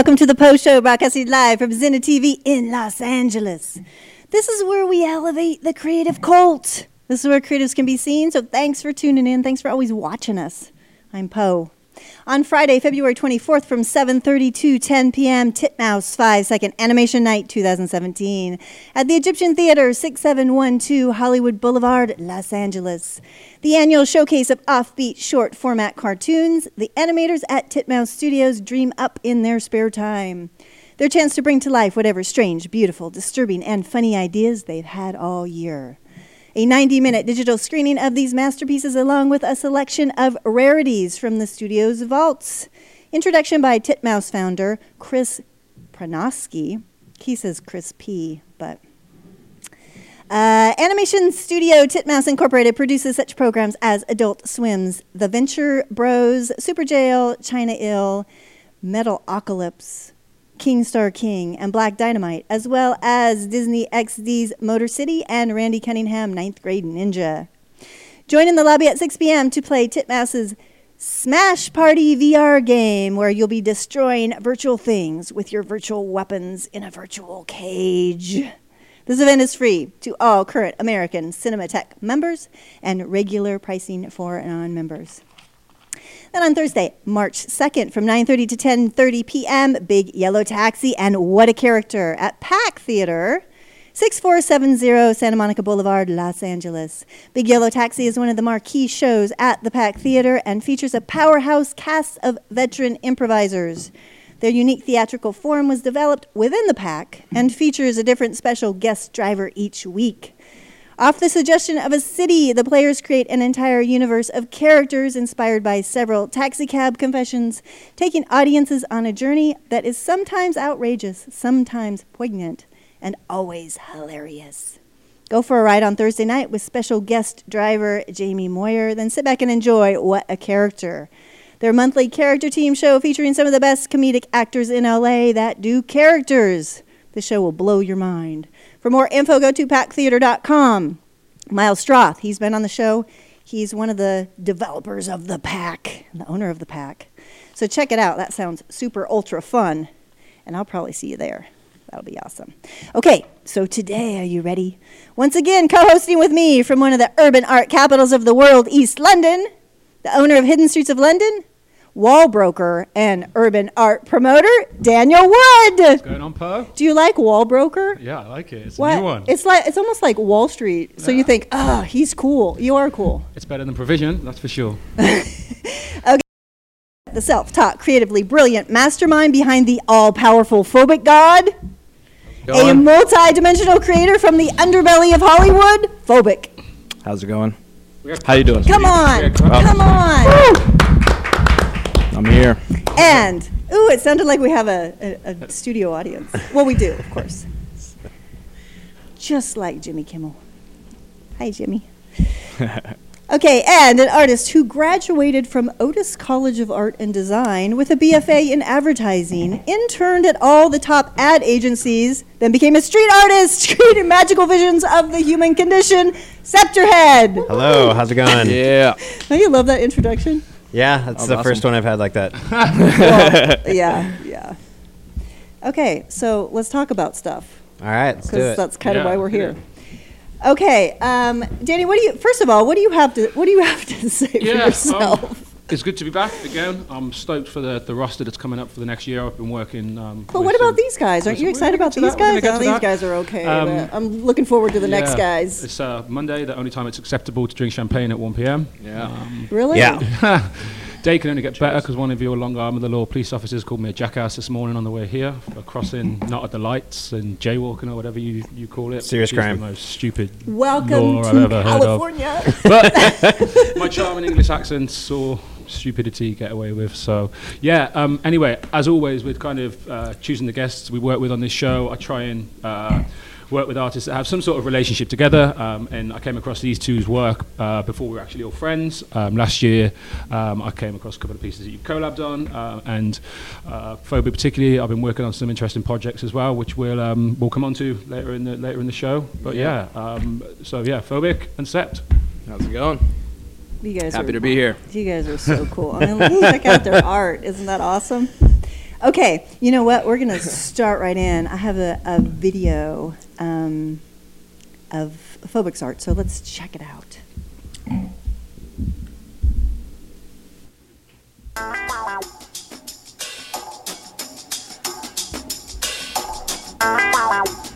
welcome 0.00 0.16
to 0.16 0.24
the 0.24 0.34
Po 0.34 0.56
Sho, 0.56 0.80
broadcasting 0.80 1.28
live 1.28 1.58
from 1.58 1.72
Zinna 1.72 2.00
TV 2.00 2.40
in 2.46 2.70
Los 2.70 3.02
Angeles. 3.02 3.78
This 4.30 4.48
is 4.48 4.64
where 4.64 4.86
we 4.86 5.04
elevate 5.04 5.62
the 5.62 5.74
creative 5.74 6.22
cult. 6.22 6.86
This 7.08 7.22
is 7.22 7.28
where 7.28 7.38
creatives 7.38 7.76
can 7.76 7.84
be 7.84 7.98
seen. 7.98 8.30
So 8.30 8.40
thanks 8.40 8.80
for 8.80 8.94
tuning 8.94 9.26
in. 9.26 9.42
Thanks 9.42 9.60
for 9.60 9.68
always 9.68 9.92
watching 9.92 10.38
us. 10.38 10.72
I'm 11.12 11.28
Poe. 11.28 11.70
On 12.26 12.42
Friday, 12.42 12.80
February 12.80 13.14
24th 13.14 13.64
from 13.64 13.82
7:30 13.82 14.54
to 14.54 14.78
10 14.78 15.12
p.m., 15.12 15.52
Titmouse 15.52 16.16
5-second 16.16 16.74
animation 16.78 17.22
night 17.22 17.48
2017 17.48 18.58
at 18.94 19.06
the 19.06 19.14
Egyptian 19.14 19.54
Theater, 19.54 19.92
6712 19.92 21.16
Hollywood 21.16 21.60
Boulevard, 21.60 22.14
Los 22.18 22.52
Angeles. 22.52 23.20
The 23.62 23.76
annual 23.76 24.04
showcase 24.04 24.50
of 24.50 24.64
offbeat 24.66 25.16
short 25.16 25.54
format 25.54 25.96
cartoons, 25.96 26.66
the 26.76 26.90
animators 26.96 27.42
at 27.48 27.70
Titmouse 27.70 28.10
Studios 28.10 28.60
dream 28.60 28.92
up 28.98 29.20
in 29.22 29.42
their 29.42 29.60
spare 29.60 29.90
time. 29.90 30.50
Their 30.96 31.08
chance 31.08 31.34
to 31.36 31.42
bring 31.42 31.60
to 31.60 31.70
life 31.70 31.96
whatever 31.96 32.22
strange, 32.22 32.70
beautiful, 32.70 33.08
disturbing, 33.08 33.64
and 33.64 33.86
funny 33.86 34.16
ideas 34.16 34.64
they've 34.64 34.84
had 34.84 35.16
all 35.16 35.46
year. 35.46 35.98
A 36.56 36.66
90 36.66 37.00
minute 37.00 37.26
digital 37.26 37.56
screening 37.58 37.96
of 37.96 38.16
these 38.16 38.34
masterpieces, 38.34 38.96
along 38.96 39.28
with 39.28 39.44
a 39.44 39.54
selection 39.54 40.10
of 40.12 40.36
rarities 40.44 41.16
from 41.16 41.38
the 41.38 41.46
studio's 41.46 42.02
vaults. 42.02 42.68
Introduction 43.12 43.60
by 43.60 43.78
Titmouse 43.78 44.32
founder 44.32 44.80
Chris 44.98 45.40
Prynoski. 45.92 46.82
He 47.20 47.36
says 47.36 47.60
Chris 47.60 47.92
P, 47.98 48.42
but. 48.58 48.80
Uh, 50.28 50.74
Animation 50.78 51.30
Studio 51.30 51.86
Titmouse 51.86 52.26
Incorporated 52.26 52.74
produces 52.74 53.14
such 53.14 53.36
programs 53.36 53.76
as 53.80 54.04
Adult 54.08 54.48
Swims, 54.48 55.02
The 55.14 55.28
Venture 55.28 55.84
Bros, 55.88 56.50
Superjail, 56.58 57.36
China 57.44 57.76
Ill, 57.78 58.26
Metal 58.82 59.22
Apocalypse, 60.60 60.64
King 60.64 60.84
Star 60.84 61.10
King, 61.10 61.56
and 61.58 61.72
Black 61.72 61.96
Dynamite, 61.96 62.44
as 62.50 62.68
well 62.68 62.96
as 63.00 63.46
Disney 63.46 63.88
XD's 63.92 64.52
Motor 64.60 64.88
City 64.88 65.24
and 65.26 65.54
Randy 65.54 65.80
Cunningham 65.80 66.34
Ninth 66.34 66.60
Grade 66.62 66.84
Ninja. 66.84 67.48
Join 68.28 68.46
in 68.46 68.56
the 68.56 68.64
lobby 68.64 68.86
at 68.86 68.98
6 68.98 69.16
p.m. 69.16 69.50
to 69.50 69.62
play 69.62 69.88
Titmouse's 69.88 70.54
Smash 70.98 71.72
Party 71.72 72.14
VR 72.14 72.64
game, 72.64 73.16
where 73.16 73.30
you'll 73.30 73.48
be 73.48 73.62
destroying 73.62 74.38
virtual 74.38 74.76
things 74.76 75.32
with 75.32 75.50
your 75.50 75.62
virtual 75.62 76.06
weapons 76.06 76.66
in 76.66 76.84
a 76.84 76.90
virtual 76.90 77.44
cage. 77.44 78.44
This 79.06 79.20
event 79.20 79.40
is 79.40 79.54
free 79.54 79.92
to 80.02 80.14
all 80.20 80.44
current 80.44 80.76
American 80.78 81.32
Cinematheque 81.32 82.00
members 82.02 82.50
and 82.82 83.10
regular 83.10 83.58
pricing 83.58 84.10
for 84.10 84.40
non-members. 84.40 85.22
Then 86.32 86.42
on 86.42 86.54
Thursday, 86.54 86.94
March 87.04 87.46
2nd 87.46 87.92
from 87.92 88.04
9:30 88.04 88.48
to 88.48 88.56
10:30 88.56 89.26
p.m., 89.26 89.76
Big 89.86 90.14
Yellow 90.14 90.44
Taxi 90.44 90.96
and 90.96 91.16
What 91.16 91.48
a 91.48 91.52
Character 91.52 92.14
at 92.18 92.40
Pack 92.40 92.78
Theater. 92.80 93.44
6470 93.92 95.14
Santa 95.14 95.36
Monica 95.36 95.62
Boulevard, 95.62 96.08
Los 96.08 96.42
Angeles. 96.42 97.04
Big 97.34 97.48
Yellow 97.48 97.70
Taxi 97.70 98.06
is 98.06 98.18
one 98.18 98.28
of 98.28 98.36
the 98.36 98.42
marquee 98.42 98.86
shows 98.86 99.32
at 99.38 99.62
the 99.64 99.70
Pack 99.70 99.98
Theater 99.98 100.40
and 100.46 100.62
features 100.62 100.94
a 100.94 101.00
powerhouse 101.00 101.74
cast 101.74 102.18
of 102.22 102.38
veteran 102.50 102.96
improvisers. 103.02 103.90
Their 104.40 104.50
unique 104.50 104.84
theatrical 104.84 105.34
form 105.34 105.68
was 105.68 105.82
developed 105.82 106.26
within 106.32 106.66
the 106.66 106.74
Pack 106.74 107.24
and 107.34 107.54
features 107.54 107.98
a 107.98 108.04
different 108.04 108.36
special 108.36 108.72
guest 108.72 109.12
driver 109.12 109.50
each 109.54 109.84
week. 109.84 110.34
Off 111.00 111.18
the 111.18 111.30
suggestion 111.30 111.78
of 111.78 111.94
a 111.94 111.98
city, 111.98 112.52
the 112.52 112.62
players 112.62 113.00
create 113.00 113.26
an 113.30 113.40
entire 113.40 113.80
universe 113.80 114.28
of 114.28 114.50
characters 114.50 115.16
inspired 115.16 115.62
by 115.62 115.80
several 115.80 116.28
taxicab 116.28 116.98
confessions, 116.98 117.62
taking 117.96 118.26
audiences 118.28 118.84
on 118.90 119.06
a 119.06 119.12
journey 119.12 119.56
that 119.70 119.86
is 119.86 119.96
sometimes 119.96 120.58
outrageous, 120.58 121.26
sometimes 121.30 122.04
poignant, 122.12 122.66
and 123.00 123.16
always 123.30 123.78
hilarious. 123.94 124.78
Go 125.30 125.40
for 125.40 125.60
a 125.60 125.62
ride 125.62 125.82
on 125.82 125.96
Thursday 125.96 126.26
night 126.26 126.50
with 126.50 126.60
special 126.60 127.00
guest 127.00 127.44
driver 127.48 128.04
Jamie 128.12 128.46
Moyer, 128.46 128.94
then 128.94 129.08
sit 129.08 129.24
back 129.24 129.40
and 129.40 129.50
enjoy 129.50 129.98
What 129.98 130.26
a 130.28 130.36
Character. 130.36 131.08
Their 131.60 131.72
monthly 131.72 132.10
character 132.10 132.50
team 132.50 132.74
show 132.74 133.00
featuring 133.00 133.32
some 133.32 133.46
of 133.46 133.54
the 133.54 133.60
best 133.60 133.88
comedic 133.88 134.26
actors 134.34 134.68
in 134.68 134.84
LA 134.84 135.32
that 135.32 135.62
do 135.62 135.80
characters. 135.80 136.82
The 137.12 137.22
show 137.22 137.40
will 137.40 137.52
blow 137.52 137.80
your 137.80 137.96
mind. 137.96 138.48
For 138.80 138.90
more 138.90 139.08
info, 139.10 139.38
go 139.38 139.52
to 139.52 139.66
packtheater.com. 139.66 140.98
Miles 141.50 141.84
Stroth, 141.84 142.18
he's 142.20 142.38
been 142.38 142.54
on 142.54 142.62
the 142.62 142.68
show. 142.68 143.04
He's 143.44 143.74
one 143.74 143.90
of 143.90 143.96
the 143.96 144.28
developers 144.42 145.08
of 145.08 145.26
the 145.26 145.38
pack, 145.38 146.06
the 146.14 146.26
owner 146.26 146.50
of 146.50 146.60
the 146.60 146.66
pack. 146.66 147.08
So 147.54 147.66
check 147.66 147.92
it 147.92 147.98
out. 147.98 148.16
That 148.16 148.32
sounds 148.32 148.62
super 148.68 149.06
ultra 149.10 149.42
fun. 149.42 149.88
And 150.46 150.56
I'll 150.56 150.64
probably 150.64 150.92
see 150.92 151.08
you 151.08 151.16
there. 151.16 151.48
That'll 151.90 152.04
be 152.04 152.18
awesome. 152.20 152.54
Okay, 152.94 153.26
so 153.44 153.66
today, 153.66 154.20
are 154.20 154.24
you 154.24 154.40
ready? 154.40 154.78
Once 155.16 155.34
again, 155.34 155.66
co 155.66 155.88
hosting 155.88 156.18
with 156.18 156.30
me 156.30 156.62
from 156.62 156.78
one 156.78 156.92
of 156.92 157.00
the 157.00 157.12
urban 157.18 157.44
art 157.44 157.68
capitals 157.68 158.12
of 158.12 158.24
the 158.24 158.34
world, 158.34 158.68
East 158.70 159.00
London, 159.00 159.46
the 160.04 160.16
owner 160.16 160.36
of 160.36 160.44
Hidden 160.44 160.68
Streets 160.68 160.88
of 160.88 160.98
London, 160.98 161.44
wall 161.94 162.28
broker, 162.28 162.86
and 162.94 163.26
urban 163.34 163.70
art 163.76 164.06
promoter, 164.06 164.48
Daniel 164.80 165.22
Wood. 165.22 165.78
What's 165.78 166.02
going 166.02 166.20
on, 166.22 166.32
Poe? 166.32 166.66
Do 166.74 166.84
you 166.84 166.94
like 166.94 167.18
wall 167.18 167.44
broker? 167.44 167.96
Yeah, 168.00 168.20
I 168.20 168.26
like 168.28 168.52
it. 168.52 168.66
It's 168.68 168.78
What? 168.78 168.92
a 168.94 168.96
new 168.96 169.02
one. 169.04 169.24
It's 169.28 169.44
like 169.44 169.66
it's 169.66 169.76
almost 169.76 170.02
like 170.02 170.18
Wall 170.18 170.48
Street. 170.48 171.00
So 171.00 171.10
you 171.10 171.24
think, 171.24 171.48
ah, 171.52 171.82
he's 171.82 172.14
cool. 172.14 172.56
You 172.60 172.76
are 172.76 172.90
cool. 172.90 173.24
It's 173.34 173.44
better 173.44 173.64
than 173.64 173.74
provision, 173.74 174.24
that's 174.24 174.38
for 174.38 174.48
sure. 174.48 174.76
Okay. 176.06 176.20
The 177.12 177.20
self-taught, 177.20 177.78
creatively 177.78 178.22
brilliant 178.22 178.70
mastermind 178.70 179.32
behind 179.32 179.66
the 179.66 179.80
all-powerful 179.88 180.64
Phobik 180.64 181.04
God, 181.04 181.50
Go 182.46 182.54
a 182.54 182.70
on. 182.70 182.84
multi-dimensional 182.84 183.80
creator 183.80 184.18
from 184.18 184.36
the 184.38 184.46
underbelly 184.56 185.12
of 185.14 185.20
Hollywood, 185.20 185.90
Phobik. 186.06 186.48
How's 187.04 187.22
it 187.22 187.26
going? 187.26 187.54
We 188.04 188.12
have- 188.12 188.22
How 188.24 188.34
you 188.34 188.44
doing? 188.44 188.64
Come 188.64 188.84
on, 188.84 189.32
come 189.34 189.50
come 189.50 189.80
on. 189.80 190.76
I'm 192.20 192.26
here. 192.26 192.58
And 192.98 193.42
ooh, 193.72 193.88
it 193.88 194.00
sounded 194.00 194.26
like 194.26 194.40
we 194.40 194.50
have 194.50 194.68
a, 194.68 195.18
a, 195.24 195.30
a 195.30 195.48
studio 195.48 195.94
audience. 195.94 196.30
Well, 196.52 196.66
we 196.66 196.74
do, 196.74 196.92
of 196.92 197.10
course. 197.10 197.46
Just 199.18 199.56
like 199.56 199.80
Jimmy 199.80 200.04
Kimmel. 200.04 200.36
Hi, 201.38 201.50
Jimmy. 201.50 201.86
Okay, 203.32 203.62
and 203.64 204.00
an 204.00 204.08
artist 204.08 204.50
who 204.50 204.64
graduated 204.64 205.46
from 205.46 205.70
Otis 205.78 206.16
College 206.16 206.58
of 206.58 206.68
Art 206.68 206.96
and 206.98 207.14
Design 207.14 207.76
with 207.76 207.88
a 207.92 207.94
BFA 207.94 208.50
in 208.50 208.60
advertising, 208.60 209.62
interned 209.68 210.26
at 210.26 210.36
all 210.42 210.68
the 210.68 210.80
top 210.80 211.14
ad 211.16 211.44
agencies, 211.44 212.24
then 212.40 212.50
became 212.50 212.74
a 212.74 212.80
street 212.80 213.08
artist, 213.22 213.76
creating 213.78 214.08
magical 214.08 214.48
visions 214.48 214.82
of 214.82 215.12
the 215.12 215.20
human 215.20 215.54
condition. 215.54 216.10
Septerhed. 216.42 217.46
Hello, 217.46 217.94
how's 217.94 218.10
it 218.10 218.16
going? 218.16 218.50
Yeah. 218.50 218.96
Don't 219.28 219.38
you 219.38 219.48
love 219.48 219.66
that 219.66 219.80
introduction? 219.80 220.42
Yeah, 220.72 220.98
that's 220.98 221.04
That 221.04 221.14
was 221.20 221.28
the 221.28 221.42
first 221.42 221.64
one 221.64 221.74
I've 221.74 221.84
had 221.84 221.98
like 221.98 222.12
that. 222.14 222.32
Well, 222.50 223.60
yeah, 223.74 224.16
yeah. 224.24 224.54
Okay, 225.62 226.04
so 226.08 226.48
let's 226.52 226.68
talk 226.68 226.90
about 226.90 227.16
stuff 227.16 227.60
All 227.82 227.86
right, 227.88 228.14
let's 228.14 228.28
do 228.28 228.36
because 228.36 228.52
it. 228.52 228.56
that's 228.56 228.76
kind 228.76 228.96
of 228.96 229.04
why 229.04 229.16
we're 229.16 229.28
here. 229.28 229.56
Okay, 230.46 230.96
um, 231.00 231.44
Danny, 231.62 231.84
what 231.84 231.98
do 231.98 232.04
you? 232.04 232.12
First 232.14 232.40
of 232.40 232.48
all, 232.48 232.66
what 232.66 232.76
do 232.76 232.80
you 232.80 232.90
have 232.92 233.12
to? 233.14 233.28
What 233.34 233.44
do 233.44 233.50
you 233.50 233.62
have 233.62 233.84
to 233.86 234.08
say 234.18 234.26
for 234.28 234.38
Yeah, 234.38 234.66
yourself? 234.66 235.49
It's 235.72 235.82
good 235.84 235.96
to 235.98 236.04
be 236.04 236.10
back 236.10 236.32
again. 236.44 236.84
I'm 236.90 237.12
stoked 237.12 237.48
for 237.48 237.60
the, 237.60 237.78
the 237.78 237.94
roster 237.94 238.24
that's 238.24 238.36
coming 238.36 238.58
up 238.58 238.68
for 238.70 238.80
the 238.80 238.86
next 238.86 239.06
year. 239.06 239.24
I've 239.24 239.36
been 239.36 239.50
working. 239.50 239.98
Um, 239.98 240.26
But 240.32 240.42
what 240.42 240.56
about 240.56 240.70
some- 240.70 240.76
these 240.76 240.96
guys? 240.96 241.26
Aren't 241.26 241.38
you 241.38 241.48
excited 241.48 241.74
about 241.78 241.94
these 241.94 242.02
get 242.02 242.10
to 242.12 242.18
that, 242.18 242.34
we're 242.34 242.40
guys? 242.40 242.42
gonna 242.42 242.56
Oh, 242.56 242.58
these 242.58 242.74
to 242.74 242.80
guys 242.80 243.02
are 243.04 243.14
okay. 243.14 243.44
Um, 243.46 243.88
I'm 243.92 244.24
looking 244.24 244.44
forward 244.44 244.72
to 244.72 244.80
the 244.80 244.88
next 244.88 245.14
guys. 245.14 245.62
It's 245.62 245.78
uh, 245.78 246.02
Monday, 246.08 246.44
the 246.44 246.56
only 246.56 246.70
time 246.70 246.86
it's 246.88 246.98
acceptable 246.98 247.46
to 247.46 247.54
drink 247.54 247.72
champagne 247.72 248.10
at 248.10 248.18
1 248.18 248.34
p.m. 248.34 248.66
Yeah. 248.82 249.16
Really? 249.50 249.78
Yeah. 249.78 250.48
Day 251.02 251.18
can 251.18 251.30
only 251.30 251.40
get 251.40 251.58
better 251.58 251.80
because 251.80 251.96
one 251.96 252.10
of 252.10 252.20
your 252.20 252.36
long 252.36 252.54
arm 252.58 252.76
of 252.76 252.82
the 252.82 252.88
law 252.90 253.06
police 253.06 253.32
officers 253.32 253.64
called 253.64 253.80
me 253.80 253.88
a 253.88 253.92
jackass 253.92 254.36
this 254.36 254.50
morning 254.50 254.76
on 254.76 254.84
the 254.84 254.90
way 254.90 255.06
here 255.06 255.32
for 255.54 255.62
crossing 255.62 256.18
not 256.28 256.44
at 256.44 256.50
the 256.50 256.58
lights 256.58 257.12
and 257.14 257.40
jaywalking 257.40 257.90
or 257.90 257.94
whatever 257.96 258.18
you, 258.18 258.44
you 258.54 258.66
call 258.68 258.92
it. 258.92 259.02
Serious 259.02 259.32
which 259.32 259.38
crime. 259.38 259.58
The 259.60 259.66
most 259.68 259.82
stupid 259.88 260.30
Welcome 260.46 260.90
law 260.90 261.22
I've 261.22 261.32
to 261.32 261.40
ever 261.40 261.62
heard 261.62 261.82
of. 261.82 262.00
California. 262.00 262.42
But 262.64 263.72
my 263.78 263.88
charming 263.88 264.24
English 264.26 264.50
accent 264.50 264.90
saw 264.90 265.38
stupidity 265.70 266.34
get 266.34 266.52
away 266.52 266.72
with. 266.72 266.94
So, 266.94 267.30
yeah, 267.60 267.90
um, 267.94 268.20
anyway, 268.24 268.58
as 268.72 268.88
always, 268.88 269.24
with 269.24 269.38
kind 269.38 269.58
of 269.58 269.90
uh, 269.90 270.14
choosing 270.14 270.46
the 270.46 270.52
guests 270.52 270.90
we 270.90 270.98
work 270.98 271.20
with 271.20 271.32
on 271.32 271.40
this 271.40 271.52
show, 271.52 271.90
I 271.90 271.96
try 271.96 272.22
and 272.22 272.48
uh, 272.62 273.02
work 273.50 273.66
with 273.66 273.76
artists 273.76 274.06
that 274.06 274.14
have 274.14 274.26
some 274.26 274.40
sort 274.40 274.58
of 274.58 274.64
relationship 274.64 275.08
together. 275.08 275.54
Um, 275.56 275.88
and 275.90 276.12
I 276.12 276.18
came 276.18 276.36
across 276.36 276.60
these 276.60 276.78
two's 276.78 277.08
work 277.08 277.44
uh, 277.58 277.82
before 277.82 278.08
we 278.08 278.14
were 278.14 278.20
actually 278.20 278.44
all 278.44 278.50
friends. 278.50 279.04
Um, 279.12 279.36
last 279.36 279.62
year, 279.62 279.92
um, 280.30 280.62
I 280.62 280.70
came 280.70 280.94
across 280.94 281.16
a 281.16 281.18
couple 281.18 281.36
of 281.36 281.42
pieces 281.42 281.64
that 281.64 281.70
you've 281.70 281.82
collabed 281.82 282.24
on. 282.24 282.48
Uh, 282.48 282.80
and 282.84 283.18
uh, 283.66 283.96
Phobia, 283.96 284.32
particularly, 284.32 284.78
I've 284.78 284.88
been 284.88 285.02
working 285.02 285.24
on 285.24 285.32
some 285.32 285.50
interesting 285.50 285.82
projects 285.82 286.24
as 286.24 286.32
well, 286.32 286.54
which 286.54 286.76
we'll, 286.76 287.00
um, 287.00 287.38
we'll 287.38 287.50
come 287.50 287.64
on 287.64 287.74
to 287.74 287.98
later 288.06 288.34
in 288.34 288.44
the, 288.44 288.56
later 288.56 288.80
in 288.80 288.86
the 288.86 288.92
show. 288.92 289.22
But 289.42 289.56
yeah, 289.56 289.88
um, 289.94 290.42
so 290.62 290.82
yeah, 290.82 291.00
Phobik 291.00 291.48
and 291.58 291.66
Sept. 291.66 292.00
How's 292.46 292.64
it 292.64 292.72
going? 292.72 292.98
You 293.82 293.98
guys 293.98 294.14
Happy 294.14 294.28
are, 294.28 294.32
to 294.32 294.40
be 294.40 294.54
here. 294.54 294.76
You 294.90 295.04
guys 295.04 295.26
are 295.26 295.38
so 295.38 295.64
cool. 295.66 295.92
I 296.00 296.12
mean, 296.12 296.40
check 296.40 296.66
out 296.66 296.84
their 296.84 297.04
art. 297.04 297.44
Isn't 297.44 297.66
that 297.66 297.80
awesome? 297.80 298.28
Okay, 299.02 299.46
you 299.60 299.70
know 299.70 299.84
what? 299.84 300.04
We're 300.06 300.18
going 300.18 300.28
to 300.38 300.38
start 300.38 301.00
right 301.00 301.16
in. 301.16 301.46
I 301.46 301.56
have 301.56 301.78
a, 301.78 302.00
a 302.04 302.20
video 302.20 303.14
um, 303.38 304.00
of 304.90 305.38
Phobik's 305.46 305.82
art, 305.82 306.02
so 306.02 306.12
let's 306.12 306.40
check 306.42 306.76
it 306.76 306.82
out. 306.82 307.18
Google 316.80 317.69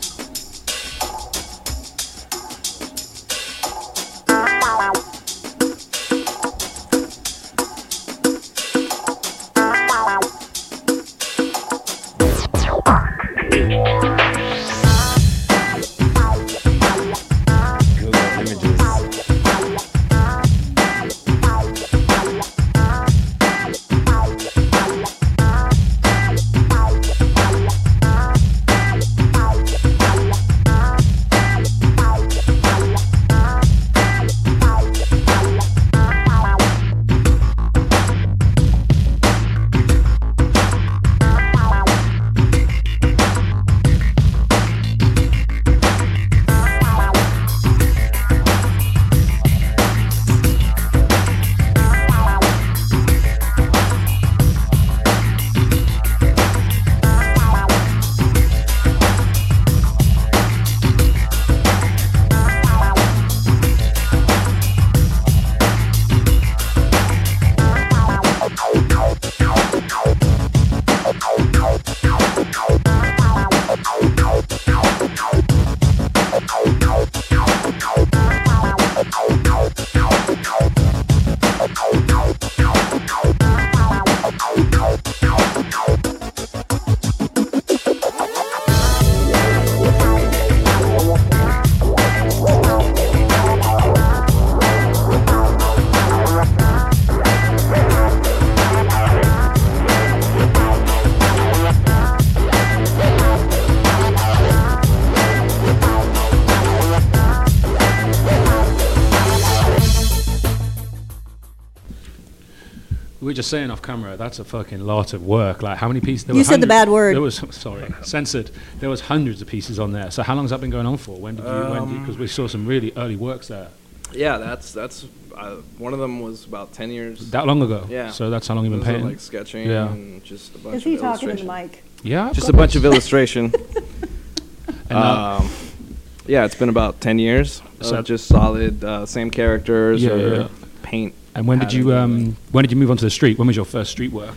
just 113.45 113.51
saying 113.51 113.71
off 113.71 113.83
camera, 113.83 114.17
that's 114.17 114.39
a 114.39 114.45
fucking 114.45 114.81
lot 114.81 115.13
of 115.13 115.23
work. 115.27 115.63
Like, 115.63 115.77
how 115.77 115.89
many 115.89 116.01
pieces? 116.01 116.25
There 116.25 116.35
You 116.35 116.41
were 116.41 116.45
said 116.45 116.61
the 116.63 116.67
bad 116.67 116.89
word. 116.89 117.15
There 117.15 117.21
was, 117.21 117.37
sorry, 117.51 117.93
censored. 118.03 118.51
There 118.81 118.89
was 118.89 119.03
hundreds 119.03 119.43
of 119.43 119.49
pieces 119.49 119.79
on 119.79 119.93
there. 119.93 120.11
So 120.11 120.23
how 120.23 120.35
long's 120.35 120.51
that 120.51 120.61
been 120.61 120.71
going 120.71 120.87
on 120.87 120.97
for? 120.97 121.17
When 121.17 121.37
did 121.37 121.45
you, 121.45 121.51
when 121.51 121.79
Um, 121.79 121.99
because 122.01 122.17
we 122.19 122.27
saw 122.27 122.49
some 122.49 122.67
really 122.67 122.93
early 122.97 123.17
works 123.17 123.49
there. 123.49 123.69
Yeah, 124.13 124.39
that's 124.39 124.73
that's 124.73 125.07
uh, 125.37 125.57
one 125.79 125.93
of 125.93 125.99
them 125.99 126.21
was 126.21 126.45
about 126.47 126.73
ten 126.73 126.91
years. 126.91 127.31
That 127.33 127.47
long 127.47 127.61
ago? 127.63 127.87
Yeah. 127.91 128.11
So 128.11 128.31
that's 128.31 128.47
how 128.49 128.55
long 128.55 128.65
you've 128.65 128.73
been 128.73 128.81
Those 128.81 128.89
are, 128.89 128.93
painting? 128.93 129.09
like 129.09 129.21
sketching 129.21 129.69
Yeah. 129.69 129.93
and 129.93 130.25
just 130.25 130.55
a 130.55 130.59
bunch 130.59 130.77
Is 130.77 130.87
of 130.87 130.93
he 130.93 130.97
talking 130.99 131.31
in 131.31 131.37
the 131.37 131.43
illustration. 131.43 131.71
mic? 131.71 131.85
yeah. 132.03 132.29
I've 132.29 132.35
Just 132.35 132.47
got 132.47 132.55
a 132.55 132.59
bunch 132.59 132.77
of 132.77 132.85
illustration. 132.85 133.53
And, 134.91 134.99
uh, 134.99 135.39
um, 135.41 135.51
yeah, 136.27 136.45
it's 136.45 136.55
been 136.55 136.69
about 136.69 137.01
ten 137.01 137.19
years. 137.19 137.63
So- 137.81 137.97
of 137.99 138.05
just 138.05 138.27
solid, 138.27 138.85
uh, 138.85 139.07
same 139.07 139.31
characters 139.31 140.03
Yeah, 140.03 140.11
or 140.13 140.35
yeah. 140.35 140.49
paint. 140.83 141.15
And 141.35 141.47
when 141.47 141.59
did 141.59 141.73
you, 141.73 141.93
um, 141.93 142.37
when 142.53 142.63
did 142.63 142.71
you 142.71 142.77
move 142.77 142.91
onto 142.91 143.05
the 143.05 143.11
street? 143.11 143.39
When 143.39 143.47
was 143.47 143.57
your 143.57 143.65
first 143.65 143.91
street 143.91 144.13
work? 144.13 144.37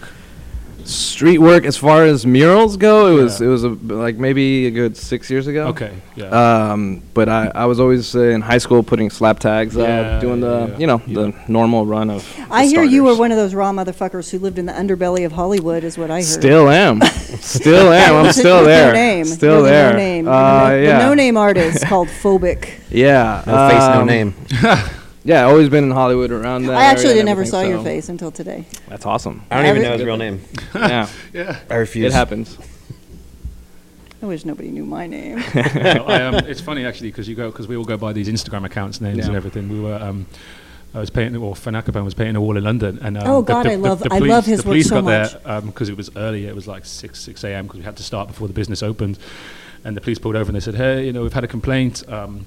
street 0.87 1.39
work 1.39 1.65
as 1.65 1.77
far 1.77 2.05
as 2.05 2.25
murals 2.25 2.77
go? 2.77 3.17
It 3.17 3.23
was 3.23 3.41
it 3.41 3.47
was 3.47 3.63
a, 3.63 3.69
like 3.69 4.17
maybe 4.17 4.67
a 4.67 4.71
good 4.71 4.97
six 4.97 5.29
years 5.29 5.47
ago. 5.47 5.67
Okay, 5.67 5.93
yeah. 6.15 6.71
Um, 6.71 7.03
but 7.13 7.29
I, 7.29 7.51
I 7.53 7.65
was 7.65 7.79
always 7.79 8.15
uh, 8.15 8.21
in 8.21 8.41
high 8.41 8.57
school 8.57 8.83
putting 8.83 9.09
slap 9.09 9.39
tags 9.39 9.77
up, 9.77 9.87
Yeah, 9.87 10.19
doing 10.19 10.39
the 10.39 10.67
yeah, 10.71 10.77
you 10.77 10.87
know 10.87 11.01
yeah. 11.05 11.13
the 11.13 11.35
normal 11.47 11.85
run 11.85 12.09
of. 12.09 12.25
I 12.49 12.65
the 12.65 12.69
hear 12.69 12.83
you 12.83 13.03
were 13.03 13.15
one 13.15 13.31
of 13.31 13.37
those 13.37 13.53
raw 13.53 13.71
motherfuckers 13.71 14.29
who 14.31 14.39
lived 14.39 14.57
in 14.57 14.65
the 14.65 14.73
underbelly 14.73 15.25
of 15.25 15.33
Hollywood, 15.33 15.83
is 15.83 15.97
what 15.97 16.09
I 16.09 16.17
heard. 16.17 16.25
Still 16.25 16.69
am, 16.69 17.01
still 17.01 17.91
am. 17.91 18.25
I'm 18.25 18.33
still 18.33 18.61
no 18.61 18.65
there. 18.65 18.93
name. 18.93 19.25
Still 19.25 19.61
With 19.61 19.71
there. 19.71 19.91
No 19.91 19.97
name. 19.97 20.27
Uh, 20.27 20.69
the, 20.69 20.83
yeah. 20.83 20.99
no 20.99 21.13
name 21.13 21.37
artist 21.37 21.85
called 21.85 22.07
Phobik. 22.07 22.79
Yeah. 22.89 23.43
No 23.45 23.69
face, 23.69 23.79
no 23.79 24.01
um, 24.01 24.07
name. 24.07 24.35
Yeah, 25.27 25.43
always 25.43 25.67
been 25.67 25.83
in 25.83 25.91
Hollywood 25.91 26.31
around 26.31 26.63
that. 26.67 26.77
I 26.77 26.85
actually 26.85 27.09
area 27.09 27.19
and 27.19 27.25
never 27.25 27.41
everything, 27.41 27.51
saw 27.51 27.61
your 27.67 27.79
so 27.79 27.83
face 27.83 28.07
until 28.07 28.31
today. 28.31 28.63
That's 28.87 29.05
awesome. 29.05 29.43
I 29.51 29.57
don't 29.61 29.65
even 29.75 29.81
know 29.81 29.91
his 29.97 30.03
real 30.05 30.15
name. 30.15 30.39
yeah, 30.73 31.09
yeah. 31.33 31.59
I 31.69 31.75
refuse. 31.75 32.13
it 32.13 32.15
happens. 32.15 32.57
I 34.21 34.25
wish 34.25 34.45
nobody 34.45 34.71
knew 34.71 34.85
my 34.85 35.05
name. 35.05 35.41
So 35.53 35.59
I, 35.59 36.23
um, 36.23 36.35
it's 36.35 36.61
funny 36.61 36.85
actually 36.85 37.11
because 37.11 37.27
you 37.27 37.35
go 37.35 37.51
because 37.51 37.67
we 37.67 37.75
all 37.75 37.83
go 37.83 37.97
by 37.97 38.13
these 38.13 38.29
Instagram 38.29 38.65
accounts 38.65 39.01
names 39.01 39.27
and 39.27 39.35
everything. 39.35 39.67
We 39.67 39.81
were. 39.81 39.95
Um, 39.95 40.27
I 40.95 40.99
was 41.01 41.09
painting, 41.09 41.39
or 41.41 41.53
Fanakapan 41.53 42.05
was 42.05 42.13
painting 42.13 42.37
a 42.37 42.41
wall 42.41 42.55
in 42.55 42.63
London, 42.63 42.97
and 43.01 43.17
um, 43.17 43.27
Oh, 43.27 43.41
God, 43.41 43.65
the, 43.65 43.73
I 43.73 43.75
love- 43.75 43.99
the 43.99 44.05
I 44.11 44.19
police, 44.19 44.29
love 44.31 44.45
his 44.45 44.59
the 44.59 44.63
work 44.63 44.71
police 44.71 44.87
so 44.87 45.01
got 45.01 45.43
there 45.43 45.61
because 45.61 45.89
it 45.89 45.97
was 45.97 46.09
early. 46.15 46.45
It 46.47 46.55
was 46.55 46.67
like 46.69 46.85
six 46.85 47.19
six 47.19 47.43
a.m. 47.43 47.65
because 47.65 47.79
we 47.79 47.83
had 47.83 47.97
to 47.97 48.03
start 48.03 48.29
before 48.29 48.47
the 48.47 48.53
business 48.53 48.81
opened, 48.81 49.19
and 49.83 49.97
the 49.97 50.01
police 50.01 50.19
pulled 50.19 50.37
over 50.37 50.47
and 50.49 50.55
they 50.55 50.61
said, 50.61 50.75
"Hey, 50.75 51.05
you 51.05 51.11
know, 51.11 51.23
we've 51.23 51.33
had 51.33 51.43
a 51.43 51.47
complaint. 51.49 52.07
Um, 52.09 52.45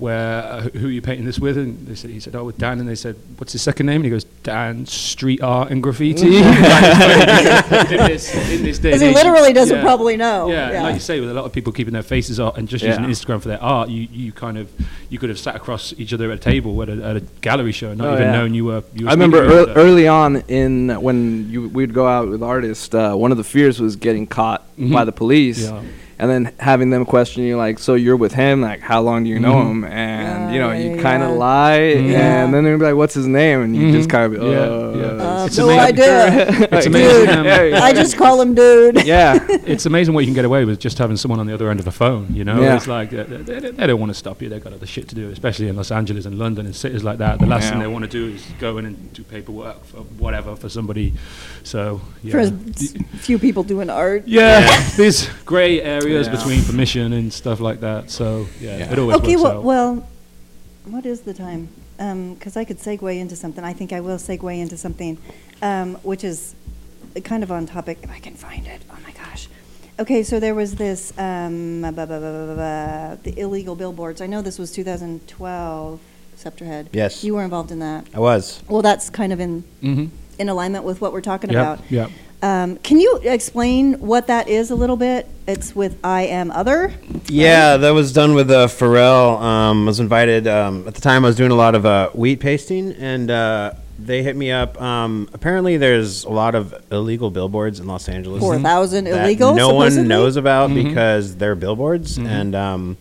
where 0.00 0.42
uh, 0.42 0.60
who 0.62 0.88
are 0.88 0.90
you 0.90 1.02
painting 1.02 1.24
this 1.26 1.38
with? 1.38 1.56
And 1.58 1.86
they 1.86 1.94
said, 1.94 2.10
he 2.10 2.18
said, 2.20 2.34
oh, 2.34 2.44
with 2.44 2.58
Dan. 2.58 2.80
And 2.80 2.88
they 2.88 2.94
said, 2.94 3.16
what's 3.36 3.52
his 3.52 3.62
second 3.62 3.86
name? 3.86 3.96
And 3.96 4.04
he 4.06 4.10
goes, 4.10 4.24
Dan 4.42 4.86
Street 4.86 5.42
Art 5.42 5.70
and 5.70 5.82
Graffiti. 5.82 6.36
in 6.38 6.42
this, 8.06 8.34
in 8.34 8.62
this 8.64 8.78
day 8.78 8.88
Because 8.90 9.00
he 9.02 9.08
age, 9.08 9.14
literally 9.14 9.52
doesn't 9.52 9.76
yeah. 9.76 9.82
probably 9.82 10.16
know. 10.16 10.50
Yeah, 10.50 10.82
like 10.82 10.94
you 10.94 11.00
say, 11.00 11.20
with 11.20 11.30
a 11.30 11.34
lot 11.34 11.44
of 11.44 11.52
people 11.52 11.72
keeping 11.72 11.92
their 11.92 12.02
faces 12.02 12.40
up 12.40 12.56
and 12.56 12.68
just 12.68 12.84
Yeah. 12.84 12.90
using 12.90 13.04
Instagram 13.04 13.40
for 13.42 13.48
their 13.48 13.62
art, 13.62 13.88
you, 13.90 14.08
you 14.10 14.32
kind 14.32 14.58
of 14.58 14.70
you 15.08 15.18
could 15.18 15.28
have 15.28 15.38
sat 15.38 15.54
across 15.56 15.92
each 15.98 16.12
other 16.12 16.30
at 16.30 16.38
a 16.38 16.40
table 16.40 16.80
at 16.82 16.88
a, 16.88 17.02
at 17.04 17.16
a 17.16 17.20
gallery 17.40 17.72
show 17.72 17.90
and 17.90 17.98
not 17.98 18.08
Oh, 18.08 18.14
even 18.14 18.24
yeah. 18.26 18.32
known 18.32 18.54
you 18.54 18.64
were. 18.66 18.82
You 18.94 19.04
were 19.04 19.10
I 19.10 19.14
remember 19.14 19.38
speaking 19.48 19.68
ear 19.68 19.74
early 19.76 20.08
on 20.08 20.36
in 20.48 20.88
when 21.00 21.50
you 21.50 21.68
we'd 21.68 21.92
go 21.94 22.06
out 22.06 22.28
with 22.28 22.42
artists. 22.42 22.94
Uh, 22.94 23.14
one 23.14 23.30
of 23.32 23.36
the 23.38 23.44
fears 23.44 23.80
was 23.80 23.96
getting 23.96 24.26
caught 24.26 24.62
Mhm. 24.78 24.92
by 24.92 25.04
the 25.04 25.12
police, 25.12 25.62
Yeah. 25.68 25.82
And 26.20 26.30
then 26.30 26.52
having 26.58 26.90
them 26.90 27.04
question 27.04 27.42
you 27.42 27.56
like, 27.56 27.78
"So 27.78 27.94
you're 27.94 28.16
with 28.16 28.32
him? 28.32 28.60
Like, 28.60 28.80
how 28.80 29.00
long 29.00 29.24
do 29.24 29.30
you 29.30 29.40
know 29.40 29.54
Mhm. 29.54 29.70
him?" 29.70 29.84
And 29.84 30.54
you 30.54 30.60
know, 30.60 30.70
Oh, 30.70 30.72
you 30.72 30.94
yeah. 30.96 31.02
kind 31.02 31.22
of 31.22 31.30
lie. 31.36 31.80
And 31.80 32.52
then 32.54 32.64
they'd 32.64 32.76
be 32.76 32.84
like, 32.84 32.94
"What's 32.94 33.14
his 33.14 33.26
name?" 33.26 33.62
And 33.62 33.74
you 33.74 33.84
Mhm. 33.88 33.92
just 33.92 34.10
kind 34.10 34.24
of, 34.26 34.40
be, 34.40 34.46
Yeah, 34.46 34.58
uh, 34.58 34.94
yeah. 35.18 35.24
Uh, 35.24 35.46
It's 35.46 35.58
no 35.58 35.70
amazing. 35.70 35.88
idea. 35.88 36.48
It's 36.60 36.72
Like, 36.72 36.86
amazing. 36.86 37.26
Dude, 37.26 37.74
I 37.88 37.92
just 37.92 38.16
call 38.16 38.40
him 38.40 38.54
dude. 38.54 39.04
yeah. 39.14 39.38
it's 39.66 39.86
amazing 39.86 40.14
what 40.14 40.20
you 40.20 40.26
can 40.26 40.34
get 40.34 40.44
away 40.44 40.64
with 40.64 40.78
just 40.78 40.98
having 40.98 41.16
someone 41.16 41.40
on 41.40 41.46
the 41.46 41.54
other 41.54 41.70
end 41.70 41.78
of 41.80 41.84
the 41.86 41.90
phone. 42.02 42.26
You 42.32 42.44
know, 42.44 42.60
Yeah. 42.60 42.76
it's 42.76 42.86
like 42.86 43.10
they, 43.10 43.22
they, 43.22 43.70
they 43.70 43.86
don't 43.86 44.00
want 44.00 44.10
to 44.12 44.18
stop 44.18 44.42
you. 44.42 44.48
They've 44.48 44.62
got 44.62 44.72
other 44.72 44.86
shit 44.86 45.08
to 45.08 45.14
do, 45.14 45.30
especially 45.30 45.68
in 45.68 45.76
Los 45.76 45.90
Angeles 45.90 46.26
and 46.26 46.38
London 46.38 46.66
and 46.66 46.74
cities 46.74 47.02
like 47.02 47.18
that. 47.18 47.38
The 47.40 47.46
last 47.46 47.70
thing 47.70 47.78
they 47.80 47.86
want 47.86 48.04
to 48.04 48.10
do 48.10 48.34
is 48.34 48.42
go 48.60 48.76
in 48.78 48.84
and 48.86 49.12
do 49.14 49.22
paperwork 49.22 49.84
for 49.84 49.98
whatever 50.18 50.54
for 50.56 50.68
somebody. 50.68 51.14
So 51.62 52.00
yeah, 52.22 52.32
For 52.32 52.38
as 52.40 52.52
s- 52.76 52.94
few 53.20 53.38
people 53.38 53.62
doing 53.62 53.88
art. 53.90 54.22
yeah, 54.26 54.66
these 54.96 55.28
grey 55.46 55.80
areas 55.80 56.09
Yeah. 56.10 56.36
between 56.36 56.64
permission 56.64 57.12
and 57.12 57.32
stuff 57.32 57.60
like 57.60 57.80
that. 57.80 58.10
So 58.10 58.46
yeah, 58.60 58.78
Yeah. 58.78 58.92
it 58.92 58.98
always 58.98 59.16
Okay, 59.18 59.36
works 59.36 59.42
well, 59.42 59.58
out. 59.58 59.64
well, 59.64 60.08
what 60.86 61.06
is 61.06 61.20
the 61.22 61.34
time? 61.34 61.68
Because 61.98 62.56
I 62.56 62.64
could 62.64 62.78
segue 62.78 63.18
into 63.18 63.36
something. 63.36 63.62
I 63.62 63.72
think 63.74 63.92
I 63.92 64.00
will 64.00 64.16
segue 64.16 64.58
into 64.58 64.76
something, 64.76 65.18
um, 65.60 65.96
which 66.02 66.24
is 66.24 66.54
kind 67.24 67.42
of 67.42 67.52
on 67.52 67.66
topic. 67.66 67.98
If 68.02 68.10
I 68.10 68.18
can 68.18 68.34
find 68.34 68.66
it. 68.66 68.80
Oh 68.90 68.96
my 69.04 69.12
gosh. 69.12 69.48
Okay, 69.98 70.22
so 70.22 70.40
there 70.40 70.54
was 70.54 70.76
this 70.76 71.12
um, 71.18 71.82
blah, 71.82 71.90
blah, 71.90 72.06
blah, 72.06 72.18
blah, 72.18 72.46
blah, 72.46 72.54
blah, 72.54 73.14
the 73.22 73.38
illegal 73.38 73.76
billboards. 73.76 74.22
I 74.22 74.26
know 74.26 74.40
this 74.40 74.58
was 74.58 74.72
2012, 74.72 76.00
Septerhed. 76.38 76.86
Yes. 76.92 77.22
You 77.22 77.34
were 77.34 77.42
involved 77.44 77.70
in 77.70 77.80
that. 77.80 78.06
I 78.14 78.18
was. 78.18 78.62
Well, 78.66 78.80
that's 78.80 79.10
kind 79.10 79.30
of 79.30 79.40
in 79.40 79.62
mm-hmm. 79.82 80.06
in 80.38 80.48
alignment 80.48 80.84
with 80.84 81.02
what 81.02 81.12
we're 81.12 81.20
talking 81.20 81.50
yeah, 81.50 81.60
about. 81.60 81.84
yeah. 81.90 82.08
Um, 82.42 82.76
can 82.78 82.98
you 83.00 83.20
explain 83.22 83.94
what 84.00 84.26
that 84.28 84.48
is 84.48 84.70
a 84.70 84.74
little 84.74 84.96
bit? 84.96 85.26
It's 85.46 85.76
with 85.76 85.98
I 86.02 86.22
am 86.22 86.50
other. 86.50 86.92
Yeah, 87.26 87.76
that 87.76 87.90
was 87.90 88.12
done 88.12 88.34
with 88.34 88.50
uh, 88.50 88.66
Pharrell. 88.66 89.40
Um, 89.40 89.84
was 89.86 90.00
invited 90.00 90.46
um, 90.46 90.86
at 90.88 90.94
the 90.94 91.00
time. 91.00 91.24
I 91.24 91.28
was 91.28 91.36
doing 91.36 91.50
a 91.50 91.54
lot 91.56 91.74
of 91.74 91.84
uh, 91.84 92.08
wheat 92.10 92.40
pasting, 92.40 92.92
and 92.92 93.30
uh, 93.30 93.74
they 93.98 94.22
hit 94.22 94.36
me 94.36 94.50
up. 94.52 94.80
Um, 94.80 95.28
apparently, 95.34 95.76
there's 95.76 96.24
a 96.24 96.30
lot 96.30 96.54
of 96.54 96.74
illegal 96.90 97.30
billboards 97.30 97.78
in 97.78 97.86
Los 97.86 98.08
Angeles. 98.08 98.40
Four 98.40 98.58
thousand 98.58 99.04
that 99.04 99.24
illegal. 99.24 99.54
No 99.54 99.68
supposedly? 99.68 99.98
one 100.02 100.08
knows 100.08 100.36
about 100.36 100.70
Mhm. 100.70 100.84
because 100.84 101.36
they're 101.36 101.54
billboards, 101.56 102.16
Mhm. 102.16 102.26
and 102.26 102.54
um, 102.54 102.96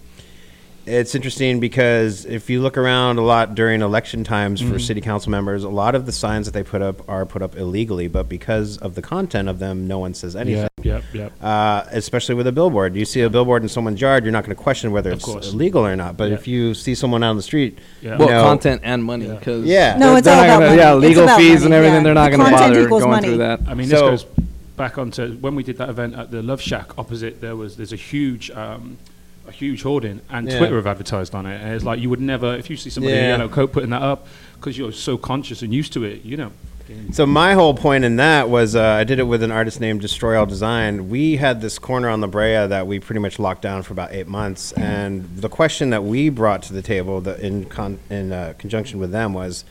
it's 0.89 1.13
interesting 1.13 1.59
because 1.59 2.25
if 2.25 2.49
you 2.49 2.61
look 2.61 2.77
around 2.77 3.17
a 3.19 3.21
lot 3.21 3.53
during 3.55 3.81
election 3.81 4.23
times 4.23 4.59
for 4.59 4.75
Mhm. 4.75 4.81
city 4.81 5.01
council 5.01 5.29
members, 5.31 5.63
a 5.63 5.69
lot 5.69 5.93
of 5.95 6.05
the 6.05 6.11
signs 6.11 6.45
that 6.47 6.53
they 6.53 6.63
put 6.63 6.81
up 6.81 7.07
are 7.07 7.25
put 7.25 7.41
up 7.41 7.55
illegally, 7.55 8.07
but 8.07 8.27
because 8.27 8.77
of 8.79 8.95
the 8.95 9.01
content 9.01 9.47
of 9.49 9.59
them, 9.59 9.87
no 9.87 9.99
one 9.99 10.13
says 10.13 10.35
anything. 10.35 10.67
Yeah, 10.81 11.01
yeah, 11.13 11.29
yeah. 11.41 11.47
Uh, 11.47 11.85
especially 11.91 12.35
with 12.35 12.47
a 12.47 12.51
billboard. 12.51 12.95
You 12.95 13.05
see 13.05 13.21
a 13.21 13.29
billboard 13.29 13.61
in 13.63 13.69
someone's 13.69 14.01
yard, 14.01 14.23
you're 14.23 14.31
not 14.33 14.43
going 14.43 14.55
to 14.55 14.61
question 14.61 14.91
whether 14.91 15.11
Of 15.11 15.17
it's 15.17 15.25
course. 15.25 15.53
illegal 15.53 15.85
or 15.85 15.95
not. 15.95 16.17
But 16.17 16.29
Yeah. 16.29 16.35
if 16.35 16.47
you 16.47 16.73
see 16.73 16.95
someone 16.95 17.23
out 17.23 17.29
on 17.31 17.37
the 17.37 17.43
street, 17.43 17.77
Yeah. 18.01 18.17
Well, 18.17 18.29
know- 18.29 18.43
content 18.43 18.81
and 18.83 19.03
money, 19.03 19.27
Yeah. 19.27 19.33
because 19.35 19.65
Yeah. 19.65 19.97
No, 19.97 20.15
it's 20.15 20.27
all 20.27 20.43
about 20.43 20.61
money. 20.61 20.77
Yeah, 20.77 20.93
legal 20.95 21.23
about 21.23 21.37
fees 21.37 21.61
money, 21.61 21.65
and 21.65 21.73
everything. 21.75 21.95
yeah. 21.97 22.03
They're 22.03 22.13
not 22.15 22.31
The 22.31 22.37
going 22.37 22.49
to 22.49 22.57
content 22.57 22.73
bother 22.73 22.89
going 22.89 23.09
money. 23.11 23.27
through 23.27 23.37
that. 23.37 23.59
I 23.67 23.73
mean, 23.75 23.87
So- 23.89 24.11
this 24.11 24.23
goes 24.23 24.25
back 24.77 24.97
onto 24.97 25.33
when 25.41 25.55
we 25.55 25.61
did 25.63 25.77
that 25.77 25.89
event 25.89 26.15
at 26.17 26.31
the 26.31 26.41
Love 26.41 26.61
Shack 26.61 26.97
opposite. 26.97 27.41
There 27.41 27.55
was 27.55 27.75
there's 27.75 27.93
a 27.93 27.97
huge 27.97 28.49
um, 28.51 28.97
a 29.49 29.51
huge 29.51 29.81
hoarding, 29.81 30.21
and 30.29 30.47
Yeah. 30.47 30.57
Twitter 30.57 30.75
have 30.77 30.87
advertised 30.87 31.35
on 31.35 31.45
it. 31.45 31.59
And 31.61 31.73
it's 31.73 31.83
like 31.83 31.99
you 31.99 32.09
would 32.09 32.21
never, 32.21 32.55
if 32.55 32.69
you 32.69 32.77
see 32.77 32.89
somebody 32.89 33.17
in 33.17 33.25
a 33.25 33.27
yellow 33.27 33.49
coat 33.49 33.71
putting 33.71 33.89
that 33.89 34.01
up, 34.01 34.27
because 34.55 34.77
you're 34.77 34.91
so 34.91 35.17
conscious 35.17 35.61
and 35.61 35.73
used 35.73 35.93
to 35.93 36.03
it, 36.03 36.23
you 36.23 36.37
know. 36.37 36.51
So 37.11 37.27
my 37.27 37.53
whole 37.53 37.75
point 37.75 38.03
in 38.03 38.15
that 38.15 38.49
was 38.49 38.75
uh, 38.75 38.81
I 38.83 39.03
did 39.03 39.19
it 39.19 39.23
with 39.23 39.43
an 39.43 39.51
artist 39.51 39.79
named 39.79 40.01
Destroy 40.01 40.39
All 40.39 40.47
Design. 40.47 41.07
We 41.09 41.35
had 41.35 41.61
this 41.61 41.77
corner 41.77 42.09
on 42.09 42.19
La 42.19 42.25
Brea 42.25 42.65
that 42.65 42.87
we 42.87 42.99
pretty 42.99 43.19
much 43.19 43.37
locked 43.37 43.61
down 43.61 43.83
for 43.83 43.93
about 43.93 44.11
eight 44.11 44.25
months, 44.27 44.71
and 44.71 45.29
the 45.37 45.49
question 45.49 45.91
that 45.91 46.03
we 46.03 46.29
brought 46.29 46.63
to 46.63 46.73
the 46.73 46.81
table 46.81 47.21
that 47.21 47.41
in 47.41 47.65
con- 47.65 47.99
in 48.09 48.31
uh, 48.31 48.53
conjunction 48.57 48.99
with 48.99 49.11
them 49.11 49.33
was. 49.33 49.65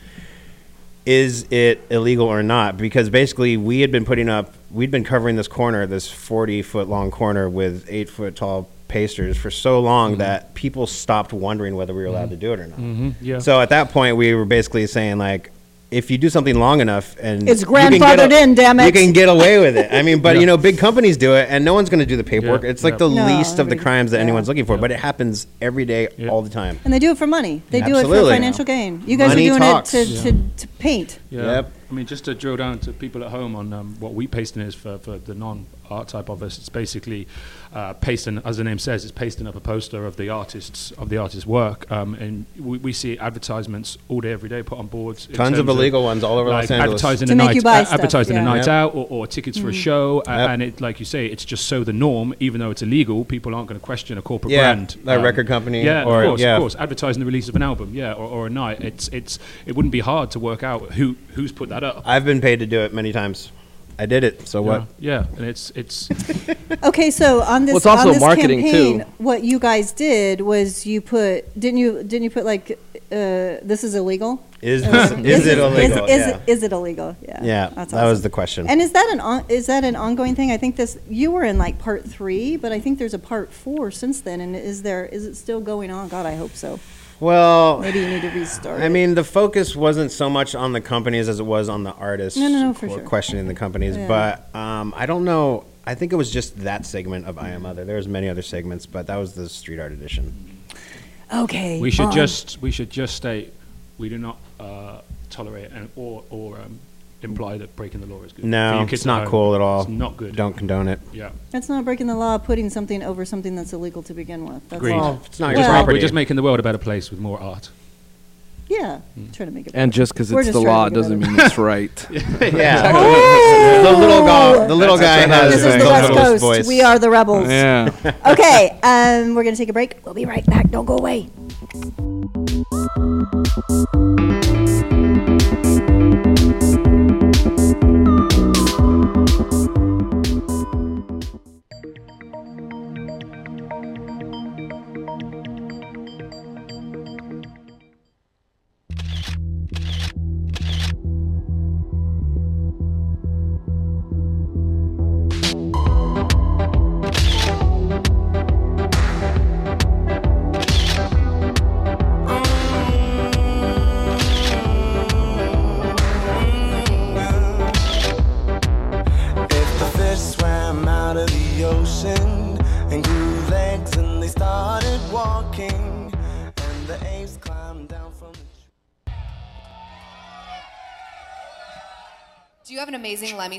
Is 1.05 1.47
it 1.49 1.81
illegal 1.89 2.27
or 2.27 2.43
not? 2.43 2.77
Because 2.77 3.09
basically, 3.09 3.57
we 3.57 3.79
had 3.81 3.91
been 3.91 4.05
putting 4.05 4.29
up, 4.29 4.53
we'd 4.69 4.91
been 4.91 5.05
covering 5.05 5.37
this 5.37 5.47
corner, 5.47 5.87
this 5.87 6.07
40 6.11 6.61
foot 6.61 6.87
long 6.87 7.09
corner 7.09 7.49
with 7.49 7.85
eight 7.89 8.09
foot 8.11 8.35
tall 8.35 8.69
pasters 8.89 9.37
for 9.37 9.49
so 9.49 9.79
long 9.79 10.17
that 10.17 10.53
people 10.55 10.85
stopped 10.85 11.31
wondering 11.31 11.75
whether 11.77 11.93
we 11.93 12.01
were 12.01 12.07
allowed 12.07 12.31
to 12.31 12.35
do 12.35 12.51
it 12.51 12.59
or 12.59 12.67
not. 12.67 12.79
Mhm, 12.79 13.13
yeah. 13.21 13.39
So 13.39 13.61
at 13.61 13.69
that 13.69 13.91
point, 13.91 14.17
we 14.17 14.33
were 14.33 14.45
basically 14.45 14.85
saying 14.87 15.17
like, 15.17 15.51
if 15.91 16.11
you 16.11 16.19
do 16.19 16.29
something 16.29 16.59
long 16.59 16.81
enough 16.81 17.15
and 17.19 17.49
It's 17.49 17.61
you 17.61 17.65
can 17.67 17.91
get 17.93 18.01
grandfathered 18.01 18.31
a- 18.31 18.43
in, 18.43 18.53
damn 18.53 18.79
it. 18.79 18.85
you 18.85 18.91
can 18.91 19.11
get 19.11 19.27
away 19.27 19.57
with 19.57 19.75
it. 19.75 19.91
I 19.91 20.03
mean, 20.03 20.19
but 20.19 20.33
Yeah. 20.35 20.41
you 20.41 20.45
know, 20.45 20.55
big 20.57 20.77
companies 20.77 21.17
do 21.17 21.33
it, 21.33 21.47
and 21.49 21.65
no 21.65 21.73
one's 21.73 21.89
going 21.89 21.99
to 21.99 22.05
do 22.05 22.15
the 22.15 22.23
paperwork. 22.23 22.61
Yeah, 22.61 22.69
It's 22.69 22.83
like 22.83 22.93
yeah. 22.93 22.97
the 23.07 23.09
No, 23.09 23.25
least 23.25 23.57
of 23.57 23.69
the 23.69 23.75
crimes 23.75 24.11
that 24.11 24.17
yeah. 24.17 24.21
anyone's 24.23 24.47
looking 24.47 24.65
for, 24.65 24.75
Yeah. 24.75 24.81
but 24.81 24.91
it 24.91 24.99
happens 24.99 25.47
every 25.61 25.85
day, 25.85 26.09
Yeah. 26.15 26.27
all 26.29 26.43
the 26.43 26.49
time. 26.51 26.79
And 26.85 26.93
they 26.93 26.99
do 26.99 27.09
it 27.09 27.17
for 27.17 27.25
money. 27.25 27.63
They 27.71 27.79
do 27.81 27.85
it 27.87 27.91
for 27.93 27.97
Absolutely. 28.01 28.33
financial 28.33 28.65
gain. 28.65 29.01
You 29.07 29.17
guys 29.17 29.29
Money 29.29 29.47
are 29.47 29.57
doing 29.57 29.61
talks. 29.61 29.93
it 29.95 30.05
to, 30.05 30.11
Yeah. 30.11 30.21
to, 30.23 30.31
to 30.57 30.67
paint. 30.77 31.17
Yeah. 31.31 31.41
Yep. 31.55 31.71
I 31.89 31.93
mean, 31.95 32.05
just 32.05 32.25
to 32.25 32.35
drill 32.35 32.57
down 32.57 32.77
to 32.79 32.91
people 32.93 33.23
at 33.23 33.31
home 33.31 33.55
on 33.55 33.73
um, 33.73 33.95
what 33.99 34.13
wheat 34.13 34.29
pasting 34.29 34.61
is 34.61 34.75
for, 34.75 34.99
for 34.99 35.17
the 35.17 35.33
non-art 35.33 35.65
type 36.07 36.29
of 36.29 36.41
us, 36.43 36.57
it's 36.57 36.69
basically 36.69 37.27
uh, 37.73 37.93
pasting, 37.93 38.41
as 38.45 38.57
the 38.57 38.63
name 38.63 38.79
says, 38.79 39.03
it's 39.03 39.11
pasting 39.11 39.47
up 39.47 39.55
a 39.55 39.59
poster 39.59 40.05
of 40.05 40.15
the 40.17 40.29
artist's 40.29 40.91
of 40.91 41.09
the 41.09 41.17
artist's 41.17 41.45
work, 41.45 41.89
um, 41.91 42.13
and 42.15 42.45
we, 42.57 42.77
we 42.77 42.93
see 42.93 43.17
advertisements 43.19 43.97
all 44.07 44.21
day, 44.21 44.31
every 44.31 44.49
day, 44.49 44.63
put 44.63 44.77
on 44.79 44.87
boards. 44.87 45.27
Tons 45.27 45.57
of 45.59 45.65
terms 45.67 45.77
illegal 45.77 46.03
ones 46.03 46.23
all 46.23 46.37
over 46.37 46.49
like 46.49 46.63
Los 46.69 46.71
Angeles. 46.71 47.03
advertising 47.03 47.27
To 47.27 47.33
a 47.33 47.35
make 47.35 47.45
night, 47.47 47.55
you 47.55 47.61
buy 47.61 47.81
uh, 47.81 47.85
stuff, 47.85 47.93
advertising 47.99 48.35
yeah. 48.35 48.41
a 48.41 48.45
night 48.45 48.57
Yep. 48.59 48.67
out 48.67 48.95
or, 48.95 49.07
or 49.09 49.27
tickets 49.27 49.57
for 49.57 49.69
a 49.69 49.73
show, 49.73 50.19
uh, 50.27 50.31
Yep. 50.31 50.49
and 50.49 50.63
it, 50.63 50.81
like 50.81 50.99
you 50.99 51.05
say, 51.05 51.25
it's 51.27 51.45
just 51.45 51.65
so 51.65 51.83
the 51.83 51.93
norm. 51.93 52.33
Even 52.39 52.59
though 52.59 52.71
it's 52.71 52.81
illegal, 52.81 53.25
people 53.25 53.53
aren't 53.55 53.67
going 53.67 53.79
to 53.79 53.85
question 53.85 54.17
a 54.17 54.21
corporate 54.21 54.51
Yeah, 54.51 54.73
brand, 54.73 54.97
a 55.07 55.19
record 55.19 55.47
company 55.47 55.83
Yeah, 55.83 56.03
or- 56.05 56.23
of 56.23 56.29
course, 56.29 56.41
yeah. 56.41 56.55
of 56.55 56.61
course, 56.61 56.75
advertising 56.75 57.19
the 57.19 57.25
release 57.25 57.49
of 57.49 57.55
an 57.55 57.63
album, 57.63 57.91
yeah, 57.93 58.13
or, 58.13 58.27
or 58.27 58.47
a 58.47 58.49
night. 58.49 58.81
It's 58.81 59.07
it's 59.09 59.37
it 59.65 59.75
wouldn't 59.75 59.91
be 59.91 59.99
hard 60.01 60.31
to 60.31 60.39
work 60.39 60.63
out 60.63 60.93
who 60.93 61.15
who's 61.35 61.51
put 61.51 61.69
that 61.69 61.83
up. 61.83 62.03
I've 62.05 62.25
been 62.25 62.41
paid 62.41 62.59
to 62.59 62.65
do 62.65 62.79
it 62.81 62.93
many 62.93 63.11
times. 63.11 63.51
I 63.99 64.05
did 64.05 64.23
it. 64.23 64.47
So 64.47 64.61
what? 64.61 64.87
Yeah, 64.97 65.25
and 65.35 65.45
it's 65.45 65.71
it's 65.75 66.09
Okay, 66.83 67.11
so 67.11 67.41
on 67.41 67.65
this, 67.65 67.73
Well, 67.73 67.77
it's 67.77 67.85
also 67.85 68.07
on 68.07 68.13
this 68.13 68.21
marketing, 68.21 68.61
campaign, 68.61 68.99
too. 68.99 69.05
what 69.17 69.43
you 69.43 69.59
guys 69.59 69.91
did 69.91 70.39
was 70.39 70.85
you 70.85 71.01
put 71.01 71.59
didn't 71.59 71.79
you 71.79 72.01
didn't 72.03 72.23
you 72.23 72.29
put 72.29 72.45
like 72.45 72.79
uh, 73.11 73.59
this 73.61 73.83
is 73.83 73.95
illegal? 73.95 74.41
Is 74.61 74.85
Or 74.85 74.91
this, 74.91 75.11
is 75.11 75.47
it 75.47 75.57
illegal? 75.57 76.05
Is, 76.05 76.11
is, 76.11 76.27
yeah. 76.27 76.29
it, 76.37 76.41
is 76.47 76.63
it 76.63 76.71
illegal? 76.71 77.15
Yeah. 77.21 77.43
yeah, 77.43 77.69
That's 77.69 77.91
that 77.91 78.03
was 78.03 78.19
awesome. 78.19 78.23
the 78.23 78.29
question. 78.29 78.69
And 78.69 78.81
is 78.81 78.91
that 78.91 79.09
an 79.11 79.19
on, 79.19 79.45
is 79.49 79.67
that 79.67 79.83
an 79.83 79.95
ongoing 79.95 80.35
thing? 80.35 80.51
I 80.51 80.57
think 80.57 80.75
this 80.75 80.97
you 81.09 81.31
were 81.31 81.43
in 81.43 81.57
like 81.57 81.77
part 81.79 82.05
three, 82.05 82.55
but 82.57 82.71
I 82.71 82.79
think 82.79 82.99
there's 82.99 83.13
a 83.13 83.19
part 83.19 83.51
four 83.51 83.91
since 83.91 84.21
then. 84.21 84.39
And 84.41 84.55
is 84.55 84.83
there 84.83 85.05
is 85.05 85.25
it 85.25 85.35
still 85.35 85.59
going 85.59 85.91
on? 85.91 86.07
God, 86.07 86.25
I 86.25 86.35
hope 86.35 86.51
so. 86.51 86.79
Well, 87.19 87.79
Maybe 87.79 87.99
you 87.99 88.07
need 88.07 88.21
to 88.21 88.29
restart. 88.29 88.81
I 88.81 88.85
it. 88.85 88.89
mean, 88.89 89.15
the 89.15 89.23
focus 89.23 89.75
wasn't 89.75 90.11
so 90.11 90.29
much 90.29 90.55
on 90.55 90.73
the 90.73 90.81
companies 90.81 91.27
as 91.29 91.39
it 91.39 91.45
was 91.45 91.67
on 91.69 91.83
the 91.83 91.91
artists. 91.93 92.39
No, 92.39 92.47
no, 92.47 92.61
no, 92.67 92.73
for 92.73 92.87
qu- 92.87 92.93
sure. 92.95 93.03
Questioning 93.03 93.47
the 93.47 93.53
companies, 93.55 93.97
Yeah. 93.97 94.07
but 94.07 94.55
um, 94.55 94.93
I 94.95 95.05
don't 95.05 95.25
know. 95.25 95.65
I 95.85 95.95
think 95.95 96.13
it 96.13 96.15
was 96.17 96.31
just 96.31 96.57
that 96.59 96.85
segment 96.85 97.25
of 97.27 97.37
I 97.37 97.49
Am 97.49 97.65
Other. 97.65 97.83
There 97.83 97.95
was 97.97 98.07
many 98.07 98.29
other 98.29 98.41
segments, 98.43 98.85
but 98.85 99.07
that 99.07 99.15
was 99.17 99.33
the 99.33 99.49
street 99.49 99.79
art 99.79 99.91
edition. 99.91 100.33
okay, 101.33 101.79
we 101.79 101.91
should 101.91 102.07
on. 102.07 102.11
just 102.11 102.61
we 102.61 102.71
should 102.71 102.89
just 102.89 103.15
state 103.15 103.53
we 103.97 104.07
do 104.09 104.17
not 104.17 104.37
uh, 104.59 105.01
tolerate 105.29 105.71
and 105.71 105.89
or 105.95 106.23
or 106.29 106.57
um, 106.59 106.79
imply 107.21 107.57
that 107.57 107.75
breaking 107.75 108.01
the 108.01 108.07
law 108.07 108.21
is 108.23 108.31
good. 108.33 108.45
No, 108.45 108.87
it's 108.89 109.05
not 109.05 109.23
home, 109.23 109.31
cool 109.31 109.55
at 109.55 109.61
all. 109.61 109.81
It's 109.81 109.89
not 109.89 110.15
good. 110.17 110.35
Don't 110.35 110.55
condone 110.55 110.87
it. 110.87 110.99
Yeah. 111.13 111.31
That's 111.51 111.67
not 111.69 111.83
breaking 111.85 112.07
the 112.07 112.15
law, 112.15 112.37
putting 112.37 112.69
something 112.69 113.03
over 113.03 113.25
something 113.25 113.55
that's 113.55 113.73
illegal 113.73 114.01
to 114.03 114.13
begin 114.13 114.45
with. 114.45 114.67
That's 114.69 114.79
Agreed. 114.81 114.93
all. 114.93 115.21
It's 115.25 115.39
not 115.39 115.53
Well- 115.53 115.61
your 115.63 115.69
property. 115.69 115.97
We're 115.97 116.01
just 116.01 116.13
making 116.13 116.35
the 116.37 116.43
world 116.43 116.59
a 116.59 116.63
better 116.63 116.77
place 116.77 117.09
with 117.11 117.19
more 117.19 117.39
art. 117.41 117.69
Yeah, 118.69 118.97
Hmm. 119.15 119.31
try 119.31 119.47
to 119.47 119.51
make 119.51 119.65
it. 119.65 119.71
And 119.73 119.91
just 119.91 120.13
because 120.13 120.31
it's 120.31 120.41
just 120.41 120.53
the 120.53 120.61
law 120.61 120.89
doesn't 120.89 121.17
mean 121.19 121.39
it's 121.39 121.57
right. 121.57 122.05
yeah. 122.11 122.91
Oh! 122.93 123.81
the 123.83 123.97
little 123.97 124.23
guy. 124.25 124.67
The 124.67 124.75
little 124.75 124.97
guy 124.97 125.25
has 125.27 125.53
This 125.55 125.65
is 125.65 125.73
the 125.73 125.79
the 125.85 125.89
West 125.89 126.11
Coast. 126.13 126.41
voice. 126.41 126.67
We 126.67 126.81
are 126.83 126.99
the 126.99 127.09
rebels. 127.09 127.49
yeah. 127.49 127.89
Okay, 128.27 128.79
um, 128.83 129.33
we're 129.33 129.43
gonna 129.43 129.55
take 129.55 129.69
a 129.69 129.73
break. 129.73 129.97
We'll 130.05 130.13
be 130.13 130.25
right 130.25 130.45
back. 130.45 130.69
Don't 130.69 130.85
go 130.85 130.97
away. 130.99 131.29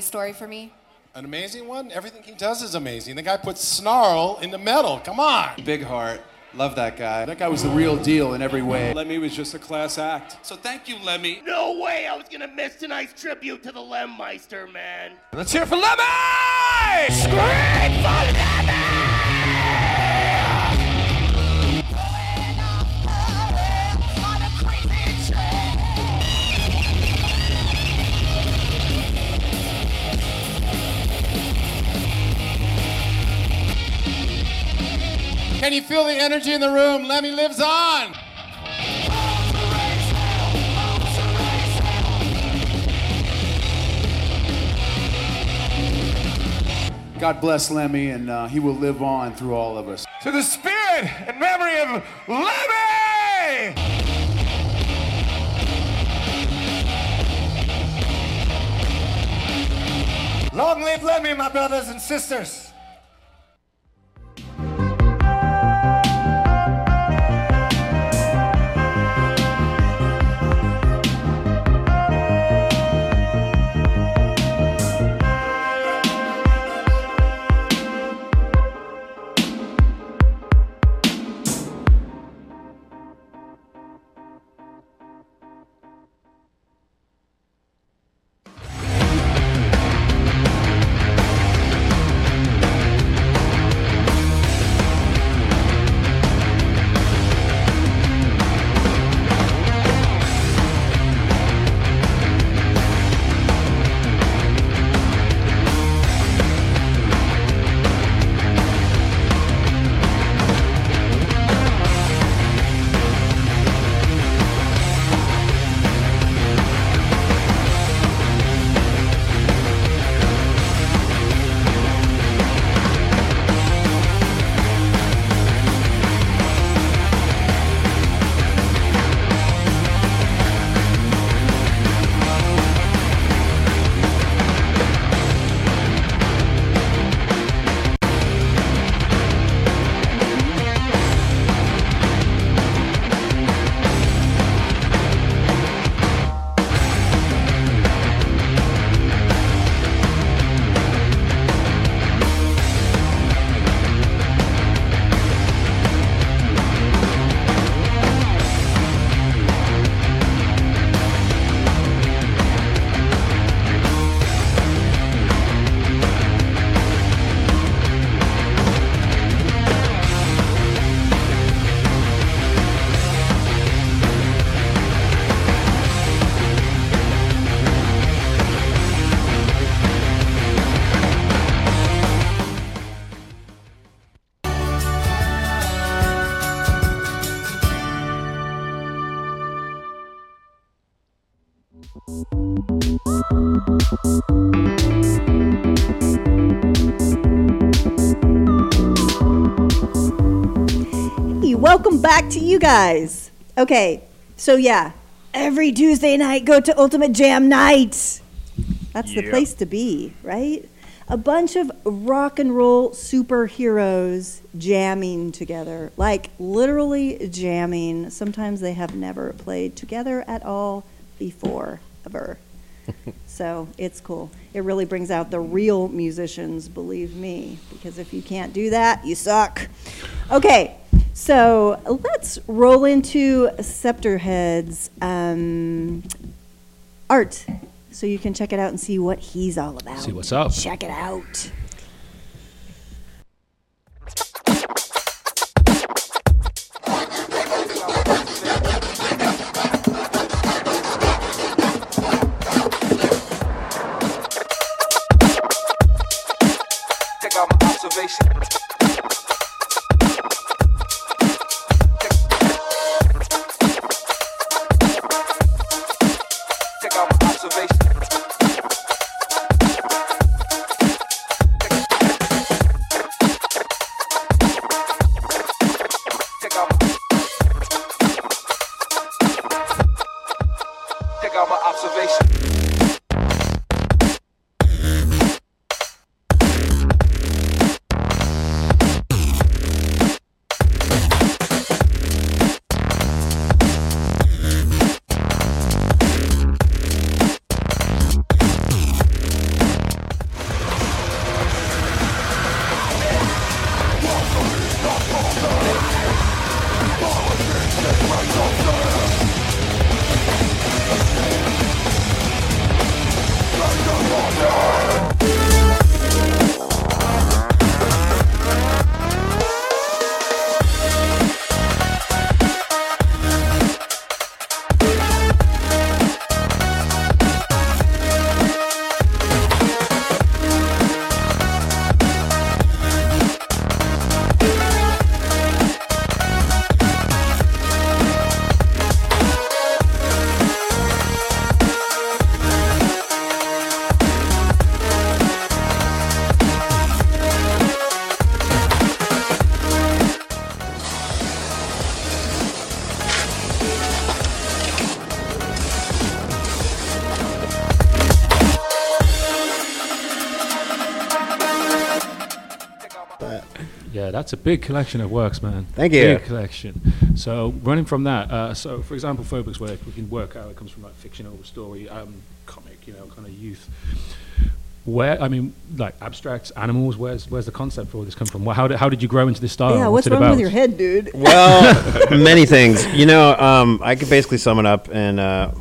Amazing 0.01 0.07
story 0.07 0.33
for 0.33 0.47
me? 0.47 0.73
An 1.13 1.25
amazing 1.25 1.67
one? 1.67 1.91
Everything 1.91 2.23
he 2.23 2.31
does 2.31 2.63
is 2.63 2.73
amazing. 2.73 3.15
The 3.15 3.21
guy 3.21 3.37
put 3.37 3.57
snarl 3.57 4.39
in 4.41 4.49
the 4.49 4.57
metal. 4.57 4.99
Come 5.03 5.19
on. 5.19 5.49
Big 5.63 5.83
heart. 5.83 6.21
Love 6.55 6.75
that 6.75 6.97
guy. 6.97 7.25
That 7.25 7.37
guy 7.37 7.47
was 7.47 7.61
the 7.61 7.69
real 7.69 7.95
deal 7.97 8.33
in 8.33 8.41
every 8.41 8.63
way. 8.63 8.93
Lemmy 8.93 9.19
was 9.19 9.35
just 9.35 9.53
a 9.53 9.59
class 9.59 9.97
act. 9.97 10.43
So 10.45 10.55
thank 10.55 10.89
you, 10.89 10.97
Lemmy. 10.97 11.41
No 11.45 11.79
way 11.79 12.07
I 12.07 12.17
was 12.17 12.25
gonna 12.31 12.47
miss 12.47 12.77
tonight's 12.77 13.21
tribute 13.21 13.61
to 13.63 13.71
the 13.71 13.79
Lemmeister, 13.79 14.71
man. 14.71 15.11
Let's 15.33 15.51
hear 15.51 15.65
for 15.65 15.77
Lemmy! 15.77 17.09
Scream 17.09 17.93
for 18.01 18.33
Lemmy! 18.33 19.10
Can 35.61 35.73
you 35.73 35.83
feel 35.83 36.05
the 36.05 36.13
energy 36.13 36.53
in 36.53 36.59
the 36.59 36.71
room? 36.71 37.07
Lemmy 37.07 37.29
lives 37.29 37.61
on. 37.61 38.13
God 47.19 47.39
bless 47.39 47.69
Lemmy, 47.69 48.09
and 48.09 48.31
uh, 48.31 48.47
he 48.47 48.59
will 48.59 48.73
live 48.73 49.03
on 49.03 49.35
through 49.35 49.53
all 49.53 49.77
of 49.77 49.87
us. 49.87 50.03
To 50.23 50.31
the 50.31 50.41
spirit 50.41 51.05
and 51.27 51.39
memory 51.39 51.79
of 51.79 52.03
Lemmy! 52.27 53.75
Long 60.53 60.81
live 60.81 61.03
Lemmy, 61.03 61.35
my 61.35 61.49
brothers 61.49 61.89
and 61.89 62.01
sisters! 62.01 62.60
Back 202.01 202.29
to 202.31 202.39
you 202.39 202.59
guys. 202.59 203.31
Okay, 203.57 204.03
so 204.37 204.55
yeah, 204.55 204.91
every 205.33 205.71
Tuesday 205.71 206.17
night 206.17 206.45
go 206.45 206.59
to 206.59 206.77
Ultimate 206.79 207.11
Jam 207.13 207.47
Night. 207.49 208.21
That's 208.93 209.13
the 209.13 209.23
Yeah. 209.23 209.29
place 209.29 209.53
to 209.55 209.65
be, 209.65 210.13
right? 210.23 210.67
A 211.07 211.17
bunch 211.17 211.55
of 211.55 211.71
rock 211.83 212.39
and 212.39 212.55
roll 212.55 212.91
superheroes 212.91 214.39
jamming 214.57 215.31
together, 215.31 215.91
like 215.97 216.29
literally 216.39 217.27
jamming. 217.29 218.09
Sometimes 218.09 218.61
they 218.61 218.73
have 218.73 218.95
never 218.95 219.33
played 219.33 219.75
together 219.75 220.23
at 220.27 220.45
all 220.45 220.83
before, 221.19 221.79
ever. 222.05 222.37
So 223.27 223.69
it's 223.77 224.01
cool. 224.01 224.29
It 224.53 224.59
really 224.63 224.83
brings 224.85 225.09
out 225.09 225.31
the 225.31 225.39
real 225.39 225.87
musicians, 225.87 226.67
believe 226.67 227.15
me, 227.15 227.57
because 227.71 227.97
if 227.97 228.13
you 228.13 228.21
can't 228.21 228.51
do 228.53 228.69
that, 228.71 229.05
you 229.05 229.15
suck. 229.15 229.67
Okay, 230.29 230.75
so 231.13 231.79
let's 231.85 232.39
roll 232.47 232.85
into 232.85 233.49
Septerhed's 233.57 234.89
um, 235.01 236.03
art 237.09 237.45
so 237.91 238.05
you 238.07 238.17
can 238.17 238.33
check 238.33 238.53
it 238.53 238.59
out 238.59 238.69
and 238.69 238.79
see 238.79 238.97
what 238.97 239.19
he's 239.19 239.57
all 239.57 239.77
about. 239.77 239.99
See 239.99 240.13
what's 240.13 240.31
up. 240.31 240.53
Check 240.53 240.83
it 240.83 240.91
out. 240.91 241.51
That's 364.21 364.33
a 364.33 364.37
big 364.37 364.61
collection 364.61 365.01
of 365.01 365.09
works, 365.09 365.41
man. 365.41 365.65
Thank 365.73 365.93
you. 365.93 366.03
Big 366.03 366.25
collection. 366.25 366.93
So 367.15 367.55
running 367.63 367.85
from 367.85 368.03
that, 368.03 368.29
uh, 368.29 368.53
so 368.53 368.83
for 368.83 368.93
example, 368.93 369.25
Phobik's 369.25 369.59
work, 369.59 369.79
we 369.83 369.93
can 369.93 370.11
work 370.11 370.35
out 370.35 370.47
it 370.51 370.55
comes 370.55 370.69
from 370.69 370.83
like 370.83 370.93
fictional 370.93 371.43
story, 371.43 371.89
um, 371.89 372.21
comic, 372.45 372.85
you 372.85 372.93
know, 372.93 373.07
kind 373.07 373.25
of 373.25 373.33
youth. 373.33 373.67
Where 374.85 375.19
I 375.19 375.27
mean, 375.27 375.55
like 375.75 375.95
abstracts, 376.03 376.51
animals. 376.51 376.97
Where's 376.97 377.31
where's 377.31 377.47
the 377.47 377.51
concept 377.51 377.89
for 377.89 377.97
all 377.97 378.03
this 378.03 378.13
come 378.13 378.27
from? 378.27 378.45
Wh- 378.45 378.53
How 378.55 378.67
did, 378.67 378.77
how 378.77 378.89
did 378.89 379.01
you 379.01 379.07
grow 379.07 379.27
into 379.27 379.41
this 379.41 379.53
style? 379.53 379.75
yeah, 379.75 379.87
what's 379.87 380.05
it 380.05 380.11
wrong 380.11 380.21
about? 380.21 380.31
with 380.33 380.39
your 380.39 380.51
head, 380.51 380.77
dude? 380.77 381.09
Well, 381.15 382.09
many 382.11 382.45
things. 382.45 382.85
You 382.93 383.07
know, 383.07 383.35
um, 383.39 383.79
I 383.81 383.95
could 383.95 384.11
basically 384.11 384.37
sum 384.37 384.59
it 384.59 384.67
up 384.67 384.87
in 384.89 385.17
uh, 385.17 385.55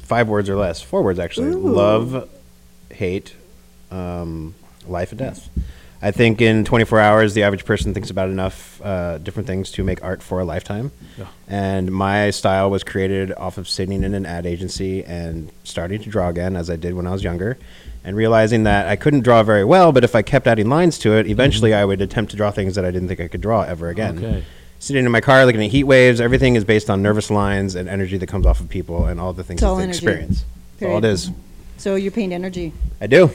five 0.00 0.26
words 0.26 0.48
or 0.48 0.56
less. 0.56 0.82
Four 0.82 1.04
words, 1.04 1.20
actually. 1.20 1.50
Ooh. 1.50 1.58
Love, 1.60 2.28
hate, 2.90 3.36
um, 3.92 4.56
life, 4.88 5.12
and 5.12 5.18
death. 5.20 5.48
I 6.00 6.12
think 6.12 6.40
in 6.40 6.64
24 6.64 7.00
hours, 7.00 7.34
the 7.34 7.42
average 7.42 7.64
person 7.64 7.92
thinks 7.92 8.08
about 8.10 8.28
enough 8.30 8.80
uh, 8.84 9.18
different 9.18 9.46
things 9.48 9.70
to 9.72 9.82
make 9.82 10.02
art 10.04 10.22
for 10.22 10.38
a 10.38 10.44
lifetime. 10.44 10.92
Yeah. 11.18 11.26
And 11.48 11.90
my 11.90 12.30
style 12.30 12.70
was 12.70 12.84
created 12.84 13.32
off 13.32 13.58
of 13.58 13.68
sitting 13.68 14.04
in 14.04 14.14
an 14.14 14.24
ad 14.24 14.46
agency 14.46 15.04
and 15.04 15.50
starting 15.64 16.00
to 16.02 16.08
draw 16.08 16.28
again, 16.28 16.54
as 16.56 16.70
I 16.70 16.76
did 16.76 16.94
when 16.94 17.06
I 17.08 17.10
was 17.10 17.24
younger, 17.24 17.58
and 18.04 18.16
realizing 18.16 18.62
that 18.62 18.86
I 18.86 18.94
couldn't 18.94 19.22
draw 19.22 19.42
very 19.42 19.64
well, 19.64 19.90
but 19.90 20.04
if 20.04 20.14
I 20.14 20.22
kept 20.22 20.46
adding 20.46 20.68
lines 20.68 20.98
to 21.00 21.14
it, 21.16 21.26
eventually 21.26 21.74
I 21.74 21.84
would 21.84 22.00
attempt 22.00 22.30
to 22.30 22.36
draw 22.36 22.52
things 22.52 22.76
that 22.76 22.84
I 22.84 22.92
didn't 22.92 23.08
think 23.08 23.18
I 23.20 23.26
could 23.26 23.40
draw 23.40 23.62
ever 23.62 23.88
again 23.88 24.16
Mm-hmm. 24.18 24.24
Okay. 24.24 24.44
sitting 24.78 25.04
in 25.04 25.10
my 25.10 25.20
car 25.20 25.44
looking 25.46 25.64
at 25.64 25.70
heat 25.72 25.82
waves. 25.84 26.20
Everything 26.20 26.54
is 26.54 26.64
based 26.64 26.88
on 26.90 27.02
nervous 27.02 27.28
lines 27.28 27.74
and 27.74 27.88
energy 27.88 28.16
that 28.18 28.28
comes 28.28 28.46
off 28.46 28.60
of 28.60 28.68
people 28.68 29.06
and 29.06 29.18
all 29.20 29.32
the 29.32 29.42
things 29.42 29.60
It's 29.60 29.68
that 29.68 29.74
they 29.76 29.82
energy. 29.82 29.96
experience. 29.98 30.44
That's 30.78 30.90
all 30.92 30.98
it 30.98 31.00
Period. 31.00 31.12
is. 31.14 31.30
So 31.78 31.96
you 31.96 32.12
paint 32.12 32.32
energy. 32.32 32.72
I 33.00 33.08
do. 33.08 33.30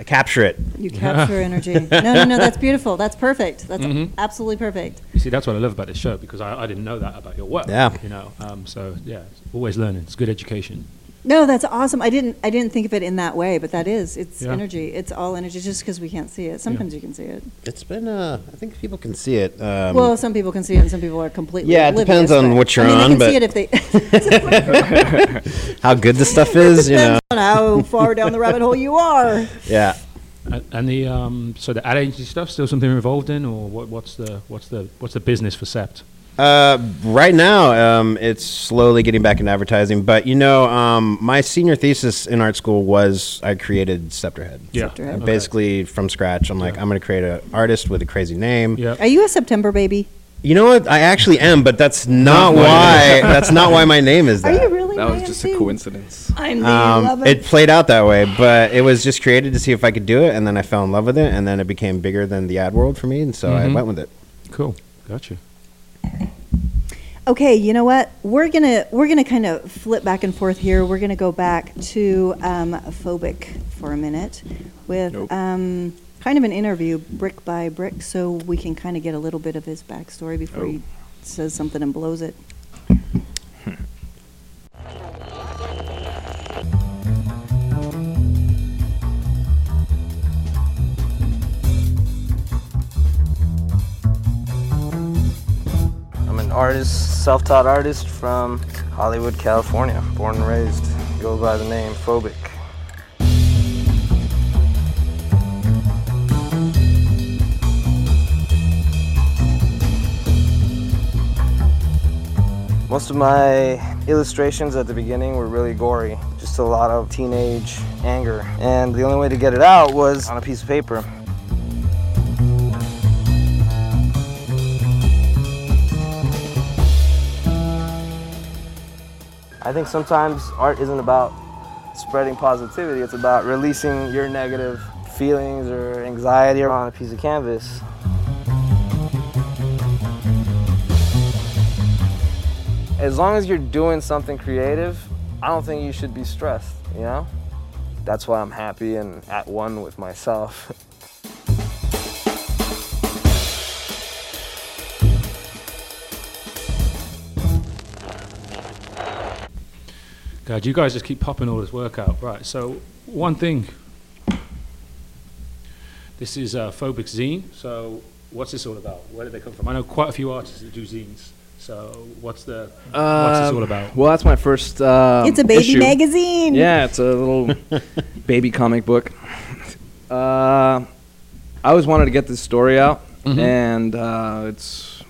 I 0.00 0.02
capture 0.02 0.42
it. 0.42 0.58
You 0.78 0.90
capture 0.90 1.40
energy. 1.50 1.74
No, 1.74 2.00
no, 2.00 2.24
no. 2.24 2.38
That's 2.38 2.56
beautiful. 2.56 2.96
That's 2.96 3.14
perfect. 3.14 3.68
That's 3.68 3.82
Mhm. 3.84 4.12
absolutely 4.16 4.56
perfect. 4.56 5.02
You 5.12 5.20
see, 5.20 5.28
that's 5.28 5.46
what 5.46 5.54
I 5.54 5.58
love 5.58 5.72
about 5.72 5.88
this 5.88 5.98
show 5.98 6.16
because 6.16 6.40
I, 6.40 6.62
I 6.62 6.66
didn't 6.66 6.84
know 6.84 6.98
that 6.98 7.18
about 7.18 7.36
your 7.36 7.44
work. 7.46 7.66
Yeah. 7.68 7.94
You 8.02 8.08
know, 8.08 8.32
um, 8.40 8.66
so 8.66 8.96
yeah, 9.04 9.24
always 9.52 9.76
learning. 9.76 10.02
It's 10.02 10.16
good 10.16 10.30
education. 10.30 10.86
No, 11.22 11.44
that's 11.44 11.64
awesome. 11.64 12.00
I 12.00 12.08
didn't. 12.08 12.38
I 12.42 12.48
didn't 12.48 12.72
think 12.72 12.86
of 12.86 12.94
it 12.94 13.02
in 13.02 13.16
that 13.16 13.36
way, 13.36 13.58
but 13.58 13.72
that 13.72 13.86
is. 13.86 14.16
It's 14.16 14.40
Yeah. 14.40 14.52
energy. 14.52 14.88
It's 14.92 15.12
all 15.12 15.36
energy. 15.36 15.60
Just 15.60 15.80
because 15.82 16.00
we 16.00 16.08
can't 16.08 16.30
see 16.30 16.46
it, 16.46 16.60
sometimes 16.62 16.94
you 16.94 17.00
can 17.00 17.12
see 17.12 17.24
it. 17.24 17.42
It's 17.64 17.84
been. 17.84 18.08
Uh, 18.08 18.38
I 18.50 18.56
think 18.56 18.78
people 18.80 18.96
can 18.96 19.14
see 19.14 19.36
it. 19.36 19.60
Um, 19.60 19.94
well, 19.94 20.16
some 20.16 20.32
people 20.32 20.50
can 20.50 20.64
see 20.64 20.76
it, 20.76 20.80
and 20.80 20.90
some 20.90 21.00
people 21.02 21.20
are 21.20 21.28
completely. 21.28 21.72
Yeah, 21.74 21.90
it 21.90 21.96
depends 21.96 22.30
on 22.32 22.56
what 22.56 22.74
you're 22.74 22.86
I 22.86 22.88
mean, 22.88 22.98
on, 22.98 23.18
They 23.18 23.18
can 23.18 23.18
but- 23.18 23.30
see 23.30 23.36
it 23.36 23.42
if 23.42 23.52
they. 23.54 23.66
how 25.82 25.94
good 25.94 26.16
the 26.16 26.24
stuff 26.24 26.56
is, 26.56 26.88
you 26.88 26.96
know. 26.96 27.18
Depends 27.18 27.22
on 27.32 27.38
how 27.38 27.82
far 27.82 28.14
down 28.14 28.32
the 28.32 28.38
rabbit 28.38 28.62
hole 28.62 28.74
you 28.74 28.96
are. 28.96 29.46
Yeah. 29.66 29.96
And, 30.46 30.64
and 30.72 30.88
the 30.88 31.06
um, 31.06 31.54
so 31.58 31.74
the 31.74 31.86
ad 31.86 31.98
agency 31.98 32.24
stuff 32.24 32.48
still 32.50 32.66
something 32.66 32.88
you're 32.88 32.96
involved 32.96 33.28
in, 33.28 33.44
or 33.44 33.68
what, 33.68 33.88
what's 33.88 34.14
the 34.14 34.40
what's 34.48 34.68
the 34.68 34.88
what's 34.98 35.12
the 35.14 35.20
business 35.20 35.54
for 35.54 35.66
Sept? 35.66 36.00
Uh, 36.40 36.78
right 37.04 37.34
now, 37.34 37.72
um, 38.00 38.16
it's 38.18 38.44
slowly 38.44 39.02
getting 39.02 39.20
back 39.20 39.40
into 39.40 39.52
advertising. 39.52 40.02
But 40.02 40.26
you 40.26 40.34
know, 40.34 40.64
um, 40.64 41.18
my 41.20 41.42
senior 41.42 41.76
thesis 41.76 42.26
in 42.26 42.40
art 42.40 42.56
school 42.56 42.84
was 42.84 43.40
I 43.42 43.54
created 43.56 44.08
Septerhed. 44.08 44.60
Yeah. 44.72 44.88
Septerhed. 44.88 45.16
Okay. 45.16 45.24
Basically, 45.26 45.84
from 45.84 46.08
scratch, 46.08 46.48
I'm 46.50 46.58
like, 46.58 46.78
I'm 46.78 46.88
going 46.88 46.98
to 46.98 47.04
create 47.04 47.24
an 47.24 47.40
artist 47.52 47.90
with 47.90 48.00
a 48.00 48.06
crazy 48.06 48.36
name. 48.38 48.76
Yeah. 48.78 48.96
Are 48.98 49.06
you 49.06 49.22
a 49.24 49.28
September 49.28 49.70
baby? 49.70 50.08
You 50.42 50.54
know 50.54 50.64
what? 50.64 50.88
I 50.88 51.00
actually 51.00 51.38
am, 51.38 51.62
but 51.62 51.76
that's 51.76 52.06
not 52.06 52.54
Not 52.54 52.54
why. 52.54 52.62
why. 52.62 53.20
that's 53.34 53.50
not 53.50 53.70
why 53.70 53.84
my 53.84 54.00
name 54.00 54.26
is 54.26 54.42
Are 54.42 54.50
that. 54.54 54.62
you 54.62 54.74
really? 54.74 54.96
That 54.96 55.10
was 55.10 55.22
just 55.24 55.44
a 55.44 55.54
coincidence. 55.58 56.32
I 56.38 56.54
know. 56.54 56.64
Um, 56.66 57.04
love 57.04 57.26
it 57.26 57.38
it. 57.40 57.44
played 57.44 57.68
out 57.68 57.88
that 57.88 58.06
way, 58.06 58.24
but 58.38 58.72
it 58.72 58.80
was 58.80 59.04
just 59.04 59.22
created 59.22 59.52
to 59.52 59.58
see 59.58 59.72
if 59.72 59.84
I 59.84 59.90
could 59.90 60.06
do 60.06 60.22
it, 60.22 60.34
and 60.34 60.46
then 60.46 60.56
I 60.56 60.62
fell 60.62 60.82
in 60.84 60.90
love 60.92 61.04
with 61.04 61.18
it, 61.18 61.30
and 61.34 61.46
then 61.46 61.60
it 61.60 61.66
became 61.66 62.00
bigger 62.00 62.26
than 62.26 62.46
the 62.46 62.56
ad 62.58 62.72
world 62.72 62.96
for 62.96 63.06
me, 63.06 63.20
and 63.20 63.36
so 63.36 63.54
I 63.54 63.66
Mhm. 63.66 63.74
went 63.74 63.86
with 63.88 63.98
it. 63.98 64.08
Cool. 64.50 64.74
Gotcha. 65.06 65.36
Okay, 67.26 67.54
you 67.54 67.72
know 67.72 67.84
what? 67.84 68.10
We're 68.22 68.48
gonna 68.48 68.86
we're 68.90 69.06
gonna 69.06 69.24
kind 69.24 69.46
of 69.46 69.70
flip 69.70 70.02
back 70.02 70.24
and 70.24 70.34
forth 70.34 70.58
here. 70.58 70.84
We're 70.84 70.98
gonna 70.98 71.16
go 71.16 71.30
back 71.30 71.74
to 71.80 72.34
um, 72.40 72.72
Phobik 72.72 73.60
for 73.74 73.92
a 73.92 73.96
minute 73.96 74.42
with 74.88 75.12
Nope. 75.12 75.30
um, 75.30 75.94
kind 76.20 76.38
of 76.38 76.44
an 76.44 76.52
interview, 76.52 76.98
brick 76.98 77.44
by 77.44 77.68
brick, 77.68 78.02
so 78.02 78.32
we 78.32 78.56
can 78.56 78.74
kind 78.74 78.96
of 78.96 79.02
get 79.02 79.14
a 79.14 79.18
little 79.18 79.38
bit 79.38 79.54
of 79.54 79.64
his 79.64 79.82
backstory 79.82 80.38
before 80.38 80.66
he 80.66 80.82
says 81.22 81.54
something 81.54 81.82
and 81.82 81.92
blows 81.92 82.22
it. 82.22 82.34
artist, 96.50 97.24
self-taught 97.24 97.66
artist 97.66 98.08
from 98.08 98.58
Hollywood, 98.92 99.38
California. 99.38 100.02
Born 100.14 100.36
and 100.36 100.46
raised. 100.46 100.84
Go 101.20 101.36
by 101.36 101.56
the 101.56 101.68
name 101.68 101.92
Phobik. 101.92 102.34
Most 112.88 113.08
of 113.10 113.14
my 113.14 113.78
illustrations 114.08 114.74
at 114.74 114.88
the 114.88 114.94
beginning 114.94 115.36
were 115.36 115.46
really 115.46 115.74
gory, 115.74 116.18
just 116.38 116.58
a 116.58 116.64
lot 116.64 116.90
of 116.90 117.08
teenage 117.08 117.78
anger. 118.02 118.40
And 118.58 118.92
the 118.92 119.04
only 119.04 119.16
way 119.16 119.28
to 119.28 119.36
get 119.36 119.54
it 119.54 119.62
out 119.62 119.94
was 119.94 120.28
on 120.28 120.36
a 120.36 120.40
piece 120.40 120.62
of 120.62 120.68
paper. 120.68 121.04
I 129.62 129.74
think 129.74 129.86
sometimes 129.86 130.42
art 130.56 130.80
isn't 130.80 130.98
about 130.98 131.34
spreading 131.94 132.34
positivity, 132.34 133.02
it's 133.02 133.12
about 133.12 133.44
releasing 133.44 134.10
your 134.10 134.26
negative 134.26 134.80
feelings 135.16 135.68
or 135.68 136.02
anxiety 136.02 136.64
on 136.64 136.88
a 136.88 136.90
piece 136.90 137.12
of 137.12 137.20
canvas. 137.20 137.80
As 142.98 143.18
long 143.18 143.36
as 143.36 143.46
you're 143.46 143.58
doing 143.58 144.00
something 144.00 144.38
creative, 144.38 144.98
I 145.42 145.48
don't 145.48 145.64
think 145.64 145.82
you 145.82 145.92
should 145.92 146.14
be 146.14 146.24
stressed, 146.24 146.74
you 146.94 147.02
know? 147.02 147.26
That's 148.06 148.26
why 148.26 148.40
I'm 148.40 148.50
happy 148.50 148.96
and 148.96 149.26
at 149.28 149.46
one 149.46 149.82
with 149.82 149.98
myself. 149.98 150.72
God, 160.50 160.66
you 160.66 160.72
guys 160.72 160.94
just 160.94 161.04
keep 161.04 161.20
popping 161.20 161.48
all 161.48 161.60
this 161.60 161.72
work 161.72 161.96
out. 162.00 162.20
Right. 162.20 162.44
So 162.44 162.80
one 163.06 163.36
thing. 163.36 163.68
This 166.18 166.36
is 166.36 166.56
uh, 166.56 166.72
Phobik 166.72 167.04
Zine. 167.06 167.44
So 167.54 168.02
what's 168.32 168.50
this 168.50 168.66
all 168.66 168.76
about? 168.76 168.98
Where 169.12 169.22
did 169.24 169.32
they 169.32 169.38
come 169.38 169.52
from? 169.52 169.68
I 169.68 169.74
know 169.74 169.84
quite 169.84 170.08
a 170.08 170.12
few 170.12 170.32
artists 170.32 170.60
that 170.60 170.72
do 170.72 170.82
zines. 170.82 171.28
So 171.58 172.08
what's 172.20 172.42
the 172.42 172.68
what's 172.90 173.38
this 173.38 173.50
all 173.52 173.58
Um, 173.58 173.62
about? 173.62 173.94
Well, 173.94 174.10
that's 174.10 174.24
my 174.24 174.34
first. 174.34 174.82
Um, 174.82 175.28
it's 175.28 175.38
a 175.38 175.44
baby 175.44 175.60
issue. 175.70 175.78
magazine. 175.78 176.56
Yeah, 176.56 176.84
it's 176.86 176.98
a 176.98 177.04
little 177.04 177.54
baby 178.26 178.50
comic 178.50 178.84
book. 178.84 179.12
Uh, 180.10 180.80
I 181.62 181.70
always 181.70 181.86
wanted 181.86 182.06
to 182.06 182.10
get 182.10 182.26
this 182.26 182.40
story 182.40 182.76
out, 182.76 183.02
Mhm. 183.22 183.38
and 183.38 183.94
uh, 183.94 184.42
it's 184.48 185.04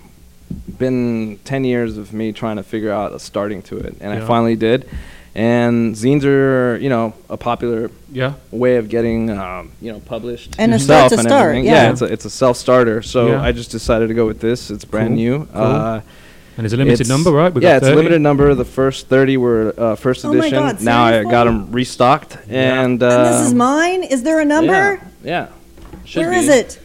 been 0.77 1.39
10 1.45 1.63
years 1.63 1.97
of 1.97 2.13
me 2.13 2.31
trying 2.31 2.57
to 2.57 2.63
figure 2.63 2.91
out 2.91 3.11
a 3.11 3.17
starting 3.19 3.63
to 3.63 3.77
it, 3.79 3.95
and 4.01 4.13
Yeah. 4.13 4.23
I 4.23 4.27
finally 4.27 4.55
did. 4.55 4.87
And 5.33 5.95
zines 5.95 6.25
are, 6.25 6.77
you 6.77 6.89
know, 6.89 7.13
a 7.29 7.37
popular 7.37 7.89
Yeah. 8.11 8.33
way 8.51 8.75
of 8.75 8.89
getting, 8.89 9.29
um, 9.29 9.71
you 9.81 9.91
know, 9.93 9.99
published. 9.99 10.55
And 10.59 10.73
a 10.73 10.75
yourself 10.75 11.07
start 11.07 11.11
and 11.19 11.21
start, 11.29 11.43
everything. 11.49 11.65
yeah. 11.65 11.91
it's 11.91 12.01
a, 12.01 12.05
it's 12.05 12.25
a 12.25 12.29
self-starter. 12.29 13.01
So 13.01 13.27
Yeah. 13.27 13.41
I 13.41 13.53
just 13.53 13.71
decided 13.71 14.07
to 14.09 14.13
go 14.13 14.25
with 14.25 14.41
this. 14.41 14.69
It's 14.69 14.83
brand 14.83 15.09
Cool, 15.09 15.15
new. 15.15 15.37
cool. 15.53 15.61
Uh, 15.61 16.01
And 16.57 16.65
it's 16.65 16.73
a 16.73 16.77
limited 16.77 16.99
it's- 17.01 17.07
number, 17.07 17.31
right? 17.31 17.53
We 17.53 17.61
got 17.61 17.67
yeah, 17.69 17.77
it's 17.77 17.87
a 17.87 17.95
limited 17.95 18.19
number. 18.21 18.53
The 18.55 18.65
first 18.65 19.07
30 19.07 19.37
were 19.37 19.73
uh, 19.77 19.95
first 19.95 20.25
Oh 20.25 20.33
my 20.33 20.39
edition. 20.39 20.59
God, 20.59 20.81
now 20.81 21.05
I 21.05 21.23
got 21.23 21.45
them 21.45 21.71
restocked, 21.71 22.37
and, 22.49 23.01
uh, 23.01 23.07
And 23.09 23.25
this 23.33 23.47
is 23.47 23.53
mine. 23.53 24.03
Is 24.03 24.23
there 24.23 24.39
a 24.41 24.45
number? 24.45 24.99
Yeah. 25.23 25.47
Should 26.03 26.23
Where 26.23 26.31
be. 26.31 26.37
is 26.39 26.49
it? 26.49 26.79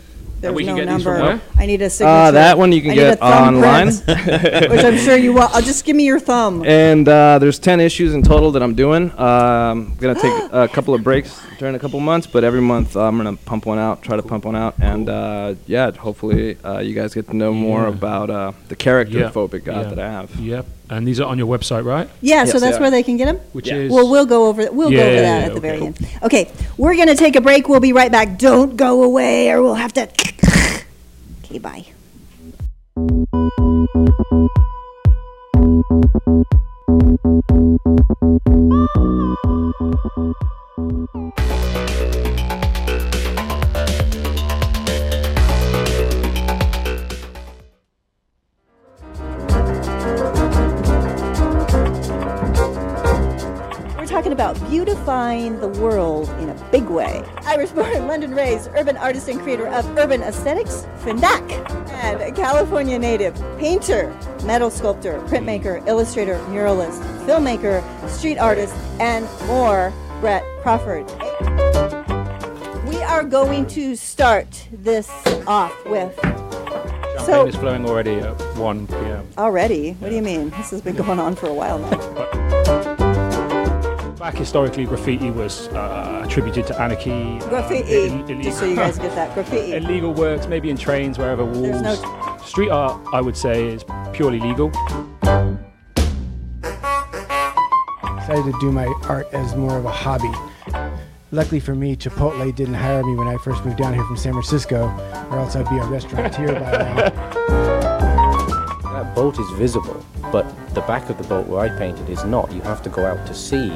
There's 0.46 0.56
we 0.56 0.64
can 0.64 0.76
no 0.76 0.85
get 0.85 0.94
these 0.94 1.02
from 1.04 1.18
number. 1.18 1.37
where? 1.37 1.62
I 1.62 1.66
need 1.66 1.82
a 1.82 1.90
signature. 1.90 2.14
Uh, 2.16 2.30
that 2.32 2.59
one 2.59 2.72
you 2.72 2.80
can 2.82 2.90
I 2.90 2.94
need 2.94 3.00
get 3.00 3.14
a 3.14 3.16
thumbprint, 3.16 4.09
online. 4.09 4.70
which 4.70 4.85
I'm 4.85 4.96
sure 4.98 5.16
you 5.16 5.32
will. 5.32 5.48
I'll 5.52 5.62
just 5.62 5.85
give 5.85 5.96
me 5.96 6.04
your 6.04 6.20
thumb. 6.20 6.64
And 6.66 7.09
uh, 7.09 7.38
there's 7.38 7.59
10 7.59 7.80
issues 7.80 8.14
in 8.14 8.22
total 8.22 8.50
that 8.52 8.62
I'm 8.62 8.74
doing. 8.74 9.11
Um, 9.18 9.92
I'm 9.92 9.94
going 9.96 10.14
to 10.14 10.20
take 10.20 10.32
a 10.52 10.68
couple 10.68 10.94
of 10.94 11.02
breaks 11.02 11.40
during 11.59 11.74
a 11.74 11.78
couple 11.78 11.98
months, 12.00 12.26
but 12.26 12.44
every 12.44 12.61
month 12.61 12.96
uh, 12.96 13.02
I'm 13.02 13.16
going 13.20 13.37
to 13.37 13.42
pump 13.44 13.66
one 13.66 13.78
out, 13.78 14.02
try 14.02 14.16
to 14.16 14.22
pump 14.22 14.44
one 14.44 14.56
out. 14.56 14.74
And 14.80 15.09
uh, 15.09 15.54
yeah, 15.66 15.90
hopefully 15.92 16.56
uh, 16.64 16.78
you 16.80 16.94
guys 16.94 17.14
get 17.14 17.26
to 17.28 17.37
know 17.37 17.52
more 17.52 17.82
Yeah. 17.82 17.88
about 17.88 18.30
uh, 18.30 18.52
the 18.68 18.76
character 18.76 19.18
Yeah. 19.18 19.30
Phobik 19.30 19.64
God 19.64 19.76
Yeah. 19.85 19.88
that 19.94 19.98
I 19.98 20.11
have. 20.11 20.35
Yep. 20.37 20.66
And 20.88 21.06
these 21.09 21.18
are 21.20 21.26
on 21.28 21.37
your 21.37 21.48
website, 21.48 21.85
right? 21.85 22.09
Yeah, 22.20 22.44
so 22.44 22.52
Yes, 22.52 22.61
that's 22.61 22.76
yeah. 22.76 22.80
where 22.80 22.90
they 22.92 23.02
can 23.02 23.16
get 23.16 23.24
them. 23.24 23.38
Which 23.52 23.66
Yeah. 23.66 23.74
is 23.74 23.92
Well, 23.92 24.09
we'll 24.09 24.24
go 24.26 24.46
over 24.46 24.70
we'll 24.70 24.92
Yeah, 24.92 24.98
go 24.98 25.02
over 25.06 25.14
yeah, 25.14 25.20
that 25.22 25.40
yeah, 25.40 25.46
at 25.46 25.54
the 25.54 25.61
very 25.61 25.76
okay. 25.78 25.87
end. 25.87 26.09
Okay, 26.22 26.50
we're 26.76 26.94
gonna 26.96 27.16
take 27.16 27.35
a 27.35 27.40
break. 27.40 27.68
We'll 27.68 27.80
be 27.80 27.92
right 27.92 28.12
back. 28.12 28.38
Don't 28.38 28.76
go 28.76 29.02
away, 29.02 29.50
or 29.50 29.62
we'll 29.62 29.74
have 29.74 29.92
to 29.94 30.06
Okay, 31.46 31.59
bye. 31.59 31.95
Irish 57.57 57.71
born, 57.71 57.90
in 57.90 58.07
London 58.07 58.35
raised, 58.35 58.69
urban 58.75 58.99
artist 58.99 59.29
and 59.29 59.40
creator 59.40 59.66
of 59.69 59.87
urban 59.97 60.23
aesthetics, 60.23 60.87
Findac. 60.99 61.40
And 61.90 62.21
a 62.21 62.31
California 62.31 62.99
native, 62.99 63.35
painter, 63.59 64.14
metal 64.45 64.71
sculptor, 64.71 65.21
printmaker, 65.21 65.83
illustrator, 65.88 66.38
muralist, 66.51 67.01
filmmaker, 67.25 67.83
street 68.11 68.37
artist, 68.37 68.75
and 69.01 69.27
more, 69.47 69.90
Brett 70.21 70.45
Crawford. 70.61 71.07
We 72.87 73.03
are 73.03 73.25
going 73.25 73.66
to 73.69 73.97
start 73.97 74.69
this 74.71 75.09
off 75.47 75.73
with. 75.87 76.14
Champagne 76.21 77.25
So, 77.25 77.47
is 77.47 77.57
flowing 77.57 77.87
already 77.87 78.16
at 78.16 78.38
1 78.59 78.87
p.m. 78.87 79.27
already? 79.38 79.92
What 79.92 80.11
do 80.11 80.14
you 80.14 80.21
mean? 80.21 80.51
This 80.51 80.73
has 80.73 80.83
been 80.83 80.95
going 80.95 81.19
on 81.19 81.35
for 81.35 81.47
a 81.47 81.55
while 81.55 81.79
now. 81.79 82.45
Back 84.27 84.35
historically, 84.39 84.87
graffiti 84.87 85.31
was 85.31 85.69
uh, 85.69 86.23
attributed 86.25 86.67
to 86.67 86.81
anarchy. 86.83 87.12
uh, 87.12 87.49
Graffiti, 87.49 87.93
ill- 87.93 88.12
illegal- 88.25 88.43
just 88.43 88.59
so 88.59 88.65
you 88.65 88.75
guys 88.75 88.99
get 88.99 89.15
that. 89.15 89.33
Graffiti. 89.35 89.75
illegal 89.77 90.12
works, 90.12 90.49
maybe 90.49 90.69
in 90.69 90.77
trains, 90.77 91.17
wherever 91.17 91.45
walls. 91.45 91.81
no 91.81 91.95
Street 92.45 92.71
art, 92.71 93.01
I 93.12 93.21
would 93.21 93.37
say, 93.37 93.69
is 93.69 93.85
purely 94.12 94.41
legal. 94.41 94.71
decided 98.19 98.53
to 98.53 98.57
do 98.61 98.73
my 98.73 98.87
art 99.09 99.29
as 99.33 99.55
more 99.55 99.79
of 99.79 99.85
a 99.85 99.93
hobby. 99.93 100.33
Luckily 101.31 101.61
for 101.61 101.77
me, 101.77 101.95
Chipotle 101.95 102.53
didn't 102.53 102.75
hire 102.75 103.05
me 103.05 103.15
when 103.15 103.29
I 103.29 103.37
first 103.37 103.65
moved 103.65 103.79
down 103.79 103.95
here 103.95 104.05
from 104.07 104.17
San 104.17 104.33
Francisco, 104.33 104.87
or 105.31 105.39
else 105.39 105.55
I'd 105.55 105.71
be 105.71 105.77
a 105.79 105.85
restaurateur 105.87 106.53
by 106.59 106.73
now. 106.73 107.23
That 109.16 109.22
boat 109.22 109.38
is 109.38 109.50
visible, 109.52 110.05
but 110.31 110.44
the 110.74 110.83
back 110.83 111.09
of 111.09 111.16
the 111.16 111.24
boat 111.24 111.46
where 111.46 111.61
I 111.61 111.70
painted 111.70 112.11
is 112.11 112.22
not. 112.24 112.52
You 112.52 112.61
have 112.61 112.83
to 112.83 112.90
go 112.90 113.07
out 113.07 113.26
to 113.26 113.33
sea 113.33 113.68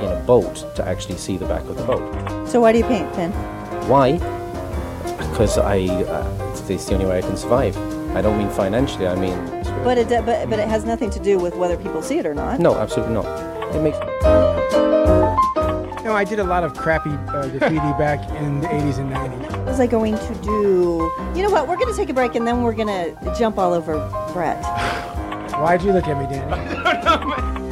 in 0.00 0.08
a 0.08 0.22
boat 0.26 0.64
to 0.76 0.88
actually 0.88 1.18
see 1.18 1.36
the 1.36 1.44
back 1.44 1.60
of 1.64 1.76
the 1.76 1.84
boat. 1.84 2.48
So, 2.48 2.62
why 2.62 2.72
do 2.72 2.78
you 2.78 2.84
paint, 2.84 3.14
Finn? 3.14 3.30
Why? 3.86 4.12
Because 5.30 5.58
I, 5.58 5.80
uh, 5.80 6.50
it's, 6.52 6.70
it's 6.70 6.86
the 6.86 6.94
only 6.94 7.04
way 7.04 7.18
I 7.18 7.20
can 7.20 7.36
survive. 7.36 7.76
I 8.16 8.22
don't 8.22 8.38
mean 8.38 8.48
financially. 8.48 9.06
I 9.06 9.14
mean 9.14 9.36
But 9.84 9.98
it, 9.98 10.08
but, 10.08 10.48
but 10.48 10.58
it 10.58 10.68
has 10.68 10.86
nothing 10.86 11.10
to 11.10 11.18
do 11.20 11.38
with 11.38 11.54
whether 11.54 11.76
people 11.76 12.00
see 12.00 12.16
it 12.18 12.24
or 12.24 12.32
not. 12.34 12.58
no, 12.58 12.74
absolutely 12.74 13.12
not. 13.12 13.26
It 13.76 13.82
makes 13.82 13.98
No, 16.08 16.14
I 16.14 16.24
did 16.24 16.38
a 16.38 16.44
lot 16.44 16.64
of 16.64 16.72
crappy 16.72 17.10
uh, 17.10 17.48
graffiti 17.48 17.76
back 17.98 18.26
in 18.30 18.62
the 18.62 18.66
80s 18.68 18.96
and 18.96 19.12
90s. 19.12 19.50
What 19.50 19.66
was 19.66 19.78
I 19.78 19.86
going 19.86 20.16
to 20.16 20.34
do? 20.36 21.12
You 21.36 21.42
know 21.42 21.50
what? 21.50 21.68
We're 21.68 21.76
going 21.76 21.92
to 21.92 21.94
take 21.94 22.08
a 22.08 22.14
break 22.14 22.34
and 22.34 22.46
then 22.46 22.62
we're 22.62 22.72
going 22.72 22.88
to 22.88 23.34
jump 23.38 23.58
all 23.58 23.74
over 23.74 23.98
Brett. 24.32 24.64
Why'd 25.52 25.82
you 25.82 25.92
look 25.92 26.06
at 26.06 26.16
me, 26.18 26.24
Danny? 26.34 27.64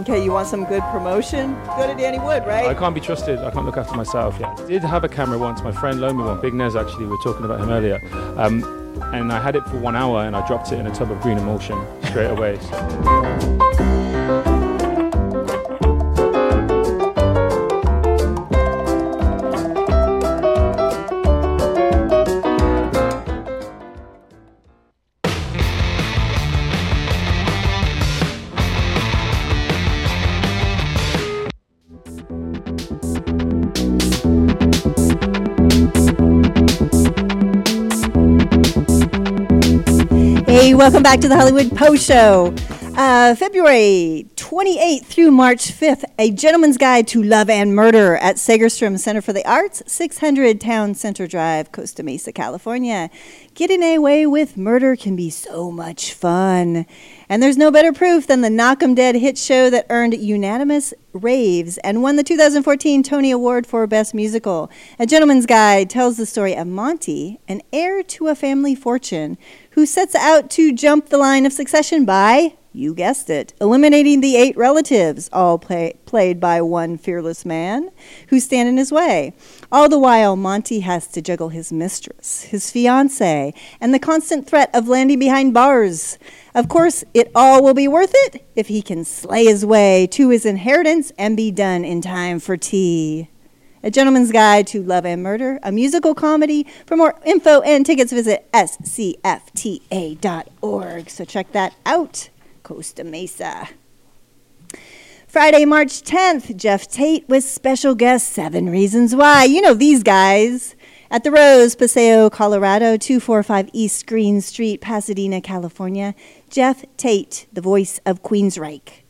Okay, 0.00 0.24
you 0.24 0.32
want 0.32 0.48
some 0.48 0.64
good 0.64 0.82
promotion? 0.84 1.52
Go 1.76 1.86
to 1.86 1.94
Danny 1.94 2.18
Wood, 2.18 2.44
right? 2.46 2.66
I 2.66 2.74
can't 2.74 2.94
be 2.94 3.00
trusted. 3.02 3.38
I 3.40 3.50
can't 3.50 3.66
look 3.66 3.76
after 3.76 3.94
myself. 3.94 4.38
Yeah, 4.40 4.50
I 4.58 4.66
did 4.66 4.82
have 4.82 5.04
a 5.04 5.08
camera 5.08 5.36
once. 5.36 5.62
My 5.62 5.72
friend 5.72 6.00
loaned 6.00 6.16
me 6.16 6.24
one. 6.24 6.40
Big 6.40 6.54
Nez 6.54 6.74
actually. 6.74 7.04
We 7.04 7.10
were 7.10 7.22
talking 7.22 7.44
about 7.44 7.60
him 7.60 7.68
earlier. 7.68 8.00
Um, 8.38 8.64
and 9.12 9.30
I 9.30 9.40
had 9.40 9.54
it 9.54 9.64
for 9.66 9.76
one 9.76 9.94
hour, 9.94 10.24
and 10.24 10.34
I 10.34 10.44
dropped 10.48 10.72
it 10.72 10.78
in 10.78 10.86
a 10.86 10.94
tub 10.94 11.12
of 11.12 11.20
green 11.20 11.36
emulsion 11.36 11.78
straight 12.02 12.30
away. 12.30 12.58
So. 12.58 13.59
Welcome 40.90 41.04
back 41.04 41.20
to 41.20 41.28
the 41.28 41.36
Hollywood 41.36 41.76
Po 41.76 41.94
Sho. 41.94 42.52
Uh, 42.96 43.36
February 43.36 44.26
28th 44.34 45.04
through 45.04 45.30
March 45.30 45.70
5th, 45.70 46.02
A 46.18 46.32
Gentleman's 46.32 46.76
Guide 46.76 47.06
to 47.06 47.22
Love 47.22 47.48
and 47.48 47.76
Murder 47.76 48.16
at 48.16 48.36
Segerstrom 48.36 48.98
Center 48.98 49.22
for 49.22 49.32
the 49.32 49.48
Arts, 49.48 49.84
600 49.86 50.60
Town 50.60 50.94
Center 50.94 51.28
Drive, 51.28 51.70
Costa 51.70 52.02
Mesa, 52.02 52.32
California. 52.32 53.08
Getting 53.54 53.84
away 53.84 54.26
with 54.26 54.56
murder 54.56 54.96
can 54.96 55.14
be 55.14 55.30
so 55.30 55.70
much 55.70 56.12
fun. 56.12 56.86
And 57.28 57.40
there's 57.40 57.56
no 57.56 57.70
better 57.70 57.92
proof 57.92 58.26
than 58.26 58.40
the 58.40 58.50
Knock 58.50 58.82
'em 58.82 58.96
Dead 58.96 59.14
hit 59.14 59.38
show 59.38 59.70
that 59.70 59.86
earned 59.90 60.14
unanimous 60.14 60.92
raves 61.12 61.78
and 61.78 62.02
won 62.02 62.16
the 62.16 62.24
2014 62.24 63.04
Tony 63.04 63.30
Award 63.30 63.66
for 63.66 63.86
Best 63.86 64.14
Musical. 64.14 64.68
A 64.98 65.06
Gentleman's 65.06 65.46
Guide 65.46 65.88
tells 65.88 66.16
the 66.16 66.26
story 66.26 66.56
of 66.56 66.66
Monty, 66.66 67.38
an 67.46 67.62
heir 67.72 68.02
to 68.02 68.26
a 68.26 68.34
family 68.34 68.74
fortune, 68.74 69.38
who 69.80 69.86
sets 69.86 70.14
out 70.14 70.50
to 70.50 70.74
jump 70.74 71.08
the 71.08 71.16
line 71.16 71.46
of 71.46 71.54
succession 71.54 72.04
by, 72.04 72.54
you 72.70 72.92
guessed 72.94 73.30
it, 73.30 73.54
eliminating 73.62 74.20
the 74.20 74.36
eight 74.36 74.54
relatives, 74.54 75.30
all 75.32 75.56
play, 75.56 75.94
played 76.04 76.38
by 76.38 76.60
one 76.60 76.98
fearless 76.98 77.46
man, 77.46 77.90
who 78.28 78.38
stand 78.38 78.68
in 78.68 78.76
his 78.76 78.92
way. 78.92 79.32
All 79.72 79.88
the 79.88 79.98
while, 79.98 80.36
Monty 80.36 80.80
has 80.80 81.06
to 81.06 81.22
juggle 81.22 81.48
his 81.48 81.72
mistress, 81.72 82.42
his 82.42 82.70
fiance, 82.70 83.54
and 83.80 83.94
the 83.94 83.98
constant 83.98 84.46
threat 84.46 84.68
of 84.74 84.86
landing 84.86 85.18
behind 85.18 85.54
bars. 85.54 86.18
Of 86.54 86.68
course, 86.68 87.02
it 87.14 87.32
all 87.34 87.64
will 87.64 87.72
be 87.72 87.88
worth 87.88 88.12
it 88.14 88.46
if 88.54 88.68
he 88.68 88.82
can 88.82 89.06
slay 89.06 89.46
his 89.46 89.64
way 89.64 90.06
to 90.08 90.28
his 90.28 90.44
inheritance 90.44 91.10
and 91.16 91.38
be 91.38 91.50
done 91.50 91.86
in 91.86 92.02
time 92.02 92.38
for 92.38 92.58
tea. 92.58 93.30
A 93.82 93.90
Gentleman's 93.90 94.30
Guide 94.30 94.66
to 94.68 94.82
Love 94.82 95.06
and 95.06 95.22
Murder, 95.22 95.58
a 95.62 95.72
musical 95.72 96.14
comedy. 96.14 96.66
For 96.84 96.98
more 96.98 97.18
info 97.24 97.62
and 97.62 97.86
tickets, 97.86 98.12
visit 98.12 98.46
scfta.org. 98.52 99.10
So 101.10 101.24
check 101.24 101.52
that 101.52 101.74
out, 101.86 102.28
Costa 102.62 103.04
Mesa. 103.04 103.68
Friday, 105.26 105.64
March 105.64 106.02
10th, 106.02 106.56
Geoff 106.56 106.88
Tate 106.88 107.26
with 107.28 107.44
special 107.44 107.94
guest 107.94 108.28
Seven 108.30 108.68
Reasons 108.68 109.14
Why. 109.14 109.44
You 109.44 109.60
know 109.62 109.74
these 109.74 110.02
guys. 110.02 110.74
At 111.10 111.24
the 111.24 111.30
Rose, 111.30 111.74
Paseo, 111.74 112.28
Colorado, 112.30 112.96
245 112.96 113.70
East 113.72 114.06
Green 114.06 114.40
Street, 114.40 114.80
Pasadena, 114.80 115.40
California. 115.40 116.14
Geoff 116.50 116.84
Tate, 116.96 117.46
the 117.52 117.60
voice 117.60 117.98
of 118.04 118.22
Queensryche. 118.22 119.02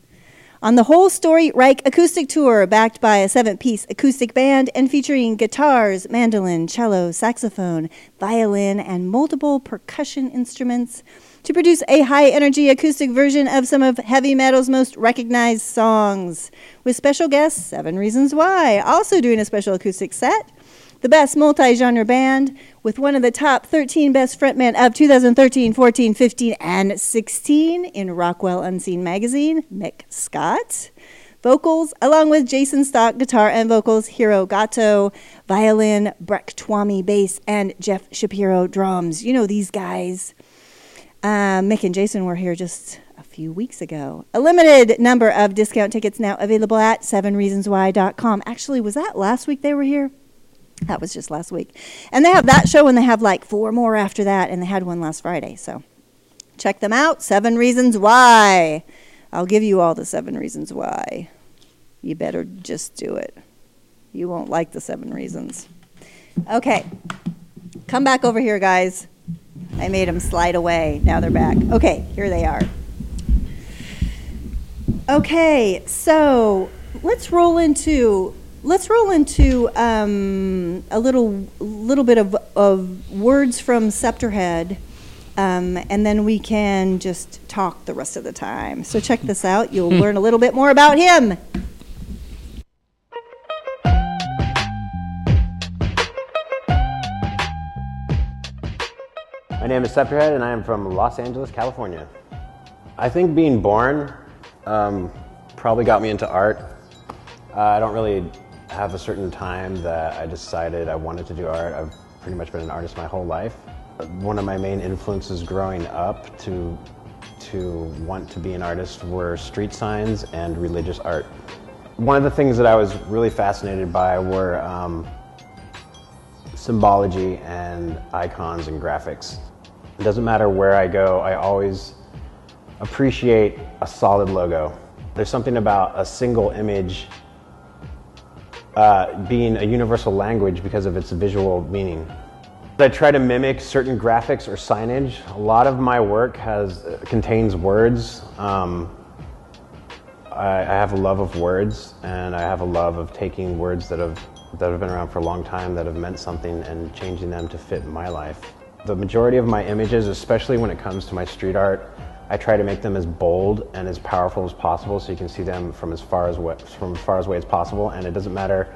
On 0.63 0.75
the 0.75 0.83
whole 0.83 1.09
story 1.09 1.51
Reich 1.55 1.81
acoustic 1.87 2.29
tour, 2.29 2.67
backed 2.67 3.01
by 3.01 3.17
a 3.17 3.27
seven 3.27 3.57
piece 3.57 3.87
acoustic 3.89 4.35
band 4.35 4.69
and 4.75 4.91
featuring 4.91 5.35
guitars, 5.35 6.07
mandolin, 6.07 6.67
cello, 6.67 7.11
saxophone, 7.11 7.89
violin, 8.19 8.79
and 8.79 9.09
multiple 9.09 9.59
percussion 9.59 10.29
instruments 10.29 11.01
to 11.41 11.51
produce 11.51 11.81
a 11.87 12.01
high 12.01 12.29
energy 12.29 12.69
acoustic 12.69 13.09
version 13.09 13.47
of 13.47 13.67
some 13.67 13.81
of 13.81 13.97
heavy 13.97 14.35
metal's 14.35 14.69
most 14.69 14.95
recognized 14.97 15.63
songs. 15.63 16.51
With 16.83 16.95
special 16.95 17.27
guests, 17.27 17.65
Seven 17.65 17.97
Reasons 17.97 18.35
Why, 18.35 18.81
also 18.85 19.19
doing 19.19 19.39
a 19.39 19.45
special 19.45 19.73
acoustic 19.73 20.13
set. 20.13 20.51
The 21.01 21.09
best 21.09 21.35
multi 21.35 21.73
genre 21.73 22.05
band 22.05 22.55
with 22.83 22.99
one 22.99 23.15
of 23.15 23.23
the 23.23 23.31
top 23.31 23.65
13 23.65 24.11
best 24.11 24.39
frontmen 24.39 24.75
of 24.75 24.93
2013, 24.93 25.73
14, 25.73 26.13
15, 26.13 26.53
and 26.59 27.01
16 27.01 27.85
in 27.85 28.11
Rockwell 28.11 28.61
Unseen 28.61 29.03
magazine, 29.03 29.63
Mick 29.73 30.01
Scott. 30.09 30.91
Vocals, 31.41 31.91
along 32.03 32.29
with 32.29 32.47
Jason 32.47 32.85
Stock, 32.85 33.17
guitar 33.17 33.49
and 33.49 33.67
vocals, 33.67 34.05
Hiro 34.05 34.45
Gato, 34.45 35.11
violin, 35.47 36.13
Breck 36.19 36.53
Twami, 36.55 37.03
bass, 37.03 37.41
and 37.47 37.73
Jeff 37.79 38.07
Shapiro, 38.11 38.67
drums. 38.67 39.25
You 39.25 39.33
know 39.33 39.47
these 39.47 39.71
guys. 39.71 40.35
Uh, 41.23 41.61
Mick 41.61 41.83
and 41.83 41.95
Jason 41.95 42.25
were 42.25 42.35
here 42.35 42.53
just 42.53 43.01
a 43.17 43.23
few 43.23 43.51
weeks 43.51 43.81
ago. 43.81 44.25
A 44.35 44.39
limited 44.39 44.99
number 44.99 45.31
of 45.31 45.55
discount 45.55 45.91
tickets 45.91 46.19
now 46.19 46.37
available 46.39 46.77
at 46.77 47.01
sevenreasonswhy.com. 47.01 48.43
Actually, 48.45 48.81
was 48.81 48.93
that 48.93 49.17
last 49.17 49.47
week 49.47 49.63
they 49.63 49.73
were 49.73 49.81
here? 49.81 50.11
That 50.81 51.01
was 51.01 51.13
just 51.13 51.31
last 51.31 51.51
week. 51.51 51.77
And 52.11 52.25
they 52.25 52.31
have 52.31 52.45
that 52.47 52.67
show 52.67 52.87
and 52.87 52.97
they 52.97 53.03
have 53.03 53.21
like 53.21 53.45
four 53.45 53.71
more 53.71 53.95
after 53.95 54.23
that, 54.23 54.49
and 54.49 54.61
they 54.61 54.67
had 54.67 54.83
one 54.83 54.99
last 54.99 55.21
Friday. 55.21 55.55
So 55.55 55.83
check 56.57 56.79
them 56.79 56.93
out. 56.93 57.21
Seven 57.21 57.55
Reasons 57.57 57.97
Why. 57.97 58.83
I'll 59.33 59.45
give 59.45 59.63
you 59.63 59.79
all 59.79 59.95
the 59.95 60.05
seven 60.05 60.37
reasons 60.37 60.73
why. 60.73 61.29
You 62.01 62.15
better 62.15 62.43
just 62.43 62.95
do 62.95 63.15
it. 63.15 63.37
You 64.11 64.27
won't 64.27 64.49
like 64.49 64.71
the 64.71 64.81
seven 64.81 65.13
reasons. 65.13 65.69
Okay. 66.51 66.85
Come 67.87 68.03
back 68.03 68.25
over 68.25 68.39
here, 68.39 68.59
guys. 68.59 69.07
I 69.77 69.87
made 69.87 70.07
them 70.07 70.19
slide 70.19 70.55
away. 70.55 70.99
Now 71.03 71.21
they're 71.21 71.31
back. 71.31 71.57
Okay, 71.71 72.05
here 72.13 72.29
they 72.29 72.45
are. 72.45 72.61
Okay, 75.07 75.81
so 75.85 76.69
let's 77.01 77.31
roll 77.31 77.57
into 77.57 78.35
let's 78.63 78.89
roll 78.89 79.11
into 79.11 79.69
um, 79.75 80.83
a 80.91 80.99
little 80.99 81.47
little 81.59 82.03
bit 82.03 82.17
of, 82.17 82.35
of 82.55 83.11
words 83.11 83.59
from 83.59 83.89
Septerhed, 83.89 84.77
um, 85.37 85.77
and 85.89 86.05
then 86.05 86.23
we 86.23 86.39
can 86.39 86.99
just 86.99 87.47
talk 87.49 87.85
the 87.85 87.93
rest 87.93 88.17
of 88.17 88.23
the 88.23 88.33
time. 88.33 88.83
So 88.83 88.99
check 88.99 89.21
this 89.21 89.43
out. 89.43 89.73
You'll 89.73 89.89
learn 89.91 90.15
a 90.15 90.19
little 90.19 90.39
bit 90.39 90.53
more 90.53 90.69
about 90.69 90.97
him. 90.97 91.37
My 99.59 99.67
name 99.67 99.83
is 99.83 99.91
Septerhed, 99.91 100.35
and 100.35 100.43
I 100.43 100.51
am 100.51 100.63
from 100.63 100.89
Los 100.89 101.19
Angeles, 101.19 101.51
California. 101.51 102.07
I 102.97 103.09
think 103.09 103.35
being 103.35 103.61
born 103.61 104.13
um, 104.65 105.11
probably 105.55 105.85
got 105.85 106.01
me 106.01 106.09
into 106.09 106.27
art. 106.29 106.59
Uh, 107.55 107.61
I 107.61 107.79
don't 107.79 107.93
really 107.93 108.23
have 108.71 108.93
a 108.93 108.99
certain 108.99 109.29
time 109.29 109.81
that 109.83 110.13
I 110.13 110.25
decided 110.25 110.87
I 110.87 110.95
wanted 110.95 111.25
to 111.27 111.33
do 111.33 111.45
art. 111.45 111.73
I've 111.73 111.93
pretty 112.21 112.37
much 112.37 112.53
been 112.53 112.61
an 112.61 112.71
artist 112.71 112.95
my 112.95 113.05
whole 113.05 113.25
life. 113.25 113.53
One 114.21 114.39
of 114.39 114.45
my 114.45 114.57
main 114.57 114.79
influences 114.79 115.43
growing 115.43 115.85
up 115.87 116.37
to 116.39 116.77
to 117.51 117.83
want 118.05 118.31
to 118.31 118.39
be 118.39 118.53
an 118.53 118.61
artist 118.61 119.03
were 119.03 119.35
street 119.35 119.73
signs 119.73 120.23
and 120.31 120.57
religious 120.57 120.99
art. 120.99 121.25
One 121.97 122.15
of 122.15 122.23
the 122.23 122.31
things 122.31 122.55
that 122.57 122.65
I 122.65 122.75
was 122.75 122.95
really 123.07 123.29
fascinated 123.29 123.91
by 123.91 124.17
were 124.19 124.61
um, 124.61 125.05
symbology 126.55 127.37
and 127.39 127.99
icons 128.13 128.69
and 128.69 128.81
graphics. 128.81 129.37
It 129.99 130.03
doesn't 130.03 130.23
matter 130.23 130.47
where 130.47 130.75
I 130.75 130.87
go, 130.87 131.19
I 131.19 131.35
always 131.35 131.95
appreciate 132.79 133.59
a 133.81 133.87
solid 133.87 134.29
logo. 134.29 134.77
There's 135.13 135.29
something 135.29 135.57
about 135.57 135.91
a 135.95 136.05
single 136.05 136.51
image 136.51 137.07
uh, 138.75 139.17
being 139.23 139.57
a 139.57 139.63
universal 139.63 140.13
language 140.13 140.63
because 140.63 140.85
of 140.85 140.95
its 140.97 141.11
visual 141.11 141.61
meaning. 141.69 142.09
I 142.79 142.87
try 142.87 143.11
to 143.11 143.19
mimic 143.19 143.61
certain 143.61 143.99
graphics 143.99 144.47
or 144.47 144.53
signage. 144.53 145.15
A 145.35 145.37
lot 145.37 145.67
of 145.67 145.79
my 145.79 145.99
work 145.99 146.35
has 146.37 146.85
contains 147.05 147.55
words. 147.55 148.23
Um, 148.37 148.89
I, 150.31 150.61
I 150.61 150.63
have 150.63 150.93
a 150.93 150.97
love 150.97 151.19
of 151.19 151.35
words, 151.35 151.93
and 152.01 152.35
I 152.35 152.41
have 152.41 152.61
a 152.61 152.65
love 152.65 152.97
of 152.97 153.13
taking 153.13 153.59
words 153.59 153.87
that 153.89 153.99
have 153.99 154.19
that 154.57 154.71
have 154.71 154.79
been 154.79 154.89
around 154.89 155.09
for 155.09 155.19
a 155.19 155.23
long 155.23 155.43
time, 155.43 155.75
that 155.75 155.85
have 155.85 155.95
meant 155.95 156.19
something, 156.19 156.63
and 156.63 156.93
changing 156.93 157.29
them 157.29 157.47
to 157.49 157.57
fit 157.57 157.85
my 157.85 158.09
life. 158.09 158.53
The 158.85 158.95
majority 158.95 159.37
of 159.37 159.47
my 159.47 159.63
images, 159.63 160.07
especially 160.07 160.57
when 160.57 160.69
it 160.71 160.79
comes 160.79 161.05
to 161.07 161.15
my 161.15 161.23
street 161.23 161.55
art, 161.55 161.93
I 162.31 162.37
try 162.37 162.55
to 162.55 162.63
make 162.63 162.81
them 162.81 162.95
as 162.95 163.05
bold 163.05 163.69
and 163.73 163.89
as 163.89 163.99
powerful 163.99 164.45
as 164.45 164.53
possible, 164.53 165.01
so 165.01 165.11
you 165.11 165.17
can 165.17 165.27
see 165.27 165.43
them 165.43 165.73
from 165.73 165.91
as 165.91 165.99
far 165.99 166.29
as 166.29 166.37
wa- 166.37 166.55
from 166.55 166.95
as 166.95 167.01
far 167.01 167.19
away 167.19 167.35
as 167.35 167.43
possible. 167.43 167.89
And 167.89 168.07
it 168.07 168.13
doesn't 168.13 168.33
matter 168.33 168.73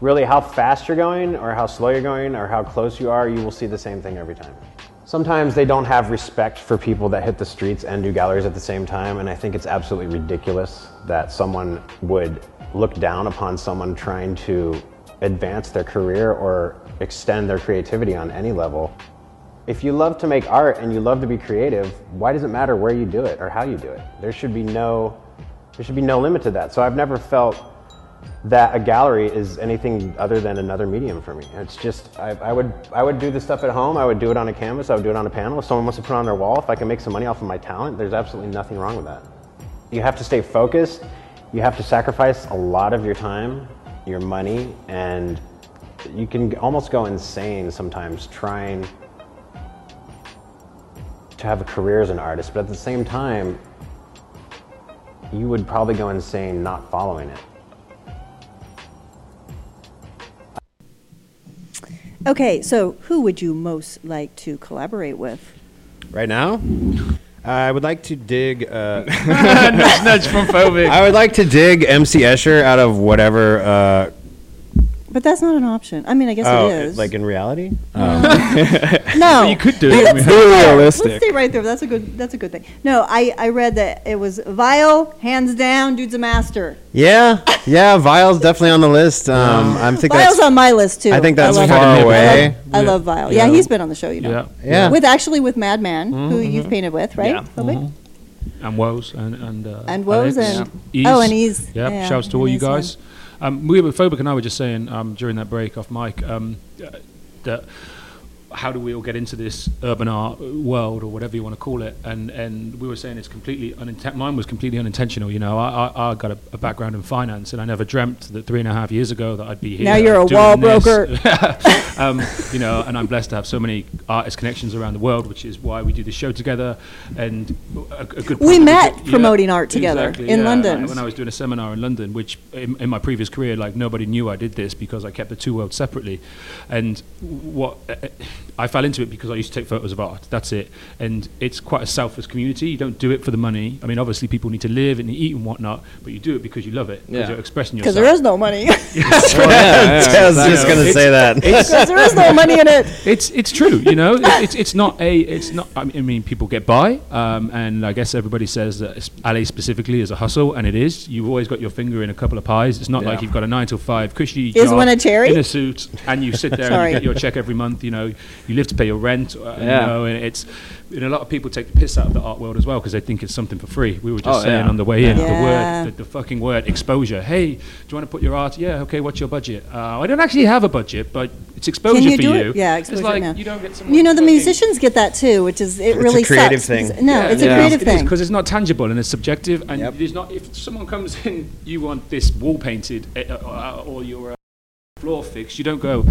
really 0.00 0.24
how 0.24 0.40
fast 0.40 0.88
you're 0.88 0.96
going, 0.96 1.36
or 1.36 1.54
how 1.54 1.66
slow 1.66 1.90
you're 1.90 2.00
going, 2.00 2.34
or 2.34 2.46
how 2.46 2.62
close 2.62 2.98
you 2.98 3.10
are. 3.10 3.28
You 3.28 3.44
will 3.44 3.50
see 3.50 3.66
the 3.66 3.76
same 3.76 4.00
thing 4.00 4.16
every 4.16 4.34
time. 4.34 4.56
Sometimes 5.04 5.54
they 5.54 5.66
don't 5.66 5.84
have 5.84 6.08
respect 6.08 6.58
for 6.58 6.78
people 6.78 7.10
that 7.10 7.22
hit 7.22 7.36
the 7.36 7.44
streets 7.44 7.84
and 7.84 8.02
do 8.02 8.10
galleries 8.10 8.46
at 8.46 8.54
the 8.54 8.66
same 8.72 8.86
time, 8.86 9.18
and 9.18 9.28
I 9.28 9.34
think 9.34 9.54
it's 9.54 9.66
absolutely 9.66 10.18
ridiculous 10.18 10.88
that 11.04 11.30
someone 11.30 11.82
would 12.00 12.46
look 12.72 12.94
down 12.94 13.26
upon 13.26 13.58
someone 13.58 13.94
trying 13.94 14.34
to 14.36 14.80
advance 15.20 15.68
their 15.68 15.84
career 15.84 16.32
or 16.32 16.80
extend 17.00 17.50
their 17.50 17.58
creativity 17.58 18.16
on 18.16 18.30
any 18.30 18.50
level. 18.50 18.96
If 19.66 19.82
you 19.82 19.92
love 19.92 20.18
to 20.18 20.26
make 20.26 20.50
art 20.50 20.78
and 20.78 20.92
you 20.92 21.00
love 21.00 21.22
to 21.22 21.26
be 21.26 21.38
creative, 21.38 21.90
why 22.12 22.34
does 22.34 22.42
it 22.42 22.48
matter 22.48 22.76
where 22.76 22.92
you 22.92 23.06
do 23.06 23.24
it 23.24 23.40
or 23.40 23.48
how 23.48 23.64
you 23.64 23.78
do 23.78 23.88
it? 23.88 24.02
There 24.20 24.32
should 24.32 24.52
be 24.52 24.62
no 24.62 25.20
there 25.76 25.84
should 25.84 25.96
be 25.96 26.02
no 26.02 26.20
limit 26.20 26.42
to 26.42 26.50
that. 26.52 26.72
So 26.72 26.82
I've 26.82 26.94
never 26.94 27.16
felt 27.16 27.60
that 28.44 28.76
a 28.76 28.78
gallery 28.78 29.26
is 29.26 29.58
anything 29.58 30.14
other 30.18 30.38
than 30.38 30.58
another 30.58 30.86
medium 30.86 31.20
for 31.20 31.34
me. 31.34 31.46
It's 31.54 31.76
just 31.76 32.18
I, 32.18 32.30
I 32.30 32.52
would 32.52 32.72
I 32.92 33.02
would 33.02 33.18
do 33.18 33.30
this 33.30 33.42
stuff 33.42 33.64
at 33.64 33.70
home. 33.70 33.96
I 33.96 34.04
would 34.04 34.18
do 34.18 34.30
it 34.30 34.36
on 34.36 34.48
a 34.48 34.52
canvas. 34.52 34.90
I 34.90 34.96
would 34.96 35.02
do 35.02 35.10
it 35.10 35.16
on 35.16 35.26
a 35.26 35.30
panel. 35.30 35.58
If 35.58 35.64
someone 35.64 35.86
wants 35.86 35.96
to 35.96 36.02
put 36.02 36.12
it 36.12 36.16
on 36.16 36.26
their 36.26 36.34
wall, 36.34 36.58
if 36.58 36.68
I 36.68 36.74
can 36.74 36.86
make 36.86 37.00
some 37.00 37.14
money 37.14 37.24
off 37.24 37.40
of 37.40 37.48
my 37.48 37.56
talent, 37.56 37.96
there's 37.96 38.12
absolutely 38.12 38.52
nothing 38.52 38.78
wrong 38.78 38.96
with 38.96 39.06
that. 39.06 39.22
You 39.90 40.02
have 40.02 40.16
to 40.16 40.24
stay 40.24 40.42
focused. 40.42 41.04
You 41.54 41.62
have 41.62 41.76
to 41.78 41.82
sacrifice 41.82 42.46
a 42.46 42.54
lot 42.54 42.92
of 42.92 43.04
your 43.04 43.14
time, 43.14 43.66
your 44.06 44.20
money, 44.20 44.74
and 44.88 45.40
you 46.14 46.26
can 46.26 46.54
almost 46.56 46.90
go 46.90 47.06
insane 47.06 47.70
sometimes 47.70 48.26
trying 48.26 48.86
to 51.44 51.48
have 51.48 51.60
a 51.60 51.64
career 51.64 52.00
as 52.00 52.08
an 52.10 52.18
artist. 52.18 52.54
But 52.54 52.60
at 52.60 52.68
the 52.68 52.74
same 52.74 53.04
time, 53.04 53.58
you 55.32 55.46
would 55.48 55.66
probably 55.66 55.94
go 55.94 56.08
insane 56.08 56.62
not 56.62 56.90
following 56.90 57.28
it. 57.28 57.38
Okay, 62.26 62.62
so 62.62 62.92
who 63.02 63.20
would 63.20 63.42
you 63.42 63.52
most 63.52 64.02
like 64.02 64.34
to 64.36 64.56
collaborate 64.56 65.18
with? 65.18 65.52
Right 66.10 66.28
now, 66.28 66.62
I 67.44 67.70
would 67.70 67.82
like 67.82 68.02
to 68.04 68.16
dig. 68.16 68.66
Uh, 68.66 69.04
Nudge, 69.26 70.04
nudge 70.04 70.26
from 70.26 70.46
Phobik. 70.46 70.88
I 70.88 71.02
would 71.02 71.12
like 71.12 71.34
to 71.34 71.44
dig 71.44 71.84
MC 71.84 72.20
Escher 72.20 72.62
out 72.62 72.78
of 72.78 72.96
whatever. 72.96 73.60
Uh, 73.60 74.10
But 75.14 75.22
that's 75.22 75.40
not 75.40 75.54
an 75.54 75.62
option. 75.62 76.04
I 76.08 76.14
mean, 76.14 76.28
I 76.28 76.34
guess 76.34 76.44
oh, 76.48 76.68
it 76.70 76.86
is. 76.86 76.98
like 76.98 77.14
in 77.14 77.24
reality. 77.24 77.70
no, 77.94 79.44
you 79.48 79.56
could 79.56 79.78
do 79.78 79.88
Let's 79.90 80.18
it. 80.18 80.22
stay 80.24 80.44
realistic. 80.66 81.06
Let's 81.06 81.24
stay 81.24 81.32
right 81.32 81.52
there. 81.52 81.62
That's 81.62 81.82
a 81.82 81.86
good. 81.86 82.18
That's 82.18 82.34
a 82.34 82.36
good 82.36 82.50
thing. 82.50 82.64
No, 82.82 83.06
I 83.08 83.32
I 83.38 83.50
read 83.50 83.76
that 83.76 84.02
it 84.08 84.16
was 84.16 84.40
Vyal, 84.40 85.16
hands 85.20 85.54
down, 85.54 85.94
dude's 85.94 86.14
a 86.14 86.18
master. 86.18 86.76
Yeah, 86.92 87.42
yeah. 87.64 87.96
Vyal's 87.96 88.40
definitely 88.40 88.70
on 88.70 88.80
the 88.80 88.88
list. 88.88 89.30
Um, 89.30 89.76
I 89.76 89.94
think 89.94 90.12
Vyal's 90.12 90.36
that's. 90.36 90.40
on 90.40 90.52
my 90.54 90.72
list 90.72 91.02
too. 91.02 91.12
I 91.12 91.20
think 91.20 91.36
that's 91.36 91.56
love 91.56 91.68
far 91.68 91.96
him. 91.96 92.04
away. 92.06 92.44
I 92.46 92.46
love, 92.48 92.74
I 92.74 92.80
love 92.80 93.02
Vyal. 93.04 93.32
Yeah, 93.32 93.46
Yeah. 93.46 93.52
he's 93.52 93.68
been 93.68 93.80
on 93.80 93.88
the 93.88 93.94
show. 93.94 94.10
You 94.10 94.20
know. 94.22 94.30
Yeah. 94.30 94.48
Yeah. 94.64 94.90
With 94.90 95.04
actually 95.04 95.38
with 95.38 95.56
Madman, 95.56 96.12
who 96.12 96.40
you've 96.40 96.68
painted 96.68 96.92
with, 96.92 97.16
right? 97.16 97.36
Yeah. 97.36 97.44
Phobik? 97.56 97.92
and 98.62 98.76
Woes 98.78 99.14
and 99.14 99.34
and 99.36 99.66
uh, 99.66 99.84
And 99.86 100.04
Woes 100.06 100.36
Alex, 100.38 100.58
and- 100.58 100.80
Ease. 100.92 101.06
oh, 101.06 101.20
and 101.20 101.32
Ease. 101.32 101.70
Yeah, 101.72 101.88
Yeah, 101.88 102.08
shouts 102.08 102.26
to 102.28 102.36
and 102.36 102.40
all 102.40 102.48
you 102.48 102.58
guys. 102.58 102.96
yeah. 102.96 103.13
Um, 103.44 103.68
we 103.68 103.82
were 103.82 103.90
Phobik 103.90 104.20
and 104.20 104.28
I 104.28 104.32
were 104.32 104.40
just 104.40 104.56
saying 104.56 104.88
um, 104.88 105.14
during 105.14 105.36
that 105.36 105.50
break 105.50 105.76
off 105.76 105.90
mic 105.90 106.22
um, 106.22 106.56
that 107.42 107.64
how 108.54 108.72
do 108.72 108.78
we 108.78 108.94
all 108.94 109.02
get 109.02 109.16
into 109.16 109.36
this 109.36 109.68
urban 109.82 110.08
art 110.08 110.38
world 110.38 111.02
or 111.02 111.08
whatever 111.08 111.36
you 111.36 111.42
want 111.42 111.54
to 111.54 111.60
call 111.60 111.82
it? 111.82 111.96
And 112.04 112.30
and 112.30 112.80
we 112.80 112.88
were 112.88 112.96
saying 112.96 113.18
it's 113.18 113.28
completely 113.28 113.72
uninten- 113.72 114.14
mine 114.14 114.36
was 114.36 114.46
completely 114.46 114.78
unintentional. 114.78 115.30
You 115.30 115.38
know, 115.40 115.58
I, 115.58 115.86
I, 115.88 116.10
I 116.10 116.14
got 116.14 116.30
a, 116.30 116.38
a 116.52 116.58
background 116.58 116.94
in 116.94 117.02
finance, 117.02 117.52
and 117.52 117.60
I 117.60 117.64
never 117.64 117.84
dreamt 117.84 118.20
that 118.32 118.46
three 118.46 118.60
and 118.60 118.68
a 118.68 118.72
half 118.72 118.90
years 118.92 119.10
ago 119.10 119.36
that 119.36 119.46
I'd 119.46 119.60
be 119.60 119.76
here. 119.76 119.84
Now 119.84 119.96
you're 119.96 120.14
a 120.14 120.24
wall 120.24 120.56
this. 120.56 120.82
broker. 120.82 121.18
um, 121.98 122.22
you 122.52 122.58
know, 122.58 122.82
and 122.86 122.96
I'm 122.96 123.06
blessed 123.06 123.30
to 123.30 123.36
have 123.36 123.46
so 123.46 123.58
many 123.60 123.86
artist 124.08 124.38
connections 124.38 124.74
around 124.74 124.92
the 124.94 124.98
world, 125.00 125.26
which 125.26 125.44
is 125.44 125.58
why 125.58 125.82
we 125.82 125.92
do 125.92 126.02
this 126.04 126.14
show 126.14 126.32
together. 126.32 126.76
And 127.16 127.56
a, 127.90 128.02
a 128.02 128.04
good 128.22 128.40
We 128.40 128.58
met 128.58 128.96
yeah, 129.04 129.10
promoting 129.10 129.50
art 129.50 129.70
together 129.70 130.08
exactly, 130.08 130.30
in 130.30 130.40
yeah. 130.40 130.44
London. 130.44 130.84
I- 130.84 130.86
When 130.86 130.98
I 130.98 131.04
was 131.04 131.14
doing 131.14 131.28
a 131.28 131.32
seminar 131.32 131.72
in 131.72 131.80
London, 131.80 132.12
which 132.12 132.38
in, 132.52 132.76
in 132.80 132.88
my 132.88 132.98
previous 132.98 133.28
career, 133.28 133.56
like 133.56 133.74
nobody 133.76 134.06
knew 134.06 134.28
I 134.28 134.36
did 134.36 134.52
this 134.54 134.74
because 134.74 135.04
I 135.04 135.10
kept 135.10 135.30
the 135.30 135.36
two 135.36 135.54
worlds 135.54 135.76
separately. 135.76 136.20
And 136.68 137.02
what 137.20 137.78
I 138.58 138.66
fell 138.68 138.84
into 138.84 139.02
it 139.02 139.10
because 139.10 139.30
I 139.30 139.34
used 139.34 139.52
to 139.52 139.60
take 139.60 139.68
photos 139.68 139.92
of 139.92 140.00
art. 140.00 140.26
That's 140.30 140.52
it. 140.52 140.70
And 141.00 141.28
it's 141.40 141.60
quite 141.60 141.82
a 141.82 141.86
selfless 141.86 142.26
community. 142.26 142.68
You 142.70 142.76
don't 142.76 142.98
do 142.98 143.10
it 143.10 143.24
for 143.24 143.30
the 143.30 143.36
money. 143.36 143.78
I 143.82 143.86
mean, 143.86 143.98
obviously 143.98 144.28
people 144.28 144.50
need 144.50 144.60
to 144.62 144.68
live 144.68 144.98
and 145.00 145.10
eat 145.10 145.34
and 145.34 145.44
whatnot, 145.44 145.82
but 146.02 146.12
you 146.12 146.18
do 146.18 146.36
it 146.36 146.42
because 146.42 146.64
you 146.66 146.72
love 146.72 146.90
it. 146.90 147.04
Because 147.06 147.22
Yeah. 147.22 147.28
you're 147.30 147.38
expressing 147.40 147.78
yourself. 147.78 147.94
Because 147.96 148.04
there 148.04 148.14
is 148.14 148.20
no 148.20 148.36
money. 148.36 148.64
Yeah. 148.94 149.10
I 149.14 150.26
was 150.28 150.36
just 150.36 150.66
gonna 150.68 150.92
say 150.92 151.10
that. 151.10 151.36
Because 151.36 151.68
there 151.88 151.98
is 151.98 152.14
no 152.14 152.32
money 152.32 152.54
in 152.60 152.68
it. 152.68 152.86
it's 153.06 153.30
it's 153.30 153.50
true, 153.52 153.76
you 153.78 153.94
know. 153.96 154.14
It- 154.14 154.24
It's 154.44 154.54
it's 154.54 154.74
not 154.74 155.00
a 155.00 155.18
it's 155.20 155.52
not. 155.52 155.68
I 155.76 155.84
mean, 155.84 156.22
people 156.22 156.46
get 156.46 156.66
by, 156.66 157.00
um, 157.10 157.50
and 157.52 157.84
I 157.86 157.92
guess 157.92 158.14
everybody 158.14 158.46
says 158.46 158.78
that 158.80 158.90
it's- 158.98 159.10
LA 159.24 159.44
specifically 159.44 160.00
is 160.00 160.10
a 160.10 160.16
hustle, 160.16 160.54
and 160.54 160.66
it 160.66 160.74
is. 160.74 161.08
You've 161.08 161.28
always 161.28 161.48
got 161.48 161.60
your 161.60 161.70
finger 161.70 162.02
in 162.02 162.10
a 162.10 162.14
couple 162.14 162.36
of 162.38 162.44
pies. 162.44 162.78
It's 162.80 162.88
not 162.88 163.02
Yeah. 163.02 163.08
like 163.10 163.22
you've 163.22 163.32
got 163.32 163.42
a 163.42 163.46
nine 163.46 163.66
till 163.66 163.78
five 163.78 164.14
cushy 164.14 164.48
Is 164.50 164.54
job 164.70 164.76
one 164.76 164.88
a 164.88 164.96
cherry? 164.96 165.30
in 165.30 165.38
a 165.38 165.44
suit, 165.44 165.88
and 166.06 166.22
you 166.24 166.32
sit 166.32 166.52
there 166.56 166.70
and 166.72 166.88
you 166.88 166.94
get 166.96 167.02
your 167.02 167.14
check 167.14 167.36
every 167.36 167.54
month. 167.54 167.82
You 167.84 167.90
know, 167.90 168.12
you 168.48 168.54
live 168.54 168.66
to 168.68 168.74
pay 168.74 168.86
your 168.86 168.96
rent. 168.98 169.36
Uh, 169.36 169.56
Yeah. 169.60 169.80
You 169.80 169.86
know, 169.86 170.04
and 170.04 170.24
it's. 170.24 170.46
And 170.92 171.02
a 171.02 171.08
lot 171.08 171.22
of 171.22 171.28
people 171.28 171.50
take 171.50 171.72
the 171.72 171.76
piss 171.80 171.98
out 171.98 172.06
of 172.06 172.12
the 172.12 172.20
art 172.20 172.38
world 172.38 172.56
as 172.56 172.66
well 172.66 172.78
because 172.78 172.92
they 172.92 173.00
think 173.00 173.22
it's 173.24 173.34
something 173.34 173.58
for 173.58 173.66
free. 173.66 173.98
We 174.00 174.12
were 174.12 174.20
just 174.20 174.40
Oh, 174.40 174.42
saying 174.42 174.64
yeah. 174.64 174.68
on 174.68 174.76
the 174.76 174.84
way 174.84 175.06
in 175.06 175.16
Yeah. 175.16 175.24
the 175.26 175.42
word, 175.88 175.96
the, 175.96 176.04
the 176.04 176.08
fucking 176.08 176.38
word 176.38 176.68
exposure. 176.68 177.20
Hey, 177.20 177.54
do 177.54 177.62
you 177.88 177.94
want 177.96 178.04
to 178.06 178.10
put 178.10 178.22
your 178.22 178.36
art? 178.36 178.58
Yeah, 178.58 178.82
okay. 178.82 179.00
What's 179.00 179.18
your 179.18 179.28
budget? 179.28 179.64
Uh, 179.74 179.98
I 180.00 180.06
don't 180.06 180.20
actually 180.20 180.44
have 180.44 180.62
a 180.62 180.68
budget, 180.68 181.12
but 181.12 181.30
it's 181.56 181.66
exposure 181.66 181.94
Can 182.00 182.10
you 182.10 182.16
for 182.16 182.22
do 182.22 182.28
you. 182.34 182.50
it? 182.50 182.56
Yeah, 182.56 182.76
It's 182.76 182.90
like 182.92 183.22
yeah. 183.22 183.34
you 183.34 183.42
don't 183.44 183.60
get 183.60 183.80
You 183.88 184.02
know, 184.04 184.10
the 184.12 184.20
fucking- 184.20 184.26
musicians 184.34 184.78
get 184.78 184.94
that 184.94 185.14
too, 185.14 185.42
which 185.42 185.60
is 185.60 185.80
it 185.80 185.96
a 185.96 186.00
really 186.00 186.22
creative 186.22 186.60
sucks. 186.60 186.66
thing. 186.68 186.86
because- 186.88 187.02
No, 187.02 187.12
Yeah, 187.14 187.28
it's 187.28 187.42
yeah. 187.42 187.54
a 187.54 187.58
creative 187.58 187.82
it 187.82 187.88
is 187.88 187.94
thing. 187.94 188.04
because 188.04 188.20
it's 188.20 188.30
not 188.30 188.46
tangible 188.46 188.84
and 188.88 188.96
it's 188.98 189.08
subjective, 189.08 189.64
and 189.68 189.82
it's 190.00 190.12
not. 190.12 190.30
If 190.30 190.54
someone 190.54 190.86
comes 190.86 191.16
in, 191.26 191.50
you 191.64 191.80
want 191.80 192.08
this 192.10 192.30
wall 192.32 192.58
painted, 192.58 193.06
uh, 193.16 193.20
uh, 193.32 193.82
or 193.84 194.04
your 194.04 194.32
uh, 194.32 194.36
floor 195.00 195.24
fixed. 195.24 195.58
You 195.58 195.64
don't 195.64 195.80
go. 195.82 196.04